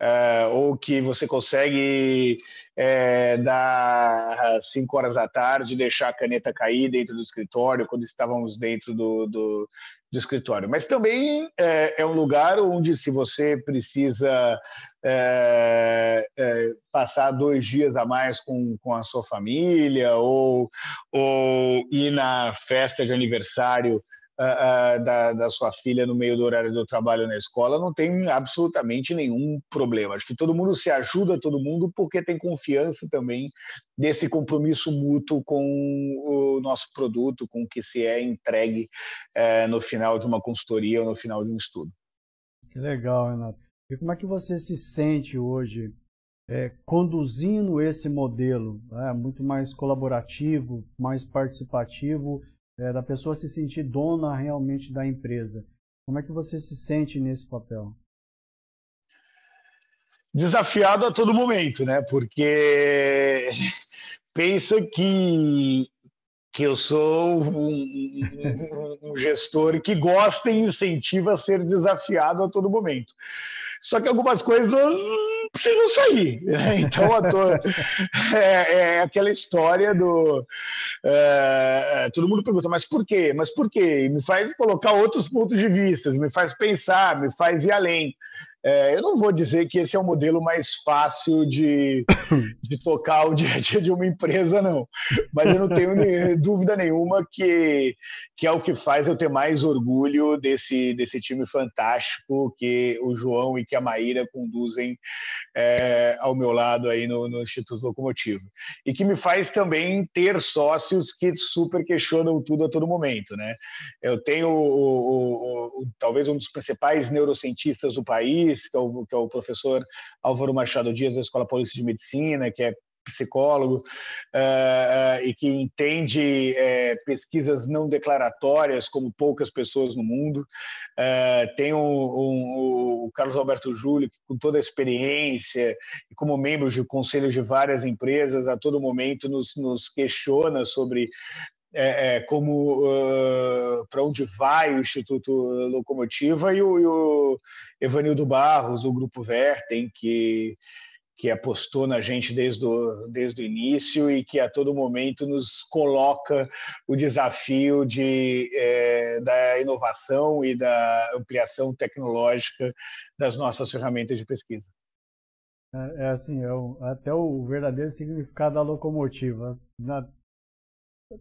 É, 0.00 0.46
ou 0.46 0.76
que 0.76 1.00
você 1.00 1.28
consegue 1.28 2.38
é, 2.74 3.36
dar 3.36 4.60
cinco 4.60 4.96
horas 4.96 5.14
da 5.14 5.28
tarde, 5.28 5.76
deixar 5.76 6.08
a 6.08 6.12
caneta 6.12 6.52
cair 6.52 6.90
dentro 6.90 7.14
do 7.14 7.22
escritório, 7.22 7.86
quando 7.86 8.02
estávamos 8.02 8.58
dentro 8.58 8.92
do, 8.94 9.28
do, 9.28 9.70
do 10.12 10.18
escritório. 10.18 10.68
Mas 10.68 10.86
também 10.86 11.48
é, 11.58 12.02
é, 12.02 12.06
um 12.06 12.12
lugar 12.12 12.58
onde, 12.58 12.96
se 12.96 13.10
você 13.10 13.56
precisa 13.64 14.58
é, 15.02 16.26
é, 16.38 16.70
passar 16.92 17.30
dois 17.30 17.64
dias 17.64 17.96
a 17.96 18.04
mais 18.04 18.38
com, 18.38 18.76
com 18.82 18.92
a 18.92 19.02
sua 19.02 19.24
família 19.24 20.14
ou, 20.16 20.70
ou 21.10 21.82
ir 21.90 22.10
na 22.10 22.54
festa 22.54 23.06
de 23.06 23.12
aniversário 23.12 24.02
uh, 24.40 25.04
da, 25.04 25.32
da 25.32 25.50
sua 25.50 25.72
filha 25.72 26.06
no 26.06 26.14
meio 26.14 26.36
do 26.36 26.44
horário 26.44 26.72
do 26.72 26.84
trabalho 26.84 27.26
na 27.26 27.36
escola, 27.36 27.78
não 27.78 27.92
tem 27.92 28.28
absolutamente 28.28 29.14
nenhum 29.14 29.60
problema. 29.70 30.14
Acho 30.14 30.26
que 30.26 30.36
todo 30.36 30.54
mundo 30.54 30.74
se 30.74 30.90
ajuda, 30.90 31.40
todo 31.40 31.62
mundo, 31.62 31.92
porque 31.94 32.22
tem 32.22 32.38
confiança 32.38 33.06
também 33.10 33.48
desse 33.96 34.28
compromisso 34.28 34.90
mútuo 34.90 35.42
com 35.44 35.64
o 36.26 36.60
nosso 36.60 36.86
produto, 36.94 37.46
com 37.48 37.62
o 37.62 37.68
que 37.68 37.82
se 37.82 38.06
é 38.06 38.20
entregue 38.20 38.88
uh, 39.36 39.68
no 39.68 39.80
final 39.80 40.18
de 40.18 40.26
uma 40.26 40.40
consultoria 40.40 41.00
ou 41.00 41.06
no 41.06 41.14
final 41.14 41.44
de 41.44 41.50
um 41.50 41.56
estudo. 41.56 41.90
Que 42.70 42.78
legal, 42.78 43.30
Renato. 43.30 43.58
E 43.90 43.96
como 43.96 44.12
é 44.12 44.16
que 44.16 44.26
você 44.26 44.58
se 44.58 44.76
sente 44.76 45.36
hoje 45.36 45.92
é, 46.48 46.72
conduzindo 46.84 47.80
esse 47.80 48.08
modelo 48.08 48.82
né, 48.90 49.12
muito 49.12 49.44
mais 49.44 49.72
colaborativo, 49.72 50.84
mais 50.98 51.24
participativo 51.24 52.42
é, 52.82 52.92
da 52.92 53.02
pessoa 53.02 53.34
se 53.34 53.48
sentir 53.48 53.84
dona 53.84 54.34
realmente 54.34 54.92
da 54.92 55.06
empresa. 55.06 55.64
Como 56.04 56.18
é 56.18 56.22
que 56.22 56.32
você 56.32 56.58
se 56.58 56.76
sente 56.76 57.20
nesse 57.20 57.48
papel? 57.48 57.94
Desafiado 60.34 61.06
a 61.06 61.12
todo 61.12 61.32
momento, 61.32 61.84
né? 61.84 62.02
Porque 62.02 63.48
pensa 64.34 64.76
que 64.92 65.88
que 66.54 66.64
eu 66.64 66.76
sou 66.76 67.42
um, 67.42 68.20
um, 68.20 68.98
um, 69.02 69.16
gestor 69.16 69.80
que 69.80 69.94
gosta 69.94 70.50
e 70.50 70.58
incentiva 70.58 71.32
a 71.32 71.36
ser 71.38 71.64
desafiado 71.64 72.42
a 72.42 72.48
todo 72.50 72.68
momento. 72.68 73.14
Só 73.80 73.98
que 73.98 74.06
algumas 74.06 74.42
coisas 74.42 74.70
precisam 75.52 75.88
sair. 75.90 76.42
Então, 76.78 77.52
é, 78.34 78.74
é, 78.96 79.00
aquela 79.00 79.30
história 79.30 79.94
do. 79.94 80.46
É, 81.04 82.10
todo 82.14 82.28
mundo 82.28 82.42
pergunta, 82.42 82.68
mas 82.68 82.84
por 82.84 83.04
quê? 83.04 83.32
Mas 83.34 83.50
por 83.50 83.70
quê? 83.70 84.08
Me 84.08 84.22
faz 84.22 84.54
colocar 84.54 84.92
outros 84.92 85.28
pontos 85.28 85.58
de 85.58 85.68
vista, 85.68 86.10
me 86.10 86.30
faz 86.30 86.54
pensar, 86.54 87.20
me 87.20 87.30
faz 87.30 87.64
ir 87.64 87.72
além. 87.72 88.16
É, 88.64 88.94
eu 88.94 89.02
não 89.02 89.16
vou 89.16 89.32
dizer 89.32 89.66
que 89.68 89.78
esse 89.78 89.96
é 89.96 89.98
o 89.98 90.04
modelo 90.04 90.40
mais 90.40 90.74
fácil 90.84 91.44
de, 91.44 92.04
de 92.62 92.78
tocar 92.82 93.26
o 93.26 93.34
dia 93.34 93.54
a 93.54 93.58
dia 93.58 93.80
de 93.80 93.90
uma 93.90 94.06
empresa, 94.06 94.62
não. 94.62 94.88
Mas 95.32 95.48
eu 95.48 95.58
não 95.58 95.68
tenho 95.68 95.92
dúvida 96.40 96.76
nenhuma 96.76 97.26
que, 97.30 97.96
que 98.36 98.46
é 98.46 98.52
o 98.52 98.60
que 98.60 98.74
faz 98.74 99.08
eu 99.08 99.16
ter 99.16 99.28
mais 99.28 99.64
orgulho 99.64 100.36
desse, 100.36 100.94
desse 100.94 101.20
time 101.20 101.46
fantástico 101.46 102.54
que 102.56 102.98
o 103.02 103.14
João 103.16 103.58
e 103.58 103.66
que 103.66 103.74
a 103.74 103.80
Maíra 103.80 104.28
conduzem 104.32 104.96
é, 105.56 106.16
ao 106.20 106.34
meu 106.34 106.52
lado 106.52 106.88
aí 106.88 107.06
no, 107.06 107.28
no 107.28 107.42
Instituto 107.42 107.84
Locomotivo. 107.84 108.44
E 108.86 108.92
que 108.92 109.04
me 109.04 109.16
faz 109.16 109.50
também 109.50 110.08
ter 110.14 110.40
sócios 110.40 111.12
que 111.12 111.34
super 111.34 111.84
questionam 111.84 112.42
tudo 112.42 112.64
a 112.64 112.70
todo 112.70 112.86
momento. 112.86 113.36
Né? 113.36 113.54
Eu 114.00 114.22
tenho 114.22 114.48
o, 114.48 114.52
o, 114.52 115.66
o, 115.82 115.86
talvez 115.98 116.28
um 116.28 116.36
dos 116.36 116.48
principais 116.48 117.10
neurocientistas 117.10 117.94
do 117.94 118.04
país, 118.04 118.51
que 118.70 118.76
é 118.76 118.80
o, 118.80 119.06
que 119.06 119.14
é 119.14 119.18
o 119.18 119.28
professor 119.28 119.84
Álvaro 120.22 120.54
Machado 120.54 120.92
Dias, 120.92 121.14
da 121.14 121.20
Escola 121.20 121.46
Paulista 121.46 121.76
de 121.76 121.84
Medicina, 121.84 122.50
que 122.50 122.62
é 122.62 122.72
psicólogo 123.04 123.76
uh, 124.34 124.38
uh, 124.38 125.24
e 125.24 125.34
que 125.34 125.48
entende 125.48 126.54
uh, 126.56 127.04
pesquisas 127.04 127.68
não 127.68 127.88
declaratórias 127.88 128.88
como 128.88 129.12
poucas 129.12 129.50
pessoas 129.50 129.96
no 129.96 130.02
mundo. 130.02 130.46
tem 131.56 131.74
um, 131.74 131.78
um, 131.78 133.04
o 133.06 133.10
Carlos 133.14 133.36
Alberto 133.36 133.74
Júlio, 133.74 134.10
que 134.10 134.18
com 134.26 134.36
toda 134.36 134.58
a 134.58 134.60
experiência 134.60 135.76
e 136.10 136.14
como 136.14 136.36
membro 136.36 136.70
de 136.70 136.84
conselhos 136.84 137.32
de 137.32 137.40
várias 137.40 137.84
empresas, 137.84 138.48
a 138.48 138.56
todo 138.56 138.80
momento 138.80 139.28
nos, 139.28 139.54
nos 139.56 139.88
questiona 139.88 140.64
sobre 140.64 141.08
é, 141.74 142.16
é, 142.16 142.20
como 142.20 142.84
uh, 142.86 143.86
para 143.88 144.02
onde 144.02 144.24
vai 144.24 144.74
o 144.74 144.80
Instituto 144.80 145.32
Locomotiva 145.32 146.54
e 146.54 146.62
o, 146.62 146.78
e 146.78 146.86
o, 146.86 147.40
Evanildo 147.80 148.26
Barros, 148.26 148.82
do 148.82 148.92
Grupo 148.92 149.22
Vertem, 149.22 149.90
que, 149.94 150.56
que 151.16 151.30
apostou 151.30 151.86
na 151.86 152.00
gente 152.00 152.34
desde 152.34 152.64
o, 152.64 153.06
desde 153.08 153.42
o 153.42 153.44
início 153.44 154.10
e 154.10 154.24
que 154.24 154.38
a 154.38 154.50
todo 154.50 154.74
momento 154.74 155.26
nos 155.26 155.62
coloca 155.62 156.48
o 156.86 156.94
desafio 156.94 157.86
de, 157.86 158.50
é, 158.54 159.20
da 159.20 159.60
inovação 159.60 160.44
e 160.44 160.54
da 160.56 161.12
ampliação 161.16 161.74
tecnológica 161.74 162.72
das 163.18 163.36
nossas 163.36 163.70
ferramentas 163.70 164.18
de 164.18 164.26
pesquisa. 164.26 164.68
É, 165.74 166.04
é 166.04 166.08
assim, 166.08 166.44
é 166.44 166.52
o, 166.52 166.76
até 166.82 167.14
o 167.14 167.46
verdadeiro 167.46 167.90
significado 167.90 168.56
da 168.56 168.62
locomotiva. 168.62 169.58
Na, 169.78 170.06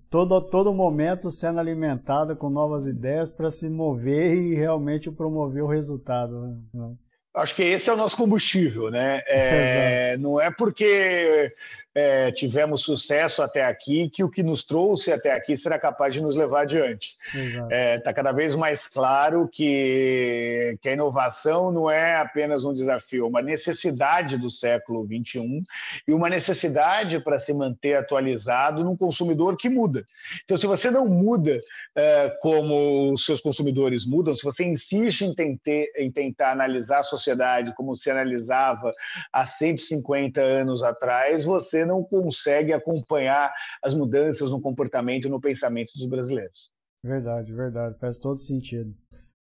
todo, 0.09 0.41
todo 0.41 0.73
momento 0.73 1.29
sendo 1.29 1.59
alimentada 1.59 2.35
com 2.35 2.49
novas 2.49 2.87
ideias 2.87 3.31
para 3.31 3.49
se 3.49 3.69
mover 3.69 4.35
e 4.35 4.55
realmente 4.55 5.11
promover 5.11 5.63
o 5.63 5.67
resultado. 5.67 6.41
Né? 6.73 6.95
Acho 7.33 7.55
que 7.55 7.63
esse 7.63 7.89
é 7.89 7.93
o 7.93 7.97
nosso 7.97 8.17
combustível, 8.17 8.91
né? 8.91 9.21
É, 9.25 10.17
não 10.17 10.39
é 10.39 10.51
porque 10.51 11.53
é, 11.93 12.31
tivemos 12.31 12.83
sucesso 12.83 13.43
até 13.43 13.63
aqui 13.63 14.09
que 14.09 14.23
o 14.23 14.29
que 14.29 14.41
nos 14.41 14.63
trouxe 14.63 15.11
até 15.11 15.31
aqui 15.31 15.57
será 15.57 15.77
capaz 15.77 16.13
de 16.13 16.21
nos 16.21 16.35
levar 16.35 16.61
adiante. 16.61 17.17
Está 17.33 17.67
é, 17.69 17.99
tá 17.99 18.13
cada 18.13 18.31
vez 18.31 18.55
mais 18.55 18.87
claro 18.87 19.49
que, 19.51 20.77
que 20.81 20.89
a 20.89 20.93
inovação 20.93 21.71
não 21.71 21.89
é 21.89 22.15
apenas 22.15 22.63
um 22.63 22.73
desafio, 22.73 23.25
é 23.25 23.27
uma 23.27 23.41
necessidade 23.41 24.37
do 24.37 24.49
século 24.49 25.05
XXI 25.05 25.63
e 26.07 26.13
uma 26.13 26.29
necessidade 26.29 27.19
para 27.19 27.39
se 27.39 27.53
manter 27.53 27.95
atualizado 27.95 28.83
num 28.83 28.95
consumidor 28.95 29.57
que 29.57 29.69
muda. 29.69 30.05
Então, 30.43 30.55
se 30.55 30.67
você 30.67 30.89
não 30.89 31.07
muda 31.07 31.59
é, 31.95 32.29
como 32.41 33.11
os 33.11 33.25
seus 33.25 33.41
consumidores 33.41 34.05
mudam, 34.05 34.33
se 34.33 34.43
você 34.43 34.63
insiste 34.63 35.23
em, 35.23 35.33
tente, 35.33 35.91
em 35.97 36.09
tentar 36.09 36.51
analisar 36.51 37.03
suas 37.03 37.20
sociedade 37.21 37.73
como 37.75 37.95
se 37.95 38.09
analisava 38.09 38.91
há 39.31 39.45
150 39.45 40.41
anos 40.41 40.81
atrás, 40.81 41.45
você 41.45 41.85
não 41.85 42.03
consegue 42.03 42.73
acompanhar 42.73 43.53
as 43.83 43.93
mudanças 43.93 44.49
no 44.49 44.59
comportamento 44.59 45.27
e 45.27 45.29
no 45.29 45.39
pensamento 45.39 45.93
dos 45.93 46.07
brasileiros. 46.07 46.69
Verdade, 47.03 47.53
verdade, 47.53 47.97
faz 47.99 48.17
todo 48.17 48.39
sentido. 48.39 48.93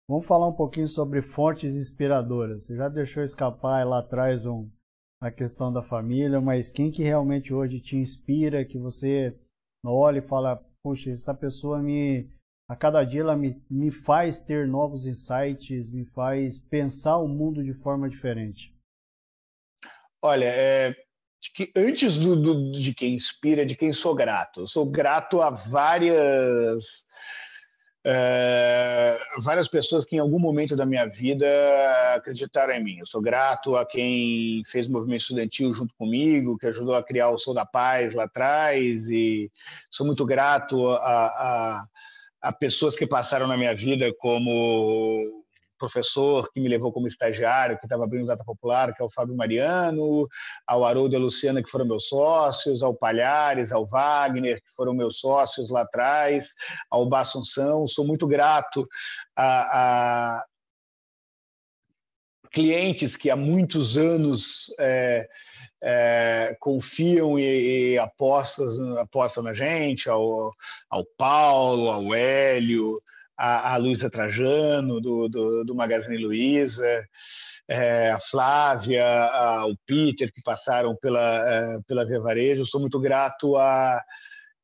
Vamos 0.09 0.25
falar 0.25 0.47
um 0.47 0.53
pouquinho 0.53 0.87
sobre 0.87 1.21
fontes 1.21 1.75
inspiradoras. 1.75 2.65
Você 2.65 2.75
já 2.75 2.87
deixou 2.87 3.23
escapar 3.23 3.85
lá 3.85 3.99
atrás 3.99 4.45
um, 4.45 4.69
a 5.21 5.31
questão 5.31 5.71
da 5.71 5.83
família, 5.83 6.39
mas 6.39 6.71
quem 6.71 6.91
que 6.91 7.03
realmente 7.03 7.53
hoje 7.53 7.79
te 7.79 7.97
inspira, 7.97 8.63
que 8.63 8.77
você 8.77 9.35
olha 9.85 10.19
e 10.19 10.21
fala, 10.21 10.63
puxa, 10.83 11.11
essa 11.11 11.33
pessoa 11.33 11.81
me, 11.81 12.29
a 12.67 12.75
cada 12.75 13.03
dia 13.03 13.21
ela 13.21 13.35
me, 13.35 13.61
me 13.69 13.91
faz 13.91 14.39
ter 14.39 14.67
novos 14.67 15.05
insights, 15.05 15.91
me 15.91 16.05
faz 16.05 16.59
pensar 16.59 17.17
o 17.17 17.27
mundo 17.27 17.63
de 17.63 17.73
forma 17.73 18.09
diferente? 18.09 18.75
Olha, 20.21 20.45
é, 20.45 20.95
que 21.53 21.71
antes 21.75 22.17
do, 22.17 22.35
do, 22.35 22.71
de 22.71 22.93
quem 22.93 23.13
inspira, 23.13 23.65
de 23.65 23.75
quem 23.75 23.93
sou 23.93 24.13
grato. 24.13 24.61
Eu 24.61 24.67
sou 24.67 24.85
grato 24.85 25.41
a 25.41 25.49
várias 25.49 27.05
é, 28.09 29.19
várias 29.39 29.67
pessoas 29.67 30.05
que 30.05 30.15
em 30.15 30.19
algum 30.19 30.39
momento 30.39 30.77
da 30.77 30.85
minha 30.85 31.05
vida 31.05 31.45
acreditaram 32.15 32.73
em 32.73 32.81
mim. 32.81 32.97
Eu 32.99 33.05
sou 33.05 33.21
grato 33.21 33.75
a 33.75 33.85
quem 33.85 34.63
fez 34.65 34.87
movimento 34.87 35.21
estudantil 35.21 35.73
junto 35.73 35.93
comigo, 35.95 36.57
que 36.57 36.67
ajudou 36.67 36.95
a 36.95 37.03
criar 37.03 37.29
o 37.29 37.37
Sou 37.37 37.53
da 37.53 37.65
Paz 37.65 38.13
lá 38.13 38.23
atrás, 38.23 39.09
e 39.09 39.51
sou 39.89 40.05
muito 40.05 40.25
grato 40.25 40.89
a, 40.89 41.25
a, 41.25 41.87
a 42.47 42.53
pessoas 42.53 42.95
que 42.95 43.05
passaram 43.05 43.45
na 43.45 43.57
minha 43.57 43.75
vida 43.75 44.09
como 44.19 45.43
professor 45.77 46.49
que 46.53 46.61
me 46.61 46.69
levou 46.69 46.93
como 46.93 47.05
estagiário, 47.05 47.77
que 47.77 47.85
estava 47.85 48.05
abrindo 48.05 48.25
Data 48.25 48.43
Popular, 48.45 48.95
que 48.95 49.01
é 49.01 49.05
o 49.05 49.09
Fábio 49.09 49.35
Mariano, 49.35 50.25
ao 50.65 50.85
Haroldo 50.85 51.13
e 51.13 51.17
a 51.17 51.19
Luciana, 51.19 51.61
que 51.61 51.69
foram 51.69 51.85
meus 51.85 52.07
sócios, 52.07 52.81
ao 52.81 52.95
Palhares, 52.95 53.73
ao 53.73 53.85
Wagner, 53.85 54.61
que 54.61 54.71
foram 54.73 54.93
meus 54.93 55.19
sócios 55.19 55.69
lá 55.69 55.81
atrás, 55.81 56.53
ao 56.89 57.05
Bassunção. 57.05 57.85
Sou 57.85 58.07
muito 58.07 58.25
grato 58.25 58.87
a, 59.35 60.37
a 60.37 60.45
clientes 62.57 63.15
que 63.15 63.29
há 63.29 63.35
muitos 63.35 63.95
anos 63.97 64.73
é, 64.79 65.29
é, 65.79 66.57
confiam 66.59 67.37
e, 67.37 67.93
e 67.93 67.97
apostam, 67.99 68.97
apostam 68.97 69.43
na 69.43 69.53
gente, 69.53 70.09
ao, 70.09 70.51
ao 70.89 71.05
Paulo, 71.15 71.87
ao 71.91 72.15
Hélio, 72.15 72.99
a, 73.37 73.77
Luísa 73.77 74.09
Trajano, 74.09 74.99
do, 74.99 75.29
do, 75.29 75.65
do 75.65 75.75
Magazine 75.75 76.17
Luiza, 76.17 77.07
é, 77.67 78.09
a 78.09 78.19
Flávia, 78.19 79.05
a, 79.05 79.67
o 79.67 79.77
Peter, 79.85 80.33
que 80.33 80.41
passaram 80.41 80.95
pela, 80.95 81.47
é, 81.47 81.79
pela 81.87 82.07
Via 82.07 82.19
Varejo. 82.19 82.65
Sou 82.65 82.81
muito 82.81 82.99
grato 82.99 83.55
a 83.55 84.01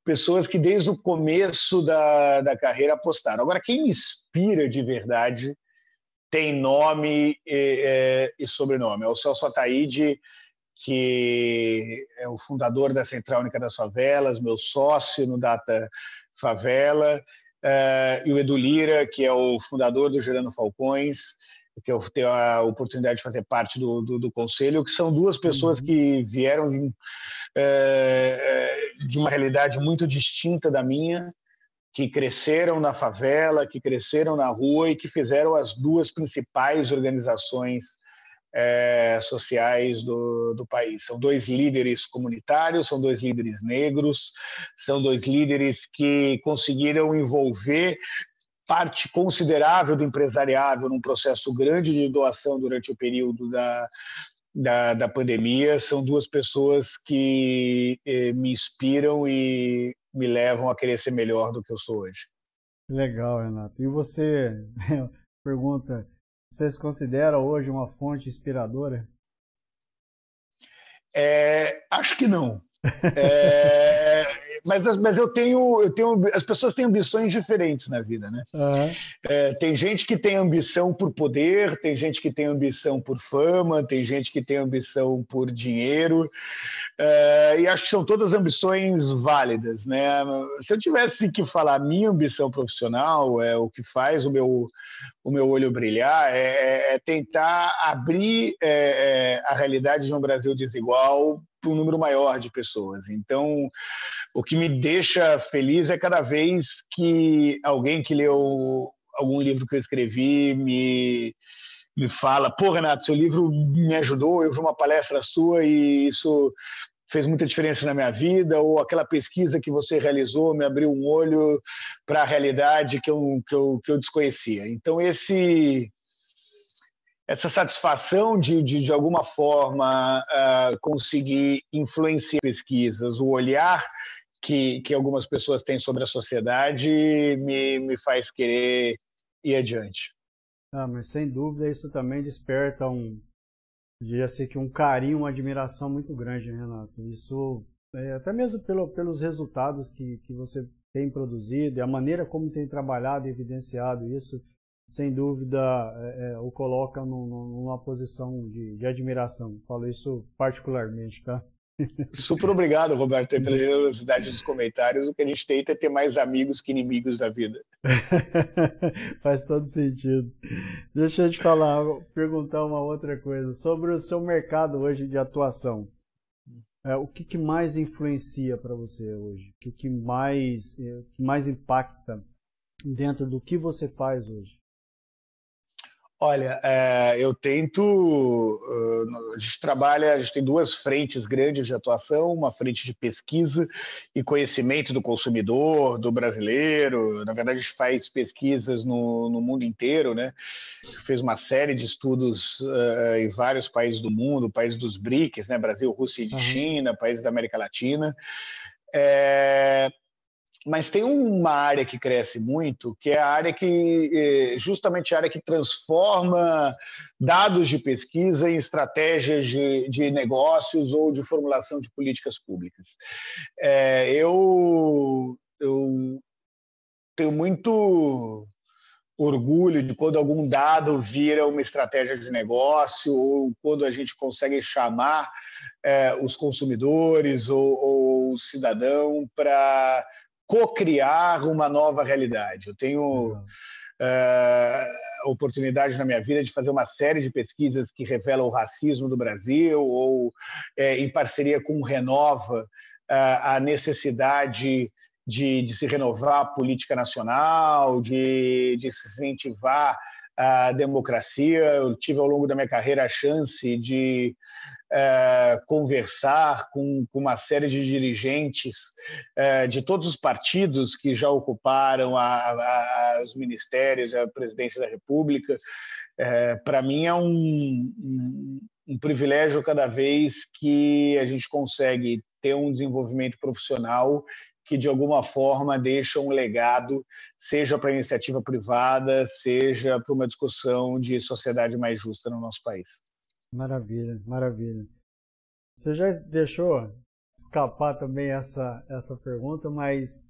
pessoas 0.03 0.47
que 0.47 0.57
desde 0.57 0.89
o 0.89 0.97
começo 0.97 1.83
da, 1.83 2.41
da 2.41 2.57
carreira 2.57 2.95
apostaram. 2.95 3.43
Agora, 3.43 3.61
quem 3.61 3.83
me 3.83 3.89
inspira 3.89 4.67
de 4.67 4.81
verdade 4.81 5.55
tem 6.33 6.51
nome 6.51 7.37
e, 7.45 7.81
é, 7.85 8.33
e 8.39 8.47
sobrenome. 8.47 9.05
É 9.05 9.07
o 9.07 9.13
Celso 9.13 9.45
Ataíde, 9.45 10.19
que 10.75 12.07
é 12.17 12.27
o 12.27 12.39
fundador 12.39 12.91
da 12.91 13.03
Central 13.03 13.41
Única 13.41 13.59
das 13.59 13.75
Favelas, 13.75 14.41
meu 14.41 14.57
sócio 14.57 15.27
no 15.27 15.37
Data 15.37 15.87
Favela, 16.33 17.23
uh, 17.63 18.27
e 18.27 18.33
o 18.33 18.39
Edu 18.39 18.57
Lira, 18.57 19.05
que 19.05 19.23
é 19.23 19.31
o 19.31 19.59
fundador 19.59 20.09
do 20.09 20.19
Gerando 20.19 20.51
Falcões, 20.51 21.35
que 21.83 21.91
eu 21.91 21.99
tenho 22.11 22.29
a 22.29 22.63
oportunidade 22.63 23.17
de 23.17 23.23
fazer 23.23 23.43
parte 23.43 23.79
do, 23.79 24.01
do, 24.01 24.17
do 24.17 24.31
conselho, 24.31 24.83
que 24.83 24.89
são 24.89 25.13
duas 25.13 25.37
pessoas 25.37 25.77
uhum. 25.77 25.85
que 25.85 26.23
vieram 26.23 26.67
de, 26.67 26.79
uh, 26.79 29.07
de 29.07 29.19
uma 29.19 29.29
realidade 29.29 29.77
muito 29.77 30.07
distinta 30.07 30.71
da 30.71 30.83
minha, 30.83 31.31
que 31.93 32.09
cresceram 32.09 32.79
na 32.79 32.93
favela, 32.93 33.67
que 33.67 33.79
cresceram 33.79 34.35
na 34.35 34.47
rua 34.47 34.89
e 34.89 34.95
que 34.95 35.07
fizeram 35.07 35.53
as 35.53 35.75
duas 35.75 36.09
principais 36.09 36.91
organizações 36.91 37.99
é, 38.53 39.19
sociais 39.21 40.03
do, 40.03 40.53
do 40.55 40.65
país. 40.65 41.05
São 41.05 41.19
dois 41.19 41.47
líderes 41.47 42.05
comunitários, 42.05 42.87
são 42.87 42.99
dois 42.99 43.21
líderes 43.21 43.63
negros, 43.63 44.31
são 44.75 45.01
dois 45.01 45.23
líderes 45.23 45.87
que 45.91 46.39
conseguiram 46.43 47.15
envolver 47.15 47.97
parte 48.65 49.09
considerável 49.09 49.95
do 49.95 50.03
empresariado 50.03 50.89
num 50.89 51.01
processo 51.01 51.53
grande 51.53 51.91
de 51.91 52.11
doação 52.11 52.59
durante 52.59 52.91
o 52.91 52.95
período 52.95 53.49
da, 53.49 53.89
da, 54.55 54.93
da 54.93 55.09
pandemia. 55.09 55.77
São 55.79 56.03
duas 56.03 56.27
pessoas 56.27 56.97
que 56.97 57.99
eh, 58.05 58.33
me 58.33 58.51
inspiram 58.51 59.27
e 59.27 59.95
me 60.13 60.27
levam 60.27 60.69
a 60.69 60.75
querer 60.75 60.97
ser 60.97 61.11
melhor 61.11 61.51
do 61.51 61.63
que 61.63 61.71
eu 61.71 61.77
sou 61.77 62.01
hoje. 62.01 62.27
Legal, 62.89 63.41
Renato. 63.41 63.81
E 63.81 63.87
você 63.87 64.51
pergunta 65.43 66.07
você 66.53 66.69
se 66.69 66.79
considera 66.79 67.39
hoje 67.39 67.67
uma 67.67 67.87
fonte 67.87 68.29
inspiradora? 68.29 69.09
É, 71.15 71.83
acho 71.89 72.15
que 72.15 72.27
não. 72.27 72.63
É, 73.15 74.25
mas, 74.63 74.97
mas 74.97 75.17
eu 75.17 75.27
tenho, 75.27 75.81
eu 75.81 75.89
tenho. 75.91 76.25
As 76.33 76.43
pessoas 76.43 76.73
têm 76.73 76.85
ambições 76.85 77.33
diferentes 77.33 77.89
na 77.89 78.01
vida, 78.01 78.31
né? 78.31 78.43
Uhum. 78.53 78.91
É, 79.27 79.53
tem 79.55 79.75
gente 79.75 80.05
que 80.05 80.17
tem 80.17 80.37
ambição 80.37 80.93
por 80.93 81.11
poder, 81.11 81.77
tem 81.81 81.95
gente 81.95 82.21
que 82.21 82.31
tem 82.31 82.45
ambição 82.45 83.01
por 83.01 83.19
fama, 83.19 83.85
tem 83.85 84.03
gente 84.05 84.31
que 84.31 84.41
tem 84.41 84.57
ambição 84.57 85.21
por 85.27 85.51
dinheiro. 85.51 86.31
É, 86.97 87.59
e 87.59 87.67
acho 87.67 87.83
que 87.83 87.89
são 87.89 88.05
todas 88.05 88.33
ambições 88.33 89.11
válidas, 89.11 89.85
né? 89.85 90.23
Se 90.61 90.73
eu 90.73 90.79
tivesse 90.79 91.29
que 91.29 91.43
falar 91.43 91.79
minha 91.79 92.09
ambição 92.09 92.49
profissional, 92.49 93.41
é 93.41 93.57
o 93.57 93.69
que 93.69 93.83
faz 93.83 94.25
o 94.25 94.31
meu, 94.31 94.69
o 95.23 95.31
meu 95.31 95.49
olho 95.49 95.71
brilhar, 95.71 96.33
é, 96.33 96.95
é 96.95 96.99
tentar 96.99 97.73
abrir 97.83 98.55
é, 98.61 99.41
é, 99.41 99.43
a 99.45 99.55
realidade 99.55 100.07
de 100.07 100.13
um 100.13 100.21
Brasil 100.21 100.55
desigual 100.55 101.41
para 101.63 101.71
um 101.71 101.75
número 101.75 101.97
maior 101.97 102.37
de 102.39 102.51
pessoas. 102.51 103.09
Então, 103.09 103.69
o 104.33 104.43
que 104.43 104.57
me 104.57 104.67
deixa 104.81 105.39
feliz 105.39 105.89
é 105.89 105.97
cada 105.97 106.21
vez 106.21 106.83
que 106.91 107.59
alguém 107.63 108.03
que 108.03 108.13
leu 108.13 108.91
algum 109.15 109.41
livro 109.41 109.65
que 109.65 109.75
eu 109.75 109.79
escrevi 109.79 110.53
me 110.53 111.33
me 111.95 112.09
fala, 112.09 112.49
pô, 112.49 112.71
Renato, 112.71 113.05
seu 113.05 113.13
livro 113.13 113.47
me 113.51 113.93
ajudou, 113.93 114.43
eu 114.43 114.51
vi 114.51 114.57
uma 114.57 114.75
palestra 114.75 115.21
sua 115.21 115.63
e 115.63 116.07
isso 116.07 116.51
fez 117.07 117.27
muita 117.27 117.45
diferença 117.45 117.85
na 117.85 117.93
minha 117.93 118.09
vida, 118.09 118.59
ou 118.59 118.79
aquela 118.79 119.05
pesquisa 119.05 119.61
que 119.61 119.69
você 119.69 119.99
realizou 119.99 120.55
me 120.55 120.65
abriu 120.65 120.91
um 120.91 121.05
olho 121.05 121.61
para 122.03 122.23
a 122.23 122.25
realidade 122.25 122.99
que 122.99 123.11
eu, 123.11 123.39
que, 123.47 123.53
eu, 123.53 123.79
que 123.83 123.91
eu 123.91 123.99
desconhecia. 123.99 124.67
Então, 124.67 124.99
esse 124.99 125.91
essa 127.27 127.49
satisfação 127.49 128.37
de, 128.37 128.61
de, 128.61 128.81
de 128.81 128.91
alguma 128.91 129.23
forma, 129.23 130.19
uh, 130.19 130.77
conseguir 130.81 131.63
influenciar 131.71 132.41
pesquisas, 132.41 133.19
o 133.19 133.27
olhar 133.27 133.85
que, 134.41 134.81
que 134.81 134.93
algumas 134.93 135.25
pessoas 135.25 135.63
têm 135.63 135.79
sobre 135.79 136.03
a 136.03 136.07
sociedade 136.07 136.89
me, 137.37 137.79
me 137.79 137.97
faz 137.97 138.29
querer 138.29 138.97
ir 139.43 139.55
adiante. 139.55 140.13
Ah, 140.73 140.87
mas 140.87 141.07
sem 141.07 141.29
dúvida 141.29 141.69
isso 141.69 141.91
também 141.91 142.21
desperta 142.21 142.89
um, 142.89 143.21
diria 144.01 144.27
ser 144.27 144.47
que 144.47 144.57
um 144.57 144.69
carinho, 144.69 145.19
uma 145.19 145.29
admiração 145.29 145.89
muito 145.89 146.13
grande, 146.13 146.51
né, 146.51 146.59
Renato. 146.59 147.01
Isso, 147.09 147.65
é, 147.95 148.13
até 148.13 148.33
mesmo 148.33 148.61
pelo, 148.63 148.89
pelos 148.89 149.21
resultados 149.21 149.91
que, 149.91 150.17
que 150.19 150.33
você 150.33 150.67
tem 150.93 151.09
produzido 151.09 151.77
e 151.77 151.81
a 151.81 151.87
maneira 151.87 152.25
como 152.25 152.51
tem 152.51 152.67
trabalhado 152.67 153.27
e 153.27 153.31
evidenciado 153.31 154.13
isso, 154.13 154.43
sem 154.87 155.13
dúvida, 155.13 155.59
é, 155.97 156.33
é, 156.33 156.39
o 156.39 156.51
coloca 156.51 157.03
numa 157.05 157.77
posição 157.77 158.47
de, 158.49 158.77
de, 158.77 158.85
admiração. 158.85 159.59
Falo 159.67 159.87
isso 159.87 160.25
particularmente, 160.37 161.23
tá? 161.23 161.43
Super 162.13 162.49
obrigado, 162.51 162.93
Roberto, 162.93 163.31
pela 163.41 163.57
generosidade 163.57 164.29
dos 164.29 164.43
comentários. 164.43 165.07
O 165.07 165.13
que 165.13 165.23
a 165.23 165.27
gente 165.27 165.47
tenta 165.47 165.71
é 165.71 165.75
ter 165.75 165.89
mais 165.89 166.17
amigos 166.17 166.61
que 166.61 166.71
inimigos 166.71 167.17
da 167.17 167.29
vida. 167.29 167.63
Faz 169.23 169.45
todo 169.45 169.65
sentido. 169.65 170.31
Deixa 170.93 171.23
eu 171.23 171.29
te 171.31 171.39
falar, 171.39 171.83
perguntar 172.13 172.63
uma 172.63 172.81
outra 172.81 173.17
coisa 173.17 173.53
sobre 173.53 173.91
o 173.91 173.97
seu 173.97 174.21
mercado 174.21 174.77
hoje 174.79 175.07
de 175.07 175.17
atuação. 175.17 175.87
É, 176.85 176.95
o 176.95 177.07
que, 177.07 177.23
que 177.23 177.37
mais 177.37 177.75
influencia 177.75 178.57
para 178.57 178.75
você 178.75 179.11
hoje? 179.15 179.49
O 179.51 179.53
que, 179.59 179.71
que 179.71 179.89
mais, 179.89 180.75
que 180.75 181.23
mais 181.23 181.47
impacta 181.47 182.23
dentro 182.85 183.25
do 183.25 183.41
que 183.41 183.57
você 183.57 183.87
faz 183.87 184.29
hoje? 184.29 184.62
Olha, 186.25 186.57
é, 186.63 187.17
eu 187.19 187.33
tento. 187.33 188.57
a 189.35 189.37
gente 189.37 189.59
trabalha, 189.59 190.13
a 190.13 190.17
gente 190.17 190.31
tem 190.31 190.41
duas 190.41 190.73
frentes 190.73 191.25
grandes 191.25 191.67
de 191.67 191.73
atuação: 191.73 192.31
uma 192.31 192.49
frente 192.49 192.85
de 192.85 192.93
pesquisa 192.93 193.67
e 194.15 194.23
conhecimento 194.23 194.93
do 194.93 195.01
consumidor, 195.01 195.99
do 195.99 196.13
brasileiro. 196.13 197.25
Na 197.25 197.33
verdade, 197.33 197.57
a 197.57 197.61
gente 197.61 197.73
faz 197.73 198.07
pesquisas 198.07 198.85
no, 198.85 199.29
no 199.29 199.41
mundo 199.41 199.65
inteiro, 199.65 200.15
né? 200.15 200.31
Fez 201.05 201.19
uma 201.19 201.35
série 201.35 201.75
de 201.75 201.83
estudos 201.83 202.61
uh, 202.61 203.17
em 203.19 203.27
vários 203.27 203.67
países 203.67 203.99
do 203.99 204.09
mundo, 204.09 204.49
países 204.49 204.77
dos 204.77 204.95
BRICS, 204.95 205.49
né? 205.49 205.57
Brasil, 205.57 205.91
Rússia 205.91 206.23
e 206.23 206.39
China, 206.39 206.91
uhum. 206.91 206.97
países 206.97 207.25
da 207.25 207.29
América 207.31 207.57
Latina. 207.57 208.15
É, 208.95 209.91
mas 210.65 210.89
tem 210.89 211.03
uma 211.03 211.51
área 211.51 211.85
que 211.85 211.99
cresce 211.99 212.39
muito, 212.39 212.95
que 213.01 213.09
é 213.09 213.19
a 213.19 213.27
área 213.27 213.53
que, 213.53 214.11
eh, 214.13 214.57
justamente 214.57 215.13
a 215.13 215.17
área 215.17 215.29
que 215.29 215.41
transforma 215.41 216.75
dados 217.19 217.67
de 217.67 217.79
pesquisa 217.79 218.49
em 218.49 218.55
estratégias 218.55 219.45
de, 219.45 219.89
de 219.89 220.09
negócios 220.09 220.93
ou 220.93 221.11
de 221.11 221.21
formulação 221.21 221.81
de 221.81 221.91
políticas 221.93 222.39
públicas. 222.39 222.95
É, 223.59 224.13
eu, 224.13 225.37
eu 225.59 226.19
tenho 227.15 227.31
muito 227.31 228.47
orgulho 229.17 229.83
de 229.83 229.93
quando 229.93 230.17
algum 230.17 230.47
dado 230.47 230.99
vira 230.99 231.45
uma 231.45 231.61
estratégia 231.61 232.17
de 232.17 232.31
negócio 232.31 233.13
ou 233.13 233.53
quando 233.61 233.85
a 233.85 233.91
gente 233.91 234.15
consegue 234.15 234.61
chamar 234.61 235.29
é, 235.83 236.15
os 236.15 236.35
consumidores 236.35 237.49
ou, 237.49 237.73
ou 237.79 238.33
o 238.33 238.39
cidadão 238.39 239.29
para 239.35 240.05
co-criar 240.47 241.47
uma 241.47 241.69
nova 241.69 242.03
realidade. 242.03 242.67
Eu 242.67 242.75
tenho 242.75 243.33
uh, 243.33 245.31
oportunidade 245.31 245.97
na 245.97 246.05
minha 246.05 246.21
vida 246.21 246.43
de 246.43 246.51
fazer 246.51 246.69
uma 246.69 246.85
série 246.85 247.21
de 247.21 247.31
pesquisas 247.31 247.91
que 247.91 248.03
revelam 248.03 248.47
o 248.47 248.51
racismo 248.51 249.07
do 249.07 249.17
Brasil 249.17 249.81
ou, 249.81 250.27
uh, 250.27 250.33
em 250.77 251.09
parceria 251.09 251.61
com 251.61 251.79
o 251.79 251.85
Renova, 251.85 252.63
uh, 252.63 253.39
a 253.41 253.59
necessidade 253.59 254.91
de, 255.25 255.61
de, 255.61 255.73
se 255.73 255.87
renovar 255.87 256.41
a 256.41 256.45
política 256.45 256.95
nacional, 256.95 258.01
de, 258.01 258.75
de 258.77 258.91
se 258.91 259.07
incentivar 259.07 259.97
a 260.37 260.71
democracia. 260.71 261.59
Eu 261.59 261.95
tive 261.95 262.19
ao 262.19 262.27
longo 262.27 262.47
da 262.47 262.55
minha 262.55 262.67
carreira 262.67 263.03
a 263.03 263.07
chance 263.07 263.77
de 263.77 264.35
uh, 264.91 265.65
conversar 265.65 266.69
com, 266.71 267.05
com, 267.11 267.19
uma 267.19 267.37
série 267.37 267.67
de 267.67 267.85
dirigentes 267.85 268.77
uh, 269.37 269.67
de 269.67 269.83
todos 269.83 270.07
os 270.07 270.15
partidos 270.15 270.95
que 270.95 271.15
já 271.15 271.29
ocuparam 271.29 272.17
a, 272.17 272.25
a, 272.25 273.21
os 273.23 273.35
ministérios, 273.35 274.13
a 274.13 274.27
presidência 274.27 274.81
da 274.81 274.87
República. 274.87 275.59
Uh, 276.19 276.63
Para 276.63 276.81
mim 276.81 277.05
é 277.05 277.13
um, 277.13 277.93
um, 277.99 278.59
um 278.87 278.97
privilégio 278.99 279.63
cada 279.63 279.87
vez 279.87 280.45
que 280.59 281.17
a 281.17 281.25
gente 281.25 281.47
consegue 281.47 282.23
ter 282.41 282.53
um 282.53 282.71
desenvolvimento 282.71 283.37
profissional 283.39 284.23
que 284.65 284.77
de 284.77 284.87
alguma 284.87 285.23
forma 285.23 285.77
deixa 285.77 286.19
um 286.19 286.29
legado, 286.29 287.05
seja 287.37 287.77
para 287.77 287.91
iniciativa 287.91 288.41
privada, 288.41 289.25
seja 289.27 289.99
para 289.99 290.13
uma 290.13 290.27
discussão 290.27 290.99
de 290.99 291.19
sociedade 291.19 291.77
mais 291.77 291.99
justa 291.99 292.29
no 292.29 292.39
nosso 292.39 292.61
país. 292.63 292.87
Maravilha, 293.51 294.21
maravilha. 294.25 294.87
Você 295.77 295.93
já 295.93 296.09
deixou 296.09 296.91
escapar 297.37 297.95
também 297.95 298.31
essa, 298.31 298.83
essa 298.87 299.17
pergunta, 299.17 299.69
mas 299.69 300.27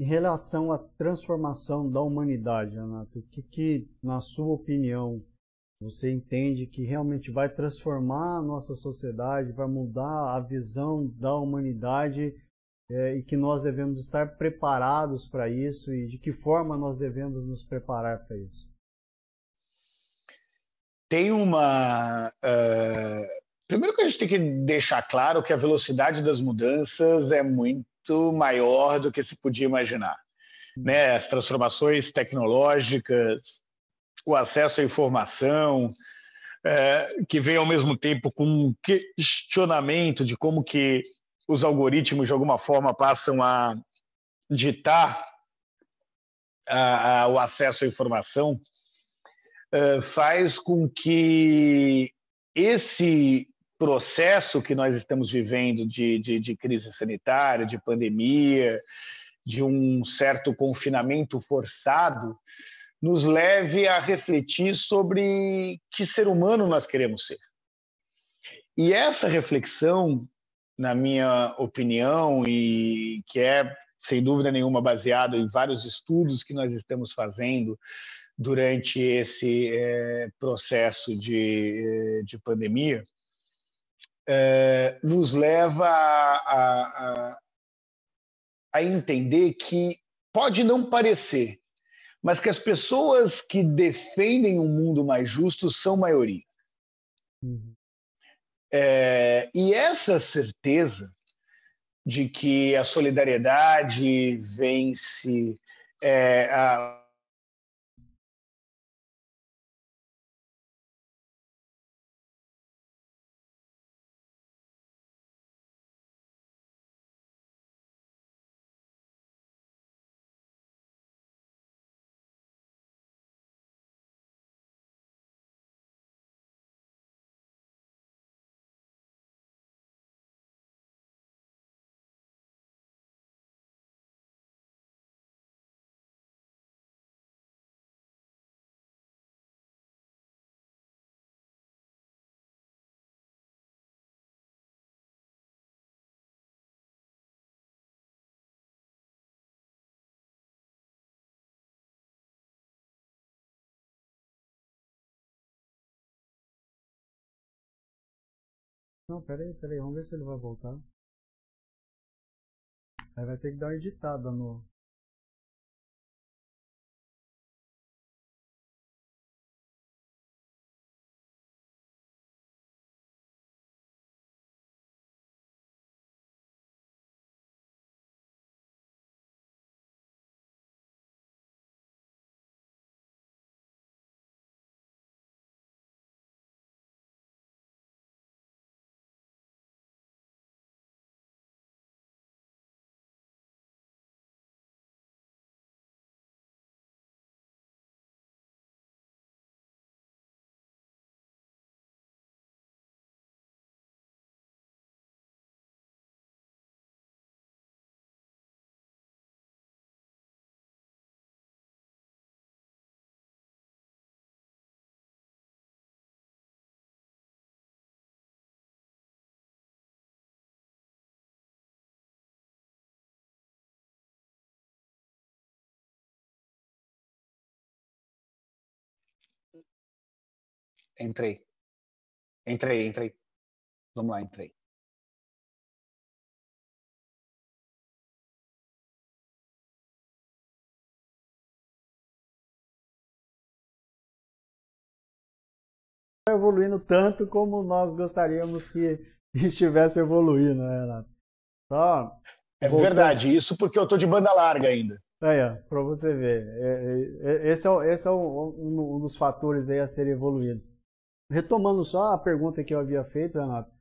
em 0.00 0.04
relação 0.04 0.72
à 0.72 0.78
transformação 0.78 1.90
da 1.90 2.00
humanidade, 2.00 2.76
Renato, 2.76 3.18
o 3.18 3.22
que, 3.22 3.42
que, 3.42 3.90
na 4.02 4.20
sua 4.20 4.54
opinião, 4.54 5.24
você 5.80 6.10
entende 6.10 6.66
que 6.66 6.84
realmente 6.84 7.30
vai 7.30 7.48
transformar 7.48 8.38
a 8.38 8.42
nossa 8.42 8.74
sociedade, 8.74 9.52
vai 9.52 9.66
mudar 9.66 10.34
a 10.34 10.40
visão 10.40 11.06
da 11.06 11.34
humanidade 11.36 12.34
é, 12.92 13.16
e 13.16 13.22
que 13.22 13.36
nós 13.36 13.62
devemos 13.62 14.00
estar 14.00 14.36
preparados 14.36 15.24
para 15.24 15.48
isso 15.48 15.94
e 15.94 16.06
de 16.06 16.18
que 16.18 16.32
forma 16.32 16.76
nós 16.76 16.98
devemos 16.98 17.46
nos 17.46 17.62
preparar 17.62 18.26
para 18.26 18.36
isso? 18.36 18.70
Tem 21.08 21.30
uma. 21.32 22.28
Uh, 22.28 23.26
primeiro 23.66 23.94
que 23.94 24.02
a 24.02 24.06
gente 24.06 24.18
tem 24.18 24.28
que 24.28 24.38
deixar 24.38 25.02
claro 25.02 25.42
que 25.42 25.52
a 25.52 25.56
velocidade 25.56 26.22
das 26.22 26.40
mudanças 26.40 27.32
é 27.32 27.42
muito 27.42 28.32
maior 28.32 29.00
do 29.00 29.10
que 29.10 29.22
se 29.22 29.36
podia 29.36 29.66
imaginar. 29.66 30.16
Né? 30.76 31.14
As 31.14 31.28
transformações 31.28 32.12
tecnológicas, 32.12 33.62
o 34.26 34.34
acesso 34.34 34.80
à 34.80 34.84
informação, 34.84 35.94
é, 36.64 37.08
que 37.28 37.40
vem 37.40 37.56
ao 37.56 37.66
mesmo 37.66 37.96
tempo 37.96 38.30
com 38.30 38.46
um 38.46 38.74
questionamento 38.82 40.24
de 40.24 40.36
como 40.36 40.62
que 40.62 41.02
os 41.52 41.64
algoritmos 41.64 42.26
de 42.26 42.32
alguma 42.32 42.58
forma 42.58 42.94
passam 42.94 43.42
a 43.42 43.76
ditar 44.50 45.24
a, 46.68 47.22
a, 47.22 47.28
o 47.28 47.38
acesso 47.38 47.84
à 47.84 47.88
informação, 47.88 48.60
uh, 49.74 50.00
faz 50.00 50.58
com 50.58 50.88
que 50.88 52.12
esse 52.54 53.48
processo 53.78 54.62
que 54.62 54.74
nós 54.74 54.96
estamos 54.96 55.30
vivendo 55.30 55.86
de, 55.86 56.18
de, 56.18 56.38
de 56.38 56.56
crise 56.56 56.92
sanitária, 56.92 57.66
de 57.66 57.82
pandemia, 57.82 58.80
de 59.44 59.62
um 59.62 60.04
certo 60.04 60.54
confinamento 60.54 61.40
forçado, 61.40 62.38
nos 63.00 63.24
leve 63.24 63.88
a 63.88 63.98
refletir 63.98 64.76
sobre 64.76 65.80
que 65.90 66.06
ser 66.06 66.28
humano 66.28 66.68
nós 66.68 66.86
queremos 66.86 67.26
ser. 67.26 67.38
E 68.76 68.92
essa 68.92 69.26
reflexão 69.26 70.18
na 70.76 70.94
minha 70.94 71.54
opinião, 71.58 72.44
e 72.46 73.22
que 73.26 73.40
é, 73.40 73.74
sem 74.00 74.22
dúvida 74.22 74.50
nenhuma, 74.50 74.82
baseado 74.82 75.36
em 75.36 75.48
vários 75.48 75.84
estudos 75.84 76.42
que 76.42 76.54
nós 76.54 76.72
estamos 76.72 77.12
fazendo 77.12 77.78
durante 78.36 79.00
esse 79.00 79.68
é, 79.74 80.30
processo 80.38 81.16
de, 81.16 81.78
eh, 81.78 82.22
de 82.24 82.38
pandemia, 82.38 83.04
é, 84.26 84.98
nos 85.02 85.32
leva 85.32 85.86
a, 85.86 87.30
a, 87.32 87.38
a 88.72 88.82
entender 88.82 89.54
que 89.54 89.98
pode 90.32 90.64
não 90.64 90.88
parecer, 90.88 91.60
mas 92.22 92.40
que 92.40 92.48
as 92.48 92.58
pessoas 92.58 93.42
que 93.42 93.62
defendem 93.62 94.58
um 94.58 94.68
mundo 94.68 95.04
mais 95.04 95.28
justo 95.28 95.70
são 95.70 95.96
maioria. 95.96 96.42
Uhum. 97.42 97.71
É, 98.72 99.50
e 99.54 99.74
essa 99.74 100.18
certeza 100.18 101.12
de 102.04 102.28
que 102.28 102.74
a 102.74 102.82
solidariedade 102.82 104.38
vence 104.56 105.58
é, 106.02 106.48
a, 106.50 107.01
Não, 159.12 159.20
pera 159.20 159.42
aí, 159.42 159.52
pera 159.52 159.74
aí, 159.74 159.78
vamos 159.78 159.96
ver 159.96 160.04
se 160.06 160.14
ele 160.14 160.24
vai 160.24 160.38
voltar. 160.38 160.74
Aí 163.14 163.26
vai 163.26 163.36
ter 163.36 163.52
que 163.52 163.58
dar 163.58 163.66
uma 163.66 163.74
editada 163.74 164.30
no, 164.30 164.64
Entrei. 231.02 231.44
Entrei, 232.46 232.86
entrei. 232.86 233.14
Vamos 233.94 234.12
lá, 234.12 234.20
entrei. 234.20 234.54
evoluindo 246.28 246.78
tanto 246.78 247.26
como 247.26 247.62
nós 247.62 247.94
gostaríamos 247.94 248.68
que 248.68 248.98
estivesse 249.34 249.98
evoluindo, 249.98 250.62
né, 250.62 250.80
Renato? 250.80 251.10
Só 251.70 252.16
é 252.60 252.68
voltando... 252.68 252.88
verdade, 252.88 253.34
isso 253.34 253.56
porque 253.56 253.78
eu 253.78 253.82
estou 253.82 253.98
de 253.98 254.06
banda 254.06 254.32
larga 254.32 254.68
ainda. 254.68 255.02
É, 255.22 255.54
para 255.68 255.80
você 255.82 256.14
ver. 256.14 256.44
É, 256.58 257.44
é, 257.44 257.48
esse 257.48 257.66
é, 257.68 257.92
esse 257.92 258.08
é 258.08 258.10
um, 258.10 258.96
um, 258.96 259.00
dos 259.00 259.16
fatores 259.16 259.70
aí 259.70 259.78
a 259.78 259.86
serem 259.86 260.12
evoluídos. 260.12 260.74
Retomando 261.32 261.82
só 261.82 262.12
a 262.12 262.18
pergunta 262.18 262.62
que 262.62 262.74
eu 262.74 262.78
havia 262.78 263.02
feito, 263.02 263.38
Renato, 263.38 263.72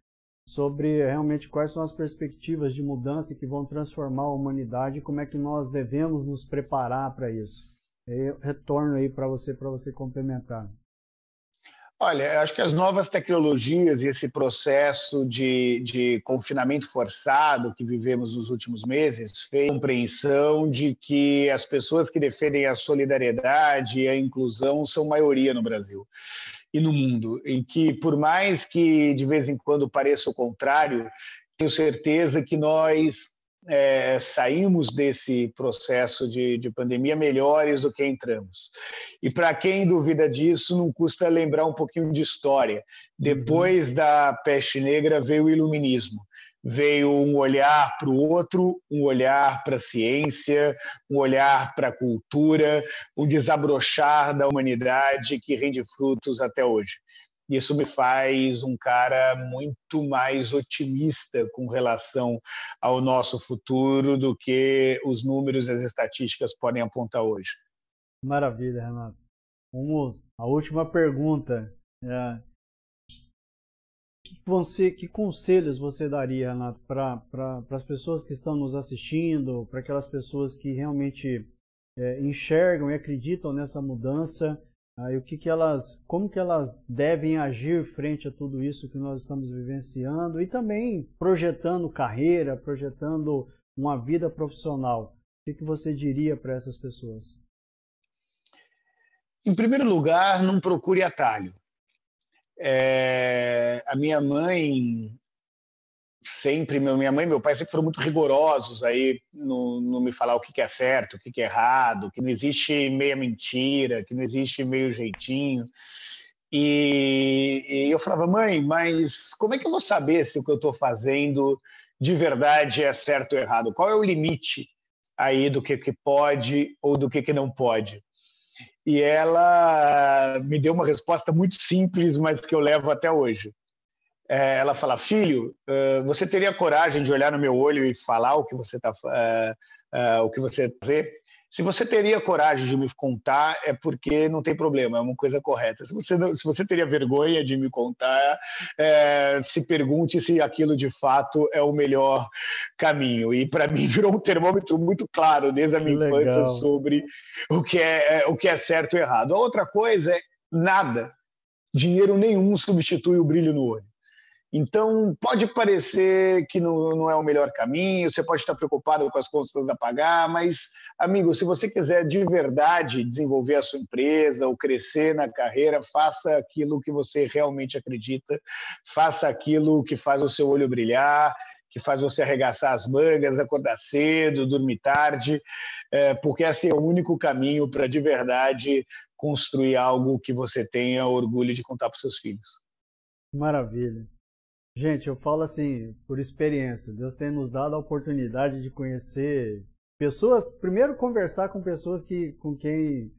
sobre 0.47 1.06
realmente 1.06 1.49
quais 1.49 1.72
são 1.72 1.84
as 1.84 1.91
perspectivas 1.91 2.74
de 2.74 2.82
mudança 2.82 3.36
que 3.36 3.45
vão 3.45 3.66
transformar 3.66 4.24
a 4.24 4.34
humanidade 4.34 4.99
e 4.99 5.02
como 5.02 5.20
é 5.20 5.26
que 5.26 5.38
nós 5.38 5.70
devemos 5.70 6.26
nos 6.26 6.45
preparar 6.45 7.14
para 7.14 7.30
isso. 7.30 7.70
Eu 8.08 8.39
retorno 8.39 8.95
aí 8.95 9.10
para 9.10 9.28
você 9.28 9.54
para 9.54 9.70
você 9.70 9.91
complementar. 9.91 10.70
Olha, 11.99 12.41
acho 12.41 12.56
que 12.56 12.62
as 12.62 12.72
novas 12.72 13.10
tecnologias 13.10 14.02
e 14.02 14.08
esse 14.08 14.32
processo 14.32 15.28
de, 15.28 15.82
de 15.82 16.22
confinamento 16.22 16.89
forçado 16.89 17.76
que 17.76 17.86
vivemos 17.86 18.36
nos 18.36 18.49
últimos 18.49 18.84
meses 18.84 19.41
fez 19.41 19.70
compreensão 19.70 20.68
de 20.68 20.95
que 20.95 21.49
as 21.49 21.66
pessoas 21.66 22.10
que 22.10 22.20
defendem 22.20 22.66
a 22.66 22.76
solidariedade 22.76 23.99
e 23.99 24.08
a 24.08 24.16
inclusão 24.16 24.86
são 24.86 25.10
maioria 25.10 25.54
no 25.54 25.62
Brasil 25.62 26.08
e 26.74 26.80
no 26.80 26.93
mundo, 26.93 27.41
em 27.45 27.63
que 27.63 27.93
por 27.93 28.17
mais 28.17 28.65
que 28.65 29.13
de 29.13 29.26
vez 29.26 29.49
em 29.49 29.57
quando 29.57 29.89
pareça 29.89 30.30
o 30.30 30.34
contrário, 30.34 31.09
tenho 31.57 31.69
certeza 31.69 32.43
que 32.43 32.57
nós 32.57 33.32
é, 33.67 34.17
saímos 34.19 34.89
desse 34.89 35.49
processo 35.55 36.30
de, 36.30 36.57
de, 36.57 36.72
pandemia 36.72 37.15
melhores 37.15 37.82
do 37.82 37.93
que 37.93 38.05
entramos. 38.05 38.72
E 39.22 39.30
para 39.30 39.53
quem 39.53 39.88
duvida 39.88 40.30
disso, 40.30 40.76
não 40.78 40.91
custa 40.91 41.28
lembrar 41.28 41.65
um 41.65 41.74
pouquinho 41.74 42.11
de 42.11 42.22
história. 42.22 42.84
Depois 43.17 43.89
uhum. 43.89 43.95
da 43.95 44.34
peste 44.43 44.80
negra 44.80 45.22
veio 45.22 45.45
o 45.45 45.49
iluminismo. 45.49 46.22
Veio 46.64 47.09
um 47.09 47.36
olhar 47.38 47.97
para 47.97 48.09
o 48.09 48.16
outro, 48.16 48.80
um 48.89 49.03
olhar 49.03 49.64
para 49.64 49.78
a 49.78 49.80
ciência, 49.80 50.78
um 51.09 51.18
olhar 51.18 51.74
para 51.76 51.88
a 51.88 51.97
cultura, 51.97 52.84
um 53.18 53.28
desabrochar 53.28 54.38
da 54.38 54.47
humanidade 54.47 55.39
que 55.39 55.55
rende 55.55 55.84
frutos 55.95 56.39
até 56.39 56.64
hoje. 56.64 56.97
Isso 57.49 57.76
me 57.76 57.84
faz 57.84 58.64
um 58.64 58.78
cara 58.78 59.36
muito 59.36 60.07
mais 60.07 60.53
otimista 60.53 61.45
com 61.51 61.68
relação 61.68 62.39
ao 62.82 63.01
nosso 63.01 63.38
futuro 63.39 64.18
do 64.18 64.36
que 64.38 65.01
os 65.03 65.26
números 65.26 65.68
e 65.68 65.72
as 65.72 65.82
estatísticas 65.82 66.55
podem 66.55 66.82
apontar 66.82 67.24
hoje. 67.24 67.49
Maravilha, 68.24 68.86
Renato. 68.86 69.18
Vamos 69.74 70.18
a 70.39 70.45
última 70.45 70.89
pergunta. 70.89 71.74
É, 72.03 72.41
que, 74.36 74.42
você, 74.46 74.92
que 74.92 75.08
conselhos 75.08 75.78
você 75.78 76.10
daria, 76.10 76.52
Renato, 76.52 76.80
para 76.88 77.18
pra, 77.18 77.64
as 77.70 77.84
pessoas 77.84 78.26
que 78.26 78.34
estão 78.34 78.56
nos 78.56 78.76
assistindo, 78.76 79.68
para 79.70 79.80
aquelas 79.80 80.08
pessoas 80.08 80.56
que 80.56 80.72
realmente 80.72 81.48
é, 81.98 82.20
enxergam 82.22 82.90
e 82.90 82.94
acreditam 82.94 83.54
nessa 83.54 83.82
mudança 83.82 84.62
o 85.18 85.22
que, 85.22 85.38
que 85.38 85.50
elas, 85.50 86.04
como 86.06 86.30
que 86.30 86.38
elas 86.38 86.84
devem 86.88 87.38
agir 87.38 87.86
frente 87.86 88.28
a 88.28 88.32
tudo 88.32 88.64
isso 88.64 88.90
que 88.90 88.98
nós 88.98 89.22
estamos 89.22 89.50
vivenciando 89.50 90.42
e 90.42 90.48
também 90.48 91.04
projetando 91.18 91.90
carreira, 91.90 92.56
projetando 92.56 93.52
uma 93.76 93.98
vida 93.98 94.30
profissional. 94.30 95.16
O 95.16 95.44
que, 95.46 95.58
que 95.58 95.64
você 95.64 95.94
diria 95.94 96.38
para 96.38 96.54
essas 96.54 96.78
pessoas? 96.78 97.40
Em 99.44 99.56
primeiro 99.56 99.86
lugar, 99.86 100.44
não 100.44 100.60
procure 100.60 101.02
atalho. 101.02 101.54
É, 102.64 103.84
a 103.88 103.95
minha 103.95 104.22
mãe 104.22 105.12
sempre, 106.24 106.80
meu, 106.80 106.95
minha 106.95 107.12
mãe 107.12 107.26
e 107.26 107.28
meu 107.28 107.41
pai 107.41 107.55
sempre 107.55 107.72
foram 107.72 107.84
muito 107.84 107.99
rigorosos 107.99 108.84
aí 108.84 109.20
no, 109.34 109.82
no 109.82 109.99
me 109.99 110.12
falar 110.12 110.36
o 110.36 110.39
que, 110.39 110.62
é 110.62 110.68
certo, 110.68 111.16
o 111.16 111.20
que, 111.20 111.32
que 111.32 111.41
é 111.41 111.45
errado, 111.45 112.12
que 112.12 112.22
não 112.22 112.30
existe 112.30 112.89
meia 112.91 113.16
mentira, 113.16 114.03
que 114.05 114.14
não 114.14 114.22
existe 114.22 114.64
meio 114.64 114.91
jeitinho. 114.91 115.68
E, 116.51 117.66
e 117.68 117.91
eu 117.91 117.97
falava, 117.97 118.28
mãe, 118.28 118.62
mas 118.62 119.34
como 119.39 119.55
é 119.55 119.57
que 119.57 119.66
eu 119.66 119.72
vou 119.72 119.80
saber 119.80 120.24
se 120.26 120.38
o 120.38 120.43
que 120.43 120.51
eu 120.51 120.55
estou 120.55 120.74
fazendo 120.74 121.59
de 121.99 122.14
verdade 122.14 122.84
é 122.84 122.93
certo 122.93 123.34
ou 123.34 123.39
errado? 123.39 123.74
Qual 123.74 123.89
é 123.89 123.95
o 123.95 124.03
limite 124.03 124.70
aí 125.18 125.49
do 125.49 125.64
que, 125.64 125.78
que 125.78 125.93
pode 126.03 126.78
ou 126.80 126.95
do 126.95 127.09
que, 127.09 127.24
que 127.24 127.34
não 127.34 127.49
pode? 127.49 128.03
E 128.86 129.02
ela 129.02 130.40
me 130.44 130.60
deu 130.60 130.74
uma 130.74 130.86
resposta 130.86 131.32
muito 131.32 131.56
simples, 131.56 132.18
mas 132.18 132.42
que 132.42 132.56
eu 132.56 132.60
levo 132.60 132.90
até 132.90 133.12
hoje 133.12 133.54
é, 134.32 134.60
ela 134.60 134.74
fala: 134.74 134.96
Filho, 134.96 135.54
você 136.06 136.26
teria 136.26 136.54
coragem 136.54 137.04
de 137.04 137.12
olhar 137.12 137.34
no 137.34 137.38
meu 137.38 137.54
olho 137.54 137.84
e 137.84 137.94
falar 137.94 138.36
o 138.36 138.46
que 138.46 138.56
você 138.56 138.78
está 138.78 138.94
o 140.24 140.30
que 140.30 140.40
você 140.40 140.74
fazer? 140.82 141.20
Se 141.52 141.62
você 141.62 141.86
teria 141.86 142.22
coragem 142.22 142.66
de 142.66 142.78
me 142.78 142.88
contar, 142.95 143.60
é 143.66 143.74
porque 143.74 144.30
não 144.30 144.41
tem 144.41 144.56
problema, 144.56 144.97
é 144.97 145.02
uma 145.02 145.16
coisa 145.18 145.41
correta. 145.41 145.84
Se 145.84 145.93
você, 145.93 146.16
se 146.34 146.45
você 146.45 146.66
teria 146.66 146.86
vergonha 146.86 147.43
de 147.43 147.58
me 147.58 147.70
contar, 147.70 148.39
é, 148.78 149.41
se 149.43 149.68
pergunte 149.68 150.22
se 150.22 150.39
aquilo 150.39 150.78
de 150.78 150.89
fato 150.89 151.49
é 151.52 151.62
o 151.62 151.74
melhor 151.74 152.30
caminho. 152.78 153.34
E 153.34 153.45
para 153.45 153.68
mim 153.68 153.86
virou 153.86 154.16
um 154.16 154.20
termômetro 154.20 154.80
muito 154.80 155.06
claro 155.12 155.52
desde 155.52 155.76
a 155.76 155.80
minha 155.82 155.97
que 155.97 156.06
infância 156.06 156.38
legal. 156.38 156.45
sobre 156.45 157.04
o 157.49 157.62
que, 157.62 157.80
é, 157.80 158.24
o 158.28 158.38
que 158.38 158.47
é 158.47 158.56
certo 158.56 158.95
e 158.95 158.99
errado. 158.99 159.36
A 159.36 159.38
outra 159.38 159.66
coisa 159.66 160.16
é 160.16 160.22
nada, 160.49 161.14
dinheiro 161.74 162.18
nenhum 162.18 162.56
substitui 162.56 163.18
o 163.18 163.26
brilho 163.26 163.54
no 163.54 163.66
olho. 163.66 163.91
Então, 164.54 165.16
pode 165.22 165.47
parecer 165.47 166.45
que 166.47 166.60
não, 166.60 166.89
não, 166.89 167.10
é 167.10 167.16
o 167.16 167.24
melhor 167.24 167.49
caminho, 167.54 168.12
você 168.12 168.22
pode 168.22 168.41
estar 168.41 168.54
preocupado 168.54 169.10
com 169.10 169.18
as 169.18 169.28
contas 169.28 169.56
a 169.70 169.78
pagar, 169.78 170.28
mas, 170.28 170.70
amigo, 170.99 171.34
se 171.34 171.45
você 171.45 171.70
quiser 171.70 172.06
de 172.06 172.26
verdade 172.26 173.04
desenvolver 173.04 173.56
a 173.56 173.62
sua 173.62 173.80
empresa 173.80 174.45
ou 174.45 174.58
crescer 174.58 175.16
na 175.16 175.32
carreira, 175.32 175.82
faça 175.82 176.38
aquilo 176.38 176.82
que 176.82 176.91
você 176.91 177.30
realmente 177.32 177.78
acredita, 177.78 178.38
faça 178.86 179.30
aquilo 179.30 179.84
que 179.86 179.95
faz 179.95 180.22
o 180.22 180.30
seu 180.30 180.49
olho 180.49 180.68
brilhar, 180.68 181.34
que 181.70 181.80
faz 181.80 182.02
você 182.02 182.22
arregaçar 182.22 182.74
as 182.74 182.86
mangas, 182.86 183.39
acordar 183.39 183.78
cedo, 183.78 184.45
dormir 184.45 184.80
tarde, 184.80 185.41
é, 185.89 186.14
porque 186.14 186.43
esse 186.43 186.68
é 186.68 186.74
o 186.74 186.82
único 186.82 187.18
caminho 187.18 187.70
para 187.70 187.88
de 187.88 188.02
verdade 188.02 188.86
construir 189.16 189.78
algo 189.78 190.20
que 190.20 190.34
você 190.34 190.68
tenha 190.68 191.08
orgulho 191.08 191.54
de 191.54 191.64
contar 191.64 191.89
para 191.89 191.95
os 191.95 192.02
seus 192.02 192.18
filhos. 192.18 192.60
Maravilha. 193.34 194.06
Gente, 194.76 195.07
eu 195.07 195.15
falo 195.15 195.41
assim, 195.41 195.93
por 196.07 196.17
experiência, 196.17 196.93
Deus 196.93 197.15
tem 197.15 197.30
nos 197.30 197.49
dado 197.49 197.76
a 197.76 197.80
oportunidade 197.80 198.61
de 198.61 198.69
conhecer 198.69 199.65
pessoas, 199.99 200.49
primeiro 200.49 200.95
conversar 200.95 201.49
com 201.49 201.61
pessoas 201.61 202.05
que, 202.05 202.32
com 202.34 202.55
quem 202.55 203.11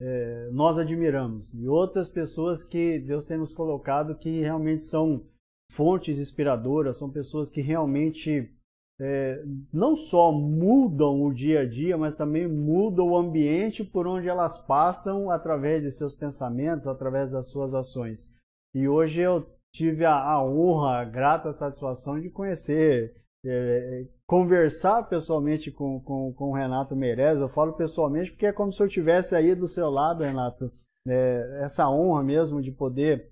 é, 0.00 0.48
nós 0.52 0.78
admiramos 0.78 1.52
e 1.52 1.66
outras 1.66 2.08
pessoas 2.08 2.64
que 2.64 2.98
Deus 3.00 3.24
tem 3.24 3.36
nos 3.36 3.52
colocado 3.52 4.16
que 4.16 4.40
realmente 4.40 4.82
são 4.82 5.26
fontes 5.70 6.18
inspiradoras, 6.18 6.96
são 6.96 7.10
pessoas 7.10 7.50
que 7.50 7.60
realmente 7.60 8.50
é, 9.00 9.44
não 9.72 9.96
só 9.96 10.30
mudam 10.30 11.22
o 11.22 11.32
dia 11.34 11.60
a 11.60 11.68
dia, 11.68 11.98
mas 11.98 12.14
também 12.14 12.46
mudam 12.46 13.08
o 13.08 13.16
ambiente 13.16 13.82
por 13.82 14.06
onde 14.06 14.28
elas 14.28 14.58
passam 14.58 15.30
através 15.30 15.82
de 15.82 15.90
seus 15.90 16.14
pensamentos, 16.14 16.86
através 16.86 17.32
das 17.32 17.46
suas 17.48 17.74
ações. 17.74 18.32
E 18.74 18.86
hoje 18.86 19.20
eu 19.20 19.46
tive 19.72 20.04
a, 20.04 20.16
a 20.16 20.44
honra, 20.44 21.00
a 21.00 21.04
grata 21.04 21.52
satisfação 21.52 22.20
de 22.20 22.28
conhecer, 22.28 23.14
é, 23.44 24.06
conversar 24.26 25.04
pessoalmente 25.04 25.70
com, 25.70 26.00
com, 26.00 26.32
com 26.32 26.50
o 26.50 26.54
Renato 26.54 26.96
Meirelles. 26.96 27.40
Eu 27.40 27.48
falo 27.48 27.72
pessoalmente 27.72 28.30
porque 28.30 28.46
é 28.46 28.52
como 28.52 28.72
se 28.72 28.82
eu 28.82 28.86
estivesse 28.86 29.34
aí 29.34 29.54
do 29.54 29.68
seu 29.68 29.90
lado, 29.90 30.24
Renato. 30.24 30.70
É, 31.06 31.60
essa 31.62 31.88
honra 31.88 32.22
mesmo 32.22 32.60
de 32.60 32.70
poder 32.70 33.30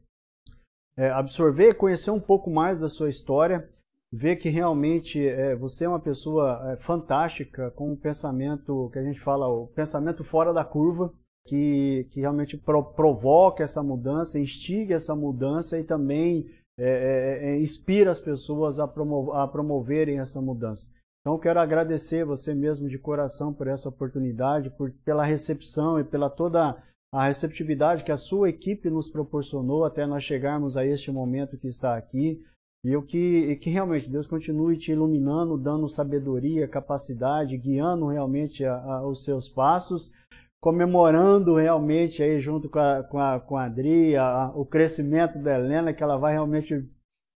é, 0.96 1.10
absorver, 1.10 1.74
conhecer 1.74 2.10
um 2.10 2.20
pouco 2.20 2.50
mais 2.50 2.80
da 2.80 2.88
sua 2.88 3.08
história, 3.08 3.68
ver 4.10 4.36
que 4.36 4.48
realmente 4.48 5.24
é, 5.24 5.54
você 5.54 5.84
é 5.84 5.88
uma 5.88 6.00
pessoa 6.00 6.72
é, 6.72 6.76
fantástica, 6.76 7.70
com 7.72 7.92
um 7.92 7.96
pensamento 7.96 8.88
que 8.92 8.98
a 8.98 9.02
gente 9.02 9.20
fala, 9.20 9.46
o 9.46 9.68
pensamento 9.68 10.24
fora 10.24 10.52
da 10.52 10.64
curva 10.64 11.12
que, 11.46 12.06
que 12.10 12.20
realmente 12.20 12.56
pro, 12.56 12.82
provoca 12.82 13.64
essa 13.64 13.82
mudança, 13.82 14.38
instiga 14.38 14.94
essa 14.94 15.14
mudança 15.14 15.78
e 15.78 15.84
também 15.84 16.50
é, 16.78 16.84
é, 16.84 17.50
é, 17.50 17.60
inspira 17.60 18.10
as 18.10 18.20
pessoas 18.20 18.78
a, 18.78 18.84
a 18.84 19.48
promoverem 19.48 20.20
essa 20.20 20.40
mudança. 20.40 20.88
Então, 21.20 21.38
quero 21.38 21.58
agradecer 21.58 22.24
você 22.24 22.54
mesmo 22.54 22.88
de 22.88 22.98
coração 22.98 23.52
por 23.52 23.66
essa 23.66 23.88
oportunidade, 23.88 24.70
por, 24.70 24.92
pela 25.04 25.24
recepção 25.24 25.98
e 25.98 26.04
pela 26.04 26.30
toda 26.30 26.82
a 27.12 27.26
receptividade 27.26 28.04
que 28.04 28.12
a 28.12 28.16
sua 28.16 28.48
equipe 28.48 28.88
nos 28.90 29.08
proporcionou 29.08 29.84
até 29.84 30.06
nós 30.06 30.22
chegarmos 30.22 30.76
a 30.76 30.86
este 30.86 31.10
momento 31.10 31.58
que 31.58 31.66
está 31.66 31.96
aqui. 31.96 32.42
E 32.84 32.92
eu 32.92 33.02
que, 33.02 33.56
que 33.56 33.70
realmente 33.70 34.08
Deus 34.08 34.26
continue 34.26 34.76
te 34.76 34.92
iluminando, 34.92 35.58
dando 35.58 35.88
sabedoria, 35.88 36.68
capacidade, 36.68 37.56
guiando 37.56 38.06
realmente 38.06 38.64
a, 38.64 38.76
a, 38.76 39.06
os 39.06 39.24
seus 39.24 39.48
passos, 39.48 40.12
comemorando 40.60 41.54
realmente 41.56 42.22
aí 42.22 42.40
junto 42.40 42.68
com 42.68 42.78
a, 42.78 43.02
com 43.02 43.18
a, 43.18 43.40
com 43.40 43.56
a 43.56 43.64
Adri, 43.64 44.16
a, 44.16 44.50
o 44.54 44.64
crescimento 44.64 45.38
da 45.38 45.54
Helena, 45.54 45.92
que 45.92 46.02
ela 46.02 46.16
vai 46.16 46.32
realmente 46.32 46.88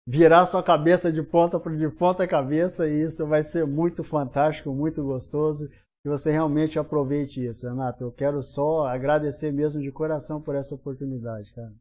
virar 0.07 0.47
sua 0.47 0.63
cabeça 0.63 1.13
de 1.13 1.23
ponta 1.23 1.59
de 1.71 1.89
ponta 1.89 2.27
cabeça 2.27 2.89
e 2.89 3.05
isso 3.05 3.27
vai 3.27 3.43
ser 3.43 3.67
muito 3.67 4.03
fantástico, 4.03 4.73
muito 4.73 5.03
gostoso 5.05 5.69
que 6.03 6.09
você 6.09 6.33
realmente 6.33 6.79
aproveite 6.79 7.45
isso, 7.45 7.69
Renato. 7.69 8.03
Eu 8.03 8.11
quero 8.11 8.43
só 8.43 8.87
agradecer 8.89 9.53
mesmo 9.53 9.81
de 9.81 9.93
coração 9.93 10.41
por 10.41 10.57
essa 10.57 10.75
oportunidade, 10.75 11.55
cara. 11.55 11.73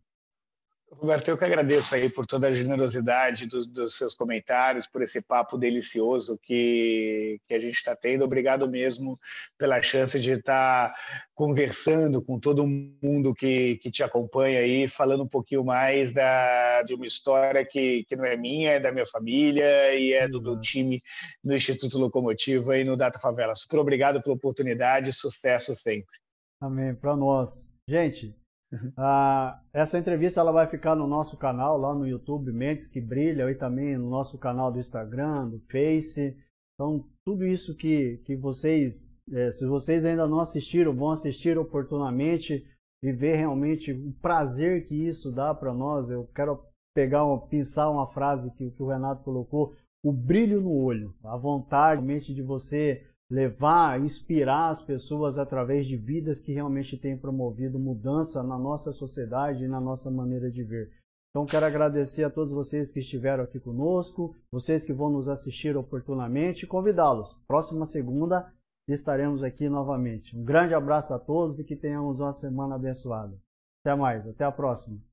Roberto, 0.94 1.30
eu 1.30 1.38
que 1.38 1.46
agradeço 1.46 1.96
aí 1.96 2.10
por 2.10 2.28
toda 2.28 2.48
a 2.48 2.52
generosidade 2.52 3.48
dos, 3.48 3.66
dos 3.66 3.98
seus 3.98 4.14
comentários, 4.14 4.86
por 4.86 5.02
esse 5.02 5.22
papo 5.22 5.58
delicioso 5.58 6.38
que, 6.44 7.39
que 7.48 7.54
a 7.54 7.60
gente 7.60 7.76
está 7.76 7.96
tendo. 7.96 8.26
Obrigado 8.26 8.70
mesmo 8.70 9.18
pela 9.58 9.82
chance 9.82 10.20
de 10.20 10.34
estar 10.34 10.89
tá 10.89 10.96
conversando 11.34 12.22
com 12.22 12.38
todo 12.38 12.68
mundo 12.68 13.34
que, 13.34 13.78
que 13.78 13.89
te 13.89 14.04
acompanha 14.04 14.60
aí, 14.60 14.88
falando 14.88 15.24
um 15.24 15.28
pouquinho 15.28 15.64
mais 15.64 16.14
da, 16.14 16.84
de 16.84 16.94
uma 16.94 17.06
história 17.06 17.66
que, 17.66 18.04
que 18.04 18.16
não 18.16 18.26
é 18.26 18.36
minha, 18.36 18.72
é 18.72 18.80
da 18.80 18.92
minha 18.92 19.06
família 19.06 19.96
e 19.96 20.12
é 20.14 20.28
do 20.28 20.42
meu 20.42 20.60
time 20.60 21.02
no 21.44 21.56
Instituto 21.56 21.98
Locomotiva 21.98 22.78
e 22.78 22.84
no 22.84 22.98
Data 22.98 23.18
Favela. 23.18 23.56
Super 23.56 23.80
obrigado 23.80 24.22
pela 24.22 24.36
oportunidade, 24.36 25.14
sucesso 25.14 25.74
sempre. 25.74 26.20
Amém, 26.60 26.94
para 26.94 27.16
nós. 27.16 27.74
Gente, 27.88 28.36
Uhum. 28.72 28.94
Ah, 28.96 29.60
essa 29.74 30.00
entrevista 30.00 30.40
ela 30.40 30.52
vai 30.52 30.66
ficar 30.68 30.96
no 30.96 31.06
nosso 31.06 31.38
canal 31.38 31.78
lá 31.78 31.94
no 31.94 32.08
YouTube, 32.08 32.52
Mentes 32.52 32.88
que 32.88 33.02
Brilha, 33.02 33.50
e 33.52 33.56
também 33.56 33.98
no 33.98 34.10
nosso 34.10 34.40
canal 34.40 34.72
do 34.72 34.80
Instagram, 34.80 35.50
do 35.50 35.60
Face. 35.72 36.38
Então, 36.74 37.06
tudo 37.26 37.46
isso 37.46 37.76
que, 37.76 38.18
que 38.26 38.36
vocês, 38.36 39.14
é, 39.32 39.52
se 39.52 39.66
vocês 39.66 40.06
ainda 40.06 40.28
não 40.28 40.40
assistiram, 40.40 40.96
vão 40.96 41.12
assistir 41.12 41.58
oportunamente 41.58 42.66
e 43.04 43.12
ver 43.12 43.36
realmente 43.36 43.92
o 43.92 44.14
prazer 44.22 44.88
que 44.88 44.96
isso 44.96 45.32
dá 45.32 45.54
para 45.54 45.74
nós. 45.74 46.10
Eu 46.10 46.30
quero 46.34 46.64
pegar, 46.96 47.26
pensar 47.50 47.90
uma 47.90 48.08
frase 48.08 48.52
que, 48.54 48.72
que 48.72 48.84
o 48.84 48.88
Renato 48.88 49.24
colocou, 49.24 49.76
o 50.04 50.12
brilho 50.12 50.62
no 50.62 50.74
olho, 50.74 51.14
a 51.24 51.38
vontade 51.38 52.02
realmente 52.02 52.34
de 52.34 52.42
você 52.42 53.06
levar, 53.32 54.02
inspirar 54.02 54.68
as 54.68 54.82
pessoas 54.82 55.38
através 55.38 55.86
de 55.86 55.96
vidas 55.96 56.42
que 56.42 56.52
realmente 56.52 56.98
têm 56.98 57.18
promovido 57.18 57.80
mudança 57.80 58.44
na 58.44 58.60
nossa 58.60 58.92
sociedade 58.92 59.64
e 59.64 59.70
na 59.70 59.80
nossa 59.80 60.12
maneira 60.12 60.52
de 60.52 60.62
ver. 60.62 60.92
Então 61.30 61.46
quero 61.46 61.66
agradecer 61.66 62.26
a 62.26 62.30
todos 62.30 62.52
vocês 62.52 62.92
que 62.92 63.00
estiveram 63.00 63.46
aqui 63.46 63.58
conosco, 63.58 64.36
vocês 64.52 64.84
que 64.84 64.92
vão 64.92 65.10
nos 65.10 65.30
assistir 65.30 65.78
oportunamente 65.78 66.64
e 66.64 66.68
convidá-los. 66.68 67.34
Próxima 67.48 67.86
segunda 67.86 68.52
estaremos 68.86 69.46
aqui 69.46 69.70
novamente. 69.70 70.38
Um 70.38 70.44
grande 70.44 70.74
abraço 70.74 71.14
a 71.14 71.20
todos 71.20 71.58
e 71.58 71.64
que 71.64 71.78
tenhamos 71.78 72.20
uma 72.20 72.34
semana 72.34 72.76
abençoada. 72.76 73.40
Até 73.80 73.96
mais, 73.96 74.28
até 74.28 74.44
a 74.44 74.52
próxima. 74.52 75.11